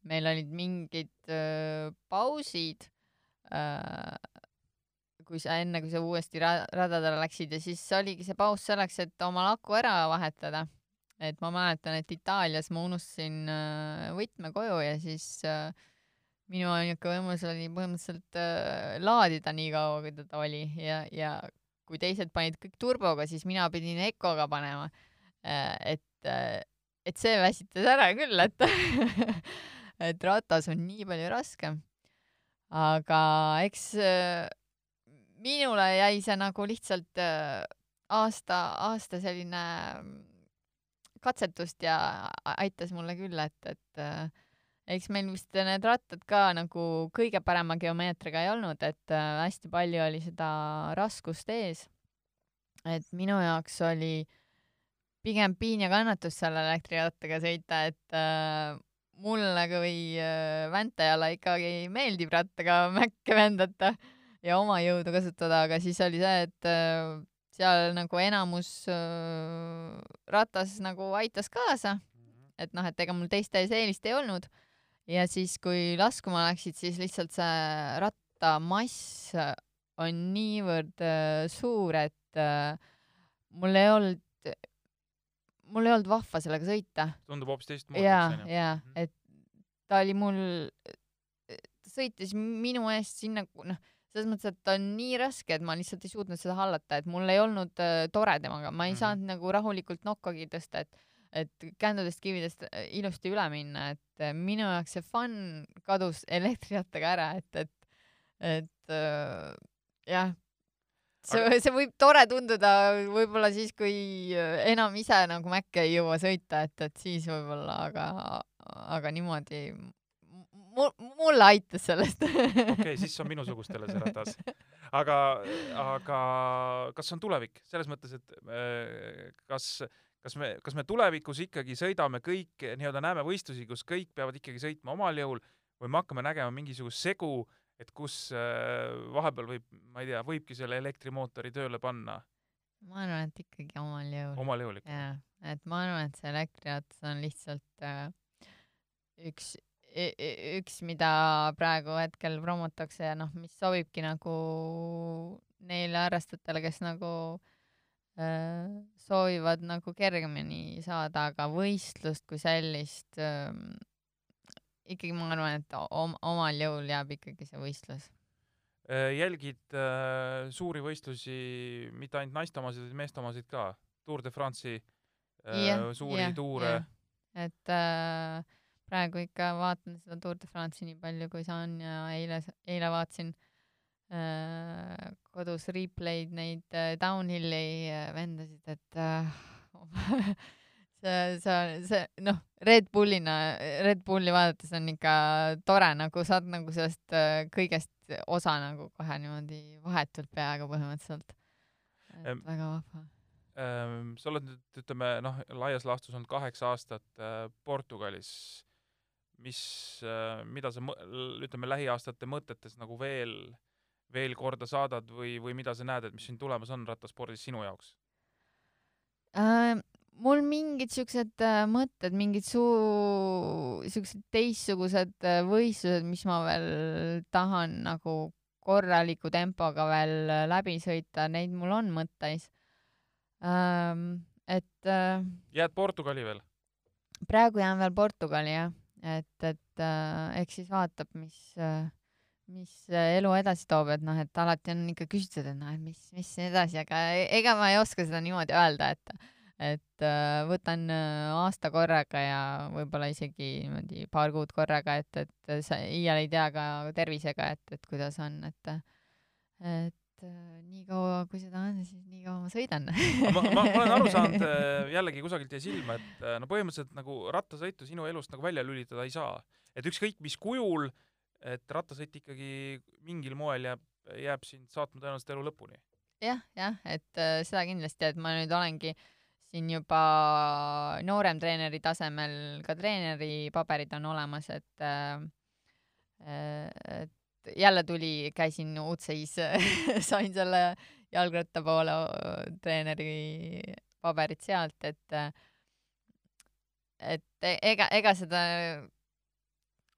meil 0.07 0.31
olid 0.31 0.51
mingid 0.55 1.11
äh, 1.31 1.91
pausid 2.11 2.87
äh,, 3.51 4.15
kui 5.27 5.41
sa 5.43 5.59
enne, 5.59 5.81
kui 5.83 5.91
sa 5.91 5.99
uuesti 6.03 6.41
ra- 6.43 6.67
radadele 6.71 7.19
läksid 7.25 7.51
ja 7.51 7.61
siis 7.63 7.83
oligi 7.99 8.27
see 8.27 8.39
paus 8.39 8.63
selleks, 8.69 9.01
et 9.03 9.27
oma 9.27 9.49
laku 9.51 9.75
ära 9.75 10.05
vahetada. 10.13 10.67
Et 11.19 11.39
ma 11.41 11.51
mäletan, 11.55 11.97
et 12.01 12.13
Itaalias 12.13 12.69
ma 12.75 12.83
unustasin 12.87 13.45
äh, 13.49 14.09
võtme 14.17 14.53
koju 14.55 14.81
ja 14.85 14.97
siis 15.01 15.27
äh, 15.49 15.71
minu 16.53 16.69
ainuke 16.75 17.09
võimalus 17.09 17.45
oli 17.49 17.71
põhimõtteliselt 17.73 18.41
äh, 18.41 18.97
laadida 19.03 19.55
nii 19.57 19.71
kaua, 19.73 20.03
kui 20.05 20.13
teda 20.19 20.43
oli 20.43 20.63
ja, 20.81 21.01
ja 21.13 21.39
kui 21.89 22.01
teised 22.03 22.33
panid 22.35 22.59
kõik 22.61 22.77
turboga, 22.83 23.29
siis 23.31 23.47
mina 23.49 23.69
pidin 23.73 24.01
Ecoga 24.09 24.49
panema. 24.51 24.91
et, 25.47 26.27
et 27.07 27.21
see 27.21 27.37
väsitas 27.39 27.87
ära 27.87 28.09
küll, 28.19 28.35
et, 28.43 28.65
et 30.09 30.25
ratas 30.27 30.67
on 30.73 30.81
nii 30.83 31.07
palju 31.07 31.29
raskem. 31.31 31.79
aga 32.75 33.21
eks 33.69 33.85
minule 35.39 35.87
jäi 35.95 36.19
see 36.27 36.35
nagu 36.41 36.67
lihtsalt 36.67 37.23
aasta, 38.11 38.59
aasta 38.91 39.23
selline 39.23 39.63
katsetust 41.27 41.83
ja 41.85 41.99
aitas 42.57 42.95
mulle 42.95 43.17
küll, 43.19 43.39
et, 43.43 43.73
et 43.75 44.03
äh, 44.03 44.31
eks 44.97 45.11
meil 45.11 45.29
vist 45.35 45.51
need 45.57 45.85
rattad 45.87 46.23
ka 46.31 46.49
nagu 46.57 46.87
kõige 47.17 47.43
parema 47.45 47.77
geomeetriga 47.81 48.45
ei 48.45 48.53
olnud, 48.55 48.81
et 48.87 49.15
äh, 49.15 49.43
hästi 49.43 49.71
palju 49.73 50.03
oli 50.07 50.23
seda 50.25 50.49
raskust 50.99 51.51
ees. 51.53 51.87
et 52.87 53.07
minu 53.19 53.39
jaoks 53.43 53.81
oli 53.83 54.27
pigem 55.27 55.57
piin 55.59 55.83
ja 55.83 55.91
kannatus 55.91 56.37
selle 56.39 56.63
elektrirattaga 56.69 57.41
sõita, 57.43 57.81
et 57.91 58.15
äh, 58.15 58.77
mulle 59.23 59.65
kui 59.71 59.97
äh, 60.23 60.67
väntajale 60.71 61.33
ikkagi 61.35 61.73
meeldib 61.93 62.31
rattaga 62.35 62.85
mäkke 62.99 63.35
vändata 63.35 63.97
ja 64.47 64.61
oma 64.61 64.79
jõudu 64.85 65.15
kasutada, 65.15 65.65
aga 65.67 65.81
siis 65.83 65.99
oli 66.05 66.23
see, 66.23 66.47
et 66.47 66.71
äh, 66.71 67.17
seal 67.57 67.95
nagu 67.97 68.21
enamus 68.21 68.71
äh, 68.93 69.97
ratas 70.33 70.77
nagu 70.85 71.13
aitas 71.19 71.51
kaasa, 71.53 71.99
et 72.61 72.73
noh, 72.77 72.87
et 72.87 73.05
ega 73.05 73.15
mul 73.17 73.31
teiste 73.33 73.61
ees 73.63 73.73
eelist 73.75 74.07
ei 74.09 74.17
olnud. 74.17 74.49
ja 75.11 75.27
siis, 75.31 75.57
kui 75.63 75.95
laskuma 75.99 76.49
läksid, 76.51 76.77
siis 76.79 76.99
lihtsalt 76.99 77.35
see 77.35 78.01
rattamass 78.03 79.33
on 80.03 80.23
niivõrd 80.35 81.05
äh, 81.05 81.47
suur, 81.53 81.97
et 81.97 82.41
äh, 82.41 82.77
mul 83.57 83.79
ei 83.79 83.91
olnud, 83.93 84.23
mul 85.73 85.89
ei 85.89 85.97
olnud 85.97 86.11
vahva 86.11 86.43
sellega 86.43 86.69
sõita. 86.69 87.11
tundub 87.31 87.55
hoopis 87.55 87.71
teistmoodi, 87.73 88.05
onju. 88.05 88.51
jaa 88.53 88.75
Mhm., 88.77 88.97
et 89.05 89.15
ta 89.87 90.03
oli 90.03 90.17
mul, 90.19 90.41
ta 91.47 91.93
sõitis 91.93 92.35
minu 92.37 92.89
eest 92.93 93.23
sinna, 93.23 93.47
noh, 93.65 93.79
selles 94.17 94.31
mõttes, 94.31 94.49
et 94.55 94.59
ta 94.65 94.75
on 94.79 94.87
nii 94.97 95.19
raske, 95.21 95.53
et 95.59 95.65
ma 95.65 95.75
lihtsalt 95.77 96.05
ei 96.09 96.13
suutnud 96.13 96.41
seda 96.41 96.57
hallata, 96.59 97.03
et 97.03 97.07
mul 97.11 97.29
ei 97.29 97.41
olnud 97.43 97.77
äh, 97.85 98.07
tore 98.13 98.39
temaga, 98.41 98.73
ma 98.73 98.87
ei 98.89 98.95
Mhm. 98.95 99.01
saanud 99.03 99.29
nagu 99.35 99.53
rahulikult 99.53 100.03
nokkagi 100.09 100.49
tõsta, 100.53 100.87
et 100.87 101.03
et 101.37 101.65
kändudest, 101.83 102.21
kividest 102.25 102.63
äh, 102.71 102.87
ilusti 102.97 103.29
üle 103.29 103.43
minna, 103.53 103.91
et 103.93 104.23
äh, 104.25 104.33
minu 104.33 104.65
jaoks 104.65 104.95
see 104.97 105.03
fun 105.05 105.67
kadus 105.85 106.23
elektrirattaga 106.39 107.11
ära, 107.13 107.27
et, 107.37 107.57
et, 107.67 107.91
et 108.41 108.95
äh, 108.95 109.53
jah, 110.09 110.31
see, 111.27 111.59
see 111.61 111.75
võib 111.75 111.93
tore 112.01 112.23
tunduda 112.31 112.71
võib-olla 113.11 113.51
siis, 113.53 113.75
kui 113.77 114.33
äh, 114.33 114.63
enam 114.73 114.97
ise 114.97 115.19
nagu 115.29 115.53
mäkke 115.53 115.85
ei 115.85 115.99
jõua 115.99 116.17
sõita, 116.23 116.63
et, 116.71 116.87
et 116.89 116.97
siis 117.03 117.27
võib-olla, 117.29 117.83
aga, 117.91 118.07
aga 118.97 119.13
niimoodi 119.13 119.67
mul, 120.77 120.93
mulle 121.19 121.49
aitas 121.51 121.87
sellest. 121.91 122.23
okei, 122.75 122.97
siis 123.01 123.17
on 123.23 123.31
minusugustele 123.31 123.89
see 123.91 124.03
ratas. 124.03 124.37
aga, 125.01 125.19
aga 125.83 126.21
kas 126.97 127.13
on 127.17 127.23
tulevik 127.23 127.63
selles 127.69 127.91
mõttes, 127.91 128.17
et 128.19 128.37
äh, 128.47 129.35
kas, 129.51 129.71
kas 130.25 130.39
me, 130.41 130.55
kas 130.65 130.79
me 130.79 130.87
tulevikus 130.89 131.43
ikkagi 131.47 131.79
sõidame 131.79 132.23
kõik, 132.25 132.69
nii-öelda 132.79 133.03
näeme 133.05 133.27
võistlusi, 133.27 133.67
kus 133.69 133.85
kõik 133.89 134.13
peavad 134.17 134.39
ikkagi 134.39 134.63
sõitma 134.63 134.97
omal 134.97 135.25
jõul 135.25 135.43
või 135.83 135.93
me 135.93 136.01
hakkame 136.01 136.25
nägema 136.25 136.55
mingisugust 136.55 137.03
segu, 137.05 137.45
et 137.81 137.91
kus 137.97 138.31
äh, 138.33 138.95
vahepeal 139.17 139.51
võib, 139.57 139.69
ma 139.93 140.05
ei 140.05 140.13
tea, 140.13 140.25
võibki 140.25 140.57
selle 140.57 140.81
elektrimootori 140.81 141.53
tööle 141.53 141.81
panna 141.83 142.21
ma 142.87 143.03
arvan, 143.05 143.31
et 143.31 143.41
ikkagi 143.45 143.81
omal 143.81 144.13
jõul. 144.13 144.37
omal 144.43 144.63
jõul 144.65 144.81
ikka. 144.81 144.93
jaa, 144.99 145.15
et 145.53 145.69
ma 145.69 145.83
arvan, 145.85 146.11
et 146.11 146.21
see 146.21 146.31
elektriratas 146.31 147.03
on 147.09 147.23
lihtsalt 147.25 147.87
äh, 147.87 148.07
üks, 149.31 149.55
üks, 149.97 150.81
mida 150.85 151.11
praegu 151.57 151.97
hetkel 151.97 152.39
promotakse 152.45 153.11
ja 153.11 153.17
noh, 153.19 153.31
mis 153.39 153.55
sobibki 153.57 154.05
nagu 154.05 154.37
neile 155.67 156.03
harrastajatele, 156.05 156.61
kes 156.65 156.83
nagu 156.85 157.11
äh, 158.21 158.69
soovivad 159.07 159.65
nagu 159.67 159.95
kergemini 159.97 160.83
saada, 160.85 161.31
aga 161.33 161.49
võistlust 161.53 162.27
kui 162.29 162.41
sellist 162.43 163.19
äh, 163.19 163.53
ikkagi 164.93 165.15
ma 165.17 165.31
arvan, 165.35 165.63
et 165.63 165.79
om-, 165.91 166.17
omal 166.27 166.61
jõul 166.61 166.87
jääb 166.91 167.17
ikkagi 167.17 167.49
see 167.49 167.61
võistlus. 167.61 168.11
Jälgid 168.87 169.75
äh, 169.75 170.47
suuri 170.55 170.79
võistlusi, 170.85 171.89
mitte 171.99 172.21
ainult 172.21 172.37
naiste 172.37 172.61
omasid, 172.63 172.85
vaid 172.87 173.01
meeste 173.01 173.19
omasid 173.19 173.49
ka, 173.51 173.73
Tour 174.07 174.23
de 174.23 174.31
France'i 174.31 174.77
äh, 174.77 175.65
Jah, 175.67 175.89
suuri 175.99 176.21
jah, 176.21 176.35
tuure 176.37 176.69
jah. 176.71 176.85
et 177.47 177.73
äh, 177.75 178.45
praegu 178.91 179.23
ikka 179.25 179.53
vaatan 179.59 179.99
seda 180.03 180.19
Tour 180.23 180.39
de 180.41 180.49
France'i 180.51 180.89
nii 180.89 180.99
palju, 181.03 181.29
kui 181.33 181.45
saan 181.47 181.79
ja 181.83 182.05
eile, 182.15 182.41
eile 182.71 182.91
vaatasin 182.95 183.33
äh, 184.15 185.09
kodus 185.35 185.69
replay'd 185.77 186.35
neid 186.37 186.77
äh, 186.77 186.95
downhill'i 187.01 187.91
äh, 187.93 188.11
vendasid, 188.17 188.63
et 188.77 189.01
äh, 189.01 189.33
see, 191.03 191.41
see, 191.43 191.81
see 191.89 192.05
noh, 192.27 192.39
Red 192.67 192.91
Bullina, 192.93 193.57
Red 193.85 194.05
Bulli 194.07 194.33
vaadates 194.35 194.73
on 194.77 194.89
ikka 194.95 195.17
tore 195.69 195.91
nagu 195.99 196.25
saad 196.27 196.47
nagu 196.51 196.73
sellest 196.75 197.17
äh, 197.17 197.45
kõigest 197.53 197.93
osa 198.31 198.55
nagu 198.63 198.91
kohe 198.95 199.19
niimoodi 199.19 199.81
vahetult 199.83 200.31
peaaegu 200.35 200.71
põhimõtteliselt. 200.71 201.27
et 201.27 201.43
Em, 202.25 202.41
väga 202.47 202.69
vahva. 202.71 203.03
ähm,. 203.61 204.15
sa 204.21 204.31
oled 204.31 204.47
nüüd, 204.47 204.63
ütleme 204.81 205.11
noh, 205.25 205.41
laias 205.63 205.87
laastus 205.89 206.15
olnud 206.15 206.29
kaheksa 206.31 206.73
aastat 206.73 207.05
äh, 207.19 207.49
Portugalis. 207.65 208.31
Mis 209.47 209.61
äh,, 210.05 210.43
mida 210.45 210.73
sa 210.75 210.83
ütleme 211.47 211.71
lähiaastate 211.71 212.29
mõtetes 212.31 212.77
nagu 212.81 212.99
veel, 213.01 213.35
veel 214.15 214.35
korda 214.39 214.69
saadad 214.69 215.11
või, 215.13 215.37
või 215.43 215.55
mida 215.59 215.75
sa 215.77 215.87
näed, 215.87 216.09
et 216.09 216.17
mis 216.17 216.27
siin 216.29 216.39
tulemas 216.41 216.73
on 216.75 216.87
rattaspordis 216.89 217.47
sinu 217.47 217.63
jaoks? 217.67 217.95
äh,? 219.39 219.77
mul 220.25 220.41
mingid 220.47 220.93
siuksed 220.95 221.45
äh, 221.45 221.65
mõtted, 221.69 222.15
mingid 222.17 222.47
suu, 222.47 223.83
siuksed 223.93 224.25
teistsugused 224.33 225.13
äh, 225.29 225.43
võistlused, 225.47 226.07
mis 226.09 226.25
ma 226.29 226.41
veel 226.47 226.69
tahan 227.35 227.83
nagu 227.87 228.17
korraliku 228.67 229.31
tempoga 229.31 229.87
veel 229.91 230.33
läbi 230.51 230.79
sõita, 230.83 231.29
neid 231.31 231.53
mul 231.55 231.75
on 231.77 231.93
mõtteis 231.95 232.49
ähm,. 233.45 234.25
et 234.49 234.89
äh, 234.89 235.23
jääd 235.55 235.75
Portugali 235.77 236.25
veel? 236.27 236.41
praegu 237.29 237.61
jään 237.63 237.79
veel 237.79 237.95
Portugali 237.95 238.57
jah, 238.57 238.73
et, 239.07 239.47
et 239.47 239.85
äh, 239.85 240.41
eks 240.43 240.61
siis 240.61 240.73
vaatab, 240.73 241.09
mis 241.19 241.39
äh,, 241.61 241.87
mis 242.53 242.75
äh, 242.91 243.17
elu 243.19 243.33
edasi 243.39 243.67
toob, 243.71 243.91
et 243.95 244.05
noh, 244.07 244.19
et 244.23 244.43
alati 244.43 244.75
on 244.75 244.85
ikka 244.93 245.09
küsitud, 245.11 245.47
et 245.47 245.57
noh, 245.59 245.73
et 245.75 245.83
mis, 245.83 246.03
mis 246.17 246.29
edasi, 246.47 246.79
aga 246.83 247.01
e-, 247.17 247.31
ega 247.41 247.57
ma 247.59 247.73
ei 247.73 247.81
oska 247.81 248.07
seda 248.07 248.23
niimoodi 248.25 248.57
öelda, 248.57 248.93
et 248.97 249.17
et 249.57 250.05
äh, 250.05 250.43
võtan 250.45 250.83
äh, 250.93 251.31
aasta 251.33 251.71
korraga 251.73 252.21
ja 252.21 252.41
võib-olla 252.75 253.07
isegi 253.09 253.63
niimoodi 253.65 254.05
paar 254.13 254.35
kuud 254.35 254.51
korraga, 254.53 254.99
et, 255.01 255.23
et 255.25 255.65
sa 255.65 255.79
iial 255.81 256.21
ei 256.21 256.29
tea 256.29 256.51
ka 256.53 256.65
tervisega, 256.97 257.55
et, 257.57 257.79
et 257.79 257.89
kuidas 257.89 258.21
on, 258.21 258.43
et 258.51 258.75
et 259.65 259.95
niikaua, 260.25 261.25
kui 261.31 261.41
seda 261.43 261.65
on, 261.69 261.83
siis 261.85 262.05
nii 262.09 262.23
kaua 262.25 262.45
ma 262.45 262.53
sõidan 262.53 262.89
ma, 263.35 263.43
ma, 263.43 263.51
ma 263.53 263.67
olen 263.67 263.97
aru 263.99 264.13
saanud, 264.13 264.47
jällegi 264.95 265.25
kusagilt 265.25 265.53
jäi 265.57 265.65
silma, 265.69 265.99
et 265.99 266.25
no 266.41 266.49
põhimõtteliselt 266.51 266.95
nagu 266.97 267.19
rattasõitu 267.35 267.89
sinu 267.89 268.07
elust 268.09 268.33
nagu 268.33 268.45
välja 268.45 268.65
lülitada 268.67 269.05
ei 269.05 269.13
saa. 269.15 269.43
et 269.77 269.87
ükskõik 269.87 270.19
mis 270.25 270.39
kujul 270.41 270.89
äh, 270.89 270.97
et 271.45 271.73
rattasõit 271.73 272.15
ikkagi 272.21 272.81
mingil 273.07 273.37
moel 273.39 273.71
jääb, 273.71 273.83
jääb 274.23 274.47
sind 274.47 274.71
saatma 274.73 275.01
tõenäoliselt 275.03 275.35
elu 275.35 275.45
lõpuni. 275.49 275.79
jah, 276.25 276.41
jah, 276.57 276.79
et 276.85 277.21
äh, 277.21 277.41
seda 277.47 277.67
kindlasti, 277.69 278.11
et 278.11 278.21
ma 278.21 278.35
nüüd 278.39 278.53
olengi 278.53 278.95
siin 279.47 279.69
juba 279.71 280.01
noorem 281.07 281.41
treeneri 281.43 281.81
tasemel, 281.85 282.63
ka 282.67 282.75
treeneri 282.79 283.51
paberid 283.55 283.93
on 283.99 284.11
olemas, 284.15 284.49
et 284.55 284.87
äh, 284.87 285.21
et 286.27 287.13
jälle 287.57 287.83
tuli, 287.85 288.33
käisin 288.35 288.79
Utseis 288.81 289.37
sain 290.11 290.33
selle 290.35 290.63
jalgratta 291.13 291.63
poole 291.63 291.93
treeneri 292.63 293.63
paberid 294.03 294.43
sealt, 294.43 294.77
et 294.85 295.19
et 297.01 297.25
e-, 297.43 297.59
ega, 297.63 297.89
ega 297.93 298.15
seda 298.17 298.43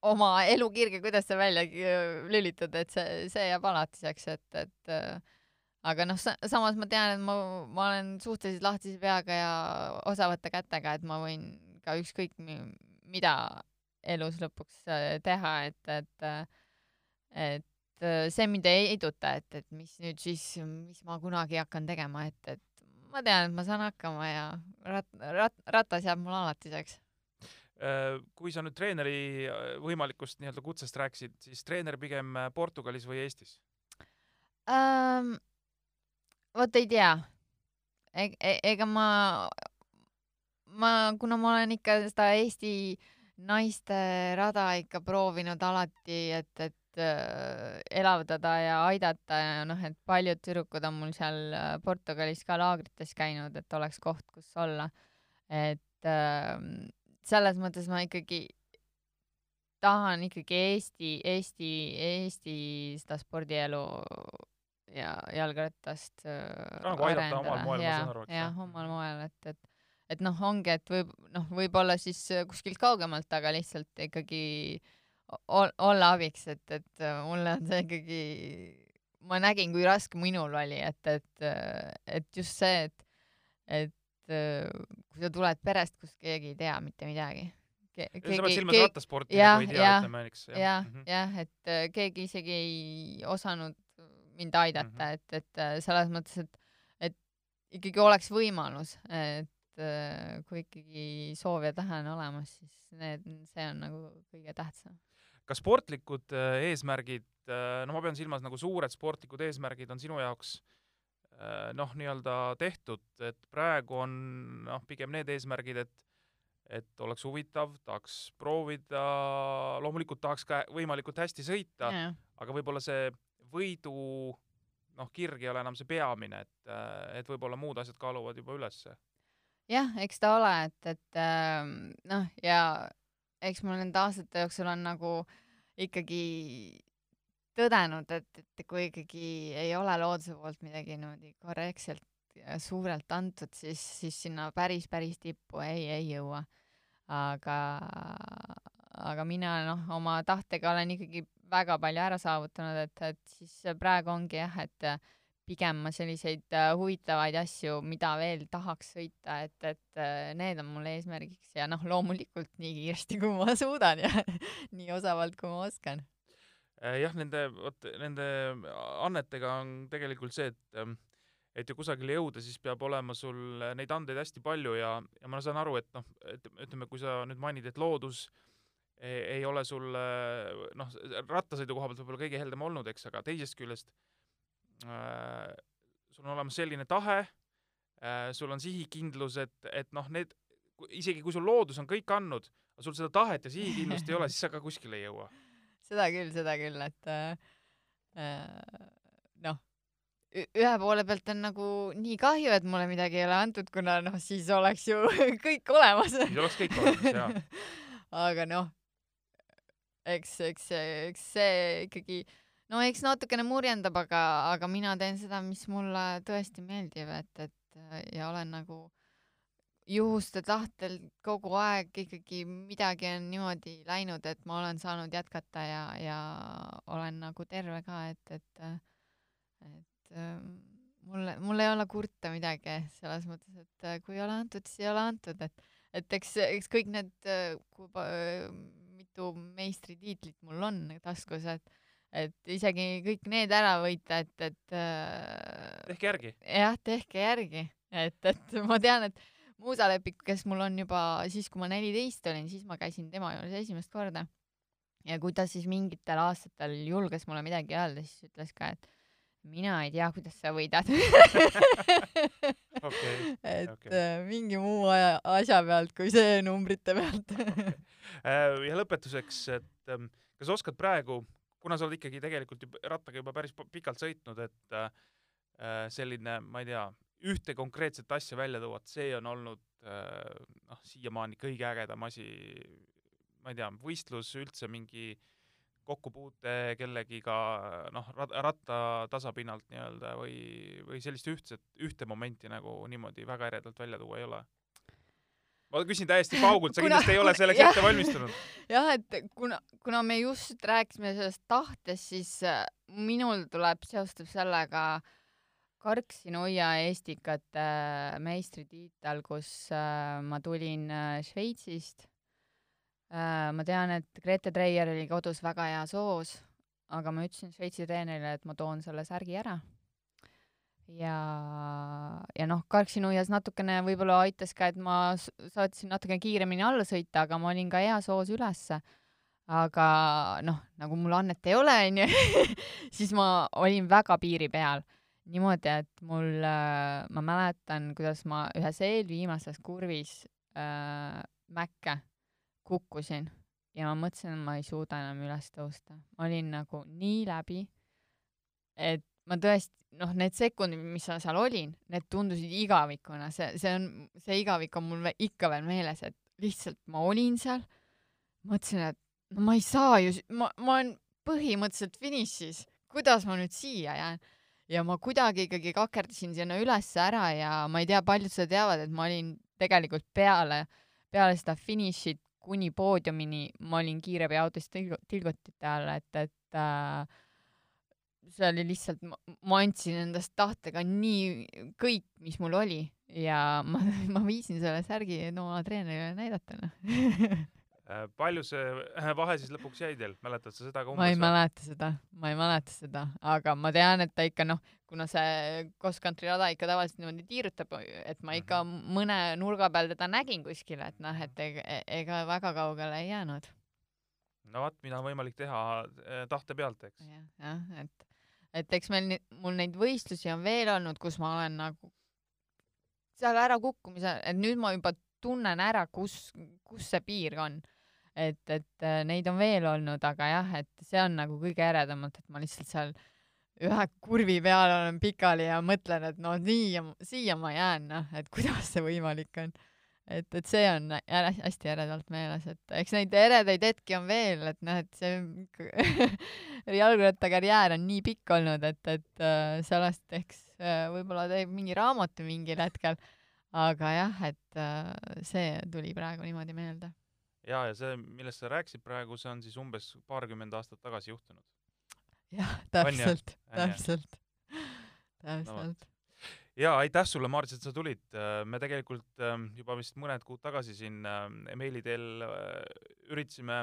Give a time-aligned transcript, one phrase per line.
[0.09, 1.65] oma elukirge, kuidas sa välja
[2.31, 4.93] lülitad, et see, see jääb alatiseks, et, et
[5.89, 7.35] aga noh, samas ma tean, et ma,
[7.67, 9.55] ma olen suhteliselt lahtise peaga ja
[10.11, 11.51] osavate kätega, et ma võin
[11.87, 12.35] ka ükskõik
[13.09, 13.35] mida
[14.09, 16.29] elus lõpuks äh, teha, et, et,
[17.39, 17.65] et
[18.35, 22.53] see mind ei heiduta, et, et mis nüüd siis, mis ma kunagi hakkan tegema, et,
[22.55, 24.45] et ma tean, et ma saan hakkama ja
[24.87, 26.99] rat-, rat-, ratas jääb mul alatiseks
[27.79, 33.05] Äh, kui sa nüüd treeneri äh, võimalikust nii-öelda kutsest rääkisid, siis treener pigem äh, Portugalis
[33.07, 33.53] või Eestis
[34.67, 35.37] um,?
[36.59, 37.13] vot ei tea
[38.11, 38.33] e.
[38.35, 39.07] E ega ma,
[40.75, 40.91] ma,
[41.23, 42.73] kuna ma olen ikka seda Eesti
[43.47, 44.01] naiste
[44.41, 50.85] rada ikka proovinud alati, et, et äh, elavdada ja aidata ja noh, et paljud tüdrukud
[50.89, 54.89] on mul seal Portugalis ka laagrites käinud, et oleks koht, kus olla.
[55.49, 56.57] et äh,
[57.29, 58.47] selles mõttes ma ikkagi
[59.81, 61.73] tahan ikkagi Eesti, Eesti,
[62.03, 62.59] Eesti
[62.99, 63.83] seda spordielu
[64.97, 69.69] ja jalgrattast nagu aidata omal moel, ma saan aru, jah, omal moel, et, et
[70.09, 74.41] et noh, ongi, et võib, noh, võib-olla siis kuskilt kaugemalt, aga lihtsalt ikkagi
[74.81, 74.98] ol,
[75.49, 78.23] olla abiks, et, et mulle on see ikkagi,
[79.29, 81.49] ma nägin, kui raske minul oli, et, et,
[82.07, 83.07] et just see, et,
[83.69, 83.93] et
[84.29, 84.69] Äh,
[85.09, 87.47] kui sa tuled perest, kus keegi ei tea mitte midagi
[87.97, 88.11] Ke.
[88.13, 90.43] sa pead silmas rattasporti nagu ei tea, ütleme näiteks.
[90.53, 93.77] jah, jah, jah, et äh, keegi isegi ei osanud
[94.39, 95.15] mind aidata mm, -hmm.
[95.17, 96.61] et, et äh, selles mõttes, et,
[97.09, 97.17] et
[97.81, 99.49] ikkagi oleks võimalus, et
[100.49, 104.97] kui ikkagi soov ja tahe on olemas, siis need, see on nagu kõige tähtsam.
[105.49, 106.37] Kas sportlikud
[106.69, 107.25] eesmärgid,
[107.89, 110.79] no ma pean silmas nagu suured sportlikud eesmärgid on sinu jaoks äh,
[111.39, 114.15] Äh, noh, nii-öelda tehtud, et praegu on
[114.67, 115.95] noh, pigem need eesmärgid, et
[116.69, 119.01] et oleks huvitav, tahaks proovida,
[119.81, 121.89] loomulikult tahaks ka võimalikult hästi sõita,
[122.37, 123.07] aga võib-olla see
[123.55, 123.95] võidu
[124.99, 126.73] noh, kirg ei ole enam see peamine, et,
[127.17, 128.93] et võib-olla muud asjad kaaluvad juba ülesse.
[129.73, 131.73] jah, eks ta ole, et, et ähm,
[132.05, 132.61] noh, ja
[133.41, 135.13] eks mul nende aastate jooksul on nagu
[135.79, 136.23] ikkagi
[137.59, 142.05] tõdenud, et, et kui ikkagi ei ole looduse poolt midagi niimoodi korrektselt
[142.39, 146.45] ja suurelt antud, siis, siis sinna päris, päris tippu ei, ei jõua.
[147.09, 147.59] aga,
[149.11, 154.13] aga mina noh, oma tahtega olen ikkagi väga palju ära saavutanud, et, et siis praegu
[154.13, 154.89] ongi jah, et
[155.49, 160.71] pigem ma selliseid äh, huvitavaid asju, mida veel tahaks sõita, et, et äh, need on
[160.75, 164.13] mul eesmärgiks ja noh, loomulikult nii kiiresti, kui ma suudan ja
[164.79, 166.05] nii osavalt, kui ma oskan.
[166.83, 168.27] Äh, jah, nende, vot nende
[169.07, 170.99] annetega on tegelikult see, et ähm,
[171.59, 175.41] et ju kusagile jõuda, siis peab olema sul neid andeid hästi palju ja, ja ma
[175.43, 178.29] saan aru, et noh, et ütleme, kui sa nüüd mainid, et loodus
[179.01, 180.95] ei, ei ole sul noh,
[181.27, 184.18] rattasõidu koha pealt võib-olla kõige heldem olnud, eks, aga teisest küljest äh,
[184.85, 190.35] sul on olemas selline tahe äh,, sul on sihikindlus, et, et noh, need,
[190.95, 194.29] isegi kui sul loodus on kõik andnud, aga sul seda tahet ja sihikindlust ei ole,
[194.31, 195.27] siis sa ka kuskile ei jõua
[195.89, 197.51] seda küll, seda küll, et äh,
[198.19, 198.87] äh
[199.45, 199.59] noh,
[200.37, 204.19] ühe poole pealt on nagu nii kahju, et mulle midagi ei ole antud, kuna noh,
[204.23, 204.99] siis oleks ju
[205.47, 206.17] kõik olemas.
[206.17, 207.31] siis oleks kõik olemas, jaa.
[208.29, 208.69] aga noh,
[210.09, 210.69] eks, eks,
[211.11, 211.57] eks see
[211.87, 212.23] ikkagi,
[212.73, 218.15] no eks natukene murjendab, aga, aga mina teen seda, mis mulle tõesti meeldib, et, et
[218.15, 218.85] ja olen nagu
[219.89, 225.85] juhuste tahtel kogu aeg ikkagi midagi on niimoodi läinud, et ma olen saanud jätkata ja,
[226.03, 226.19] ja
[226.93, 228.67] olen nagu terve ka, et, et,
[229.65, 230.59] et ähm,
[231.09, 234.85] mulle, mul ei ole kurta midagi selles mõttes, et äh, kui ei ole antud, siis
[234.85, 235.69] ei ole antud, et,
[236.03, 237.89] et eks, eks kõik need, äh, kui
[238.99, 241.79] mitu meistritiitlit mul on taskus, et,
[242.13, 246.33] et isegi kõik need ära võita, et, et äh, tehke järgi.
[246.43, 249.27] jah, tehke järgi, et, et ma tean, et
[249.59, 251.01] Muusa Lepik, kes mul on juba
[251.33, 254.25] siis, kui ma neliteist olin, siis ma käisin tema juures esimest korda.
[255.09, 258.89] ja kui ta siis mingitel aastatel julges mulle midagi öelda, siis ütles ka, et
[259.49, 260.89] mina ei tea, kuidas sa võidad.
[262.89, 263.15] okei.
[263.43, 264.23] et okay.
[264.29, 267.35] mingi muu aja, asja pealt kui see numbrite pealt.
[268.25, 270.07] Äh, ja lõpetuseks, et ähm,
[270.41, 271.21] kas oskad praegu,
[271.61, 276.39] kuna sa oled ikkagi tegelikult juba rattaga juba päris pi- pikalt sõitnud, et äh, selline,
[276.45, 276.85] ma ei tea,
[277.29, 280.37] ühte konkreetset asja välja tuua, et see on olnud äh,
[280.71, 282.29] noh, siiamaani kõige ägedam asi,
[283.43, 285.11] ma ei tea, võistlus üldse mingi
[285.89, 287.35] kokkupuute kellegiga
[287.97, 288.79] noh, ratta
[289.11, 290.37] tasapinnalt nii-öelda või,
[290.85, 294.43] või sellist ühtset, ühte momenti nagu niimoodi väga eredalt välja tuua ei ole?
[295.73, 298.41] Ma küsin täiesti paugult, sa Kuna- kindlasti ei ole selleks ette valmistunud.
[298.73, 305.01] jah, et kuna, kuna me just rääkisime sellest tahtest, siis äh, minul tuleb, seostub sellega
[305.79, 310.89] Karksi-Nuia Estikate äh, meistritiitel, kus äh, ma tulin
[311.29, 312.09] Šveitsist
[313.09, 316.35] ma tean, et Grete Treier oli kodus väga hea soos,
[316.93, 319.55] aga ma ütlesin Šveitsi treenerile, et ma toon selle särgi ära.
[320.97, 321.17] ja,
[322.39, 327.39] ja noh, Karksi-Nuias natukene võib-olla aitas ka, et ma saatsin natukene kiiremini alla sõita, aga
[327.41, 328.81] ma olin ka heas hoos ülesse.
[329.49, 329.85] aga
[330.45, 332.05] noh, nagu mul annet ei ole, onju,
[332.97, 334.85] siis ma olin väga piiri peal.
[335.29, 340.23] niimoodi, et mul äh,, ma mäletan, kuidas ma ühes eelviimases kurvis
[340.57, 341.21] äh,
[341.53, 341.99] mäkke
[342.65, 343.29] kukkusin
[343.77, 345.99] ja ma mõtlesin, et ma ei suuda enam üles tõusta.
[346.17, 347.61] ma olin nagu nii läbi,
[348.77, 353.75] et ma tõesti, noh, need sekundid, mis ma seal olin, need tundusid igavikuna, see, see
[353.77, 353.91] on,
[354.25, 357.63] see igavik on mul ikka veel meeles, et lihtsalt ma olin seal,
[358.49, 358.99] mõtlesin, et
[359.35, 360.95] no ma ei saa ju, ma, ma olen
[361.29, 364.27] põhimõtteliselt finišis, kuidas ma nüüd siia jään?
[364.69, 368.83] ja ma kuidagi ikkagi kakerdasin sinna ülesse ära ja ma ei tea, paljud seda teavad,
[368.85, 370.67] et ma olin tegelikult peale,
[371.09, 377.19] peale seda finišit kuni poodiumini ma olin kiirabiautos tilgu- tilgutite all, et, et äh,
[378.35, 382.83] see oli lihtsalt, ma andsin endast tahtega nii kõik, mis mul oli
[383.15, 383.39] ja
[383.73, 383.83] ma,
[384.15, 387.47] ma viisin selle särgi no, oma treenerile näidata, noh.
[387.89, 388.65] Äh, palju see
[389.01, 391.23] äh, vahe siis lõpuks jäi teil, mäletad sa seda ka ma ei umbes?
[391.23, 391.87] mäleta seda,
[392.21, 393.05] ma ei mäleta seda,
[393.35, 394.61] aga ma tean, et ta ikka noh,
[394.91, 400.11] kuna see cross-country rada ikka tavaliselt niimoodi tiirutab, et ma ikka mõne nurga peal teda
[400.13, 401.65] nägin kuskil, et noh, et ega,
[402.01, 403.49] ega väga kaugele ei jäänud.
[404.53, 407.09] no vot, mida on võimalik teha äh, tahte pealt, eks.
[407.41, 408.08] jah, et,
[408.59, 411.93] et eks meil, mul neid võistlusi on veel olnud, kus ma olen nagu
[413.19, 414.93] seal ära kukkumise, et nüüd ma juba
[415.23, 416.31] tunnen ära, kus,
[416.67, 417.61] kus see piir on.
[418.19, 422.17] et, et äh, neid on veel olnud, aga jah, et see on nagu kõige eredamalt,
[422.19, 422.91] et ma lihtsalt seal
[423.63, 428.27] ühe kurvi peal olen pikali ja mõtlen, et no nii, siia ma jään, noh, et
[428.35, 429.55] kuidas see võimalik on.
[430.09, 434.45] et, et see on ära, hästi eredalt meeles, et eks neid eredaid hetki on veel,
[434.53, 435.19] et noh, et see
[436.81, 442.27] jalgrattakarjäär on nii pikk olnud, et, et äh, sellest eks äh, võib-olla teeb mingi raamatu
[442.27, 442.99] mingil hetkel,
[443.57, 444.95] aga jah, et äh,
[445.27, 446.93] see tuli praegu niimoodi meelde.
[447.49, 451.45] ja, ja see, millest sa rääkisid praegu, see on siis umbes paarkümmend aastat tagasi juhtunud.
[452.39, 454.19] jah, täpselt, täpselt,
[455.21, 455.89] täpselt.
[456.59, 458.03] Ja aitäh sulle, Maaris, et sa tulid.
[458.45, 462.63] me tegelikult ähm, juba vist mõned kuud tagasi siin ähm, meili teel äh,
[463.13, 463.63] üritasime,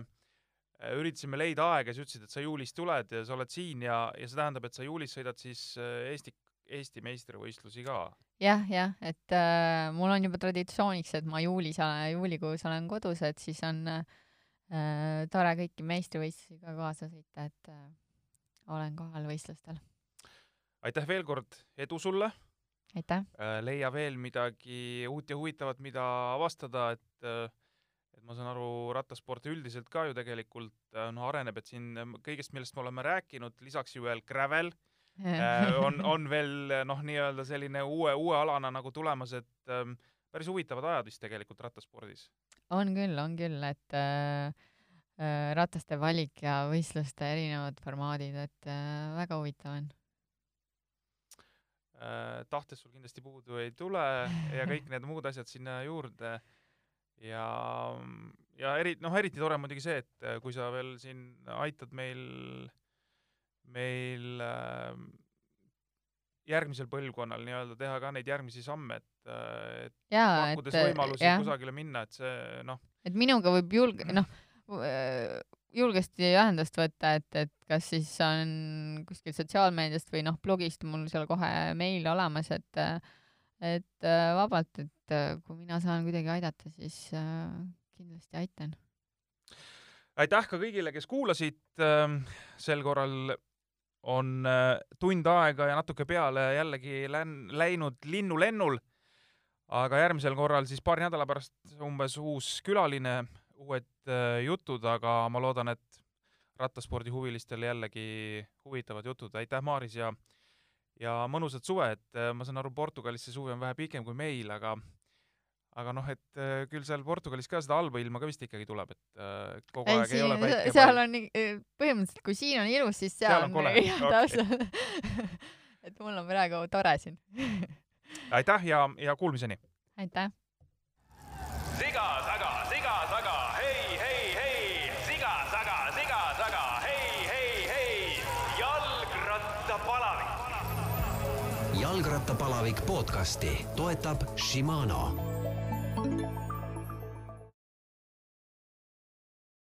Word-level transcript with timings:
üritasime 0.96 1.40
leida 1.40 1.70
aega, 1.76 1.94
sa 1.96 2.04
ütlesid, 2.04 2.26
et 2.28 2.34
sa 2.34 2.44
juulis 2.44 2.74
tuled 2.76 3.12
ja 3.12 3.24
sa 3.28 3.36
oled 3.36 3.52
siin 3.52 3.86
ja, 3.86 4.00
ja 4.20 4.28
see 4.28 4.40
tähendab, 4.40 4.68
et 4.68 4.78
sa 4.78 4.86
juulis 4.88 5.16
sõidad 5.16 5.40
siis 5.40 5.74
äh, 5.80 6.12
Eesti, 6.14 6.36
Eesti 6.80 7.04
meistrivõistlusi 7.06 7.84
ka. 7.86 8.00
jah, 8.44 8.64
jah, 8.72 8.96
et 9.04 9.36
äh, 9.36 9.90
mul 9.96 10.16
on 10.16 10.30
juba 10.30 10.40
traditsiooniks, 10.42 11.18
et 11.20 11.28
ma 11.30 11.44
juulis, 11.44 11.80
juulikuus 12.14 12.66
olen 12.68 12.88
kodus, 12.92 13.22
et 13.28 13.44
siis 13.44 13.60
on 13.68 13.84
äh, 13.92 14.06
tore 15.32 15.54
kõiki 15.60 15.86
meistrivõistlusi 15.86 16.64
ka 16.64 16.80
kaasa 16.80 17.12
sõita, 17.12 17.50
et 17.52 17.76
äh, 17.76 17.86
olen 18.72 18.96
kohal 18.98 19.28
võistlustel. 19.28 19.78
aitäh 20.86 21.08
veel 21.08 21.24
kord, 21.28 21.64
edu 21.82 22.00
sulle 22.00 22.32
aitäh, 22.96 23.28
äh, 23.40 23.60
leia 23.64 23.92
veel 23.94 24.18
midagi 24.22 25.06
uut 25.12 25.30
ja 25.30 25.38
huvitavat, 25.38 25.82
mida 25.84 26.04
avastada, 26.36 26.92
et 26.96 27.28
äh, 27.28 27.46
et 28.16 28.24
ma 28.24 28.36
saan 28.38 28.54
aru, 28.54 28.68
rattasport 28.96 29.46
üldiselt 29.52 29.90
ka 29.92 30.06
ju 30.08 30.16
tegelikult 30.16 30.76
äh, 30.96 31.10
noh, 31.14 31.28
areneb, 31.30 31.60
et 31.60 31.68
siin 31.68 31.94
ähm, 32.00 32.18
kõigest, 32.26 32.54
millest 32.56 32.76
me 32.78 32.86
oleme 32.86 33.04
rääkinud, 33.06 33.58
lisaks 33.66 33.98
ju 33.98 34.06
veel 34.08 34.24
gravel 34.28 34.72
on, 35.80 36.00
on 36.14 36.30
veel 36.32 36.82
noh, 36.88 37.02
nii-öelda 37.08 37.46
selline 37.48 37.84
uue, 37.88 38.16
uue 38.20 38.36
alana 38.36 38.72
nagu 38.74 38.92
tulemas, 38.96 39.36
et 39.38 39.72
ähm, 39.72 39.94
päris 40.32 40.50
huvitavad 40.52 40.88
ajad 40.92 41.12
vist 41.12 41.22
tegelikult 41.24 41.62
rattaspordis. 41.68 42.30
on 42.76 42.96
küll, 42.96 43.20
on 43.20 43.36
küll, 43.40 43.60
et 43.64 43.96
äh, 44.00 44.52
rataste 45.56 46.00
valik 46.00 46.44
ja 46.44 46.66
võistluste 46.72 47.28
erinevad 47.32 47.80
formaadid, 47.84 48.36
et 48.48 48.72
väga 49.16 49.40
huvitav 49.40 49.78
on. 49.78 49.88
Äh, 52.06 52.44
tahtest 52.52 52.84
sul 52.84 52.92
kindlasti 52.94 53.24
puudu 53.24 53.58
ei 53.62 53.72
tule 53.78 54.02
ja 54.54 54.66
kõik 54.72 54.90
need 54.92 55.06
muud 55.08 55.26
asjad 55.26 55.50
sinna 55.50 55.80
juurde. 55.86 56.38
ja, 57.24 57.46
ja 58.60 58.74
eri, 58.82 58.96
noh, 59.02 59.14
eriti 59.16 59.40
tore 59.42 59.56
on 59.56 59.64
muidugi 59.64 59.84
see, 59.86 60.02
et 60.04 60.26
äh, 60.28 60.40
kui 60.44 60.54
sa 60.54 60.68
veel 60.74 60.96
siin 61.02 61.30
aitad 61.56 61.96
meil, 61.96 62.22
meil 63.74 64.44
äh, 64.44 64.92
järgmisel 66.52 66.92
põlvkonnal 66.92 67.48
nii-öelda 67.48 67.80
teha 67.80 67.98
ka 68.04 68.12
neid 68.14 68.28
järgmisi 68.30 68.62
samme, 68.66 69.00
et, 69.00 69.32
et 69.88 69.96
jaa, 70.14 70.52
pakkudes 70.52 70.78
et 70.78 70.90
võimalusi 70.92 71.26
jah, 71.26 71.40
kusagile 71.42 71.74
minna, 71.74 72.04
et 72.06 72.20
see 72.20 72.62
noh, 72.68 72.84
et 73.08 73.18
minuga 73.18 73.56
võib 73.56 73.80
julge, 73.80 74.06
noh, 74.14 74.28
julgesti 75.76 76.32
ühendust 76.32 76.78
võtta, 76.80 77.16
et, 77.20 77.28
et 77.36 77.54
kas 77.70 77.92
siis 77.92 78.10
on 78.24 79.04
kuskilt 79.08 79.36
sotsiaalmeediast 79.38 80.12
või 80.14 80.24
noh, 80.26 80.40
blogist 80.42 80.84
mul 80.88 81.06
seal 81.12 81.28
kohe 81.30 81.52
meil 81.78 82.06
olemas, 82.08 82.52
et 82.56 82.84
et 83.64 84.08
äh, 84.08 84.34
vabalt, 84.36 84.82
et 84.82 85.14
äh, 85.16 85.36
kui 85.46 85.58
mina 85.58 85.80
saan 85.84 86.04
kuidagi 86.06 86.32
aidata, 86.34 86.70
siis 86.76 86.98
äh, 87.16 87.52
kindlasti 87.96 88.40
aitan. 88.42 88.76
aitäh 90.20 90.50
ka 90.50 90.60
kõigile, 90.60 90.94
kes 90.96 91.08
kuulasid. 91.08 91.62
Ähm, 91.80 92.24
sel 92.58 92.84
korral 92.84 93.36
on 94.06 94.46
tund 95.02 95.28
aega 95.28 95.72
ja 95.72 95.80
natuke 95.80 96.06
peale 96.06 96.52
jällegi 96.60 97.08
län-, 97.10 97.48
läinud 97.52 98.06
linnulennul. 98.06 98.78
aga 99.66 99.98
järgmisel 99.98 100.36
korral 100.38 100.68
siis 100.70 100.82
paari 100.86 101.02
nädala 101.02 101.26
pärast 101.26 101.56
umbes 101.82 102.20
uus 102.22 102.60
külaline 102.62 103.24
uued 103.62 103.88
äh, 104.10 104.42
jutud, 104.46 104.84
aga 104.90 105.26
ma 105.32 105.42
loodan, 105.42 105.74
et 105.76 106.02
rattaspordihuvilistele 106.60 107.68
jällegi 107.68 108.08
huvitavad 108.66 109.06
jutud. 109.06 109.36
aitäh, 109.36 109.62
Maaris 109.62 109.96
ja 109.96 110.14
ja 111.00 111.26
mõnusat 111.28 111.68
suve, 111.68 111.90
et 111.98 112.20
äh, 112.20 112.32
ma 112.36 112.48
saan 112.48 112.62
aru, 112.62 112.72
Portugalis 112.76 113.26
see 113.28 113.36
suvi 113.36 113.52
on 113.52 113.60
vähe 113.60 113.76
pikem 113.76 114.06
kui 114.06 114.16
meil, 114.16 114.52
aga 114.52 114.76
aga 115.76 115.92
noh, 115.92 116.08
et 116.08 116.40
äh, 116.40 116.64
küll 116.72 116.86
seal 116.88 117.04
Portugalis 117.04 117.52
ka 117.52 117.60
seda 117.64 117.82
halba 117.82 118.00
ilma 118.00 118.22
ka 118.24 118.30
vist 118.30 118.46
ikkagi 118.48 118.68
tuleb, 118.68 118.96
et 118.96 119.24
kogu 119.76 119.92
ei, 119.92 120.00
aeg 120.00 120.12
siin, 120.12 120.22
ei 120.22 120.28
ole 120.30 120.40
päike 120.40 120.72
seal 120.78 121.02
on 121.04 121.20
põhimõtteliselt, 121.82 122.24
kui 122.24 122.40
siin 122.40 122.64
on 122.64 122.72
ilus, 122.72 123.02
siis 123.04 123.18
seal, 123.20 123.44
seal 123.44 123.50
on, 123.50 123.60
on 123.60 123.72
head 123.76 124.20
asjad 124.22 124.56
et 125.86 126.00
mul 126.00 126.16
on 126.16 126.32
praegu 126.32 126.64
tore 126.72 126.96
siin 127.04 127.20
aitäh 128.32 128.66
ja, 128.66 128.90
ja 128.98 129.16
kuulmiseni! 129.16 129.60
aitäh! 129.98 130.32
siga 131.80 132.08
jalgrattapalavik. 141.96 142.84
jalgrattapalavik 142.84 142.86
podcasti 142.86 143.66
toetab 143.76 144.36
Shimano 144.36 145.35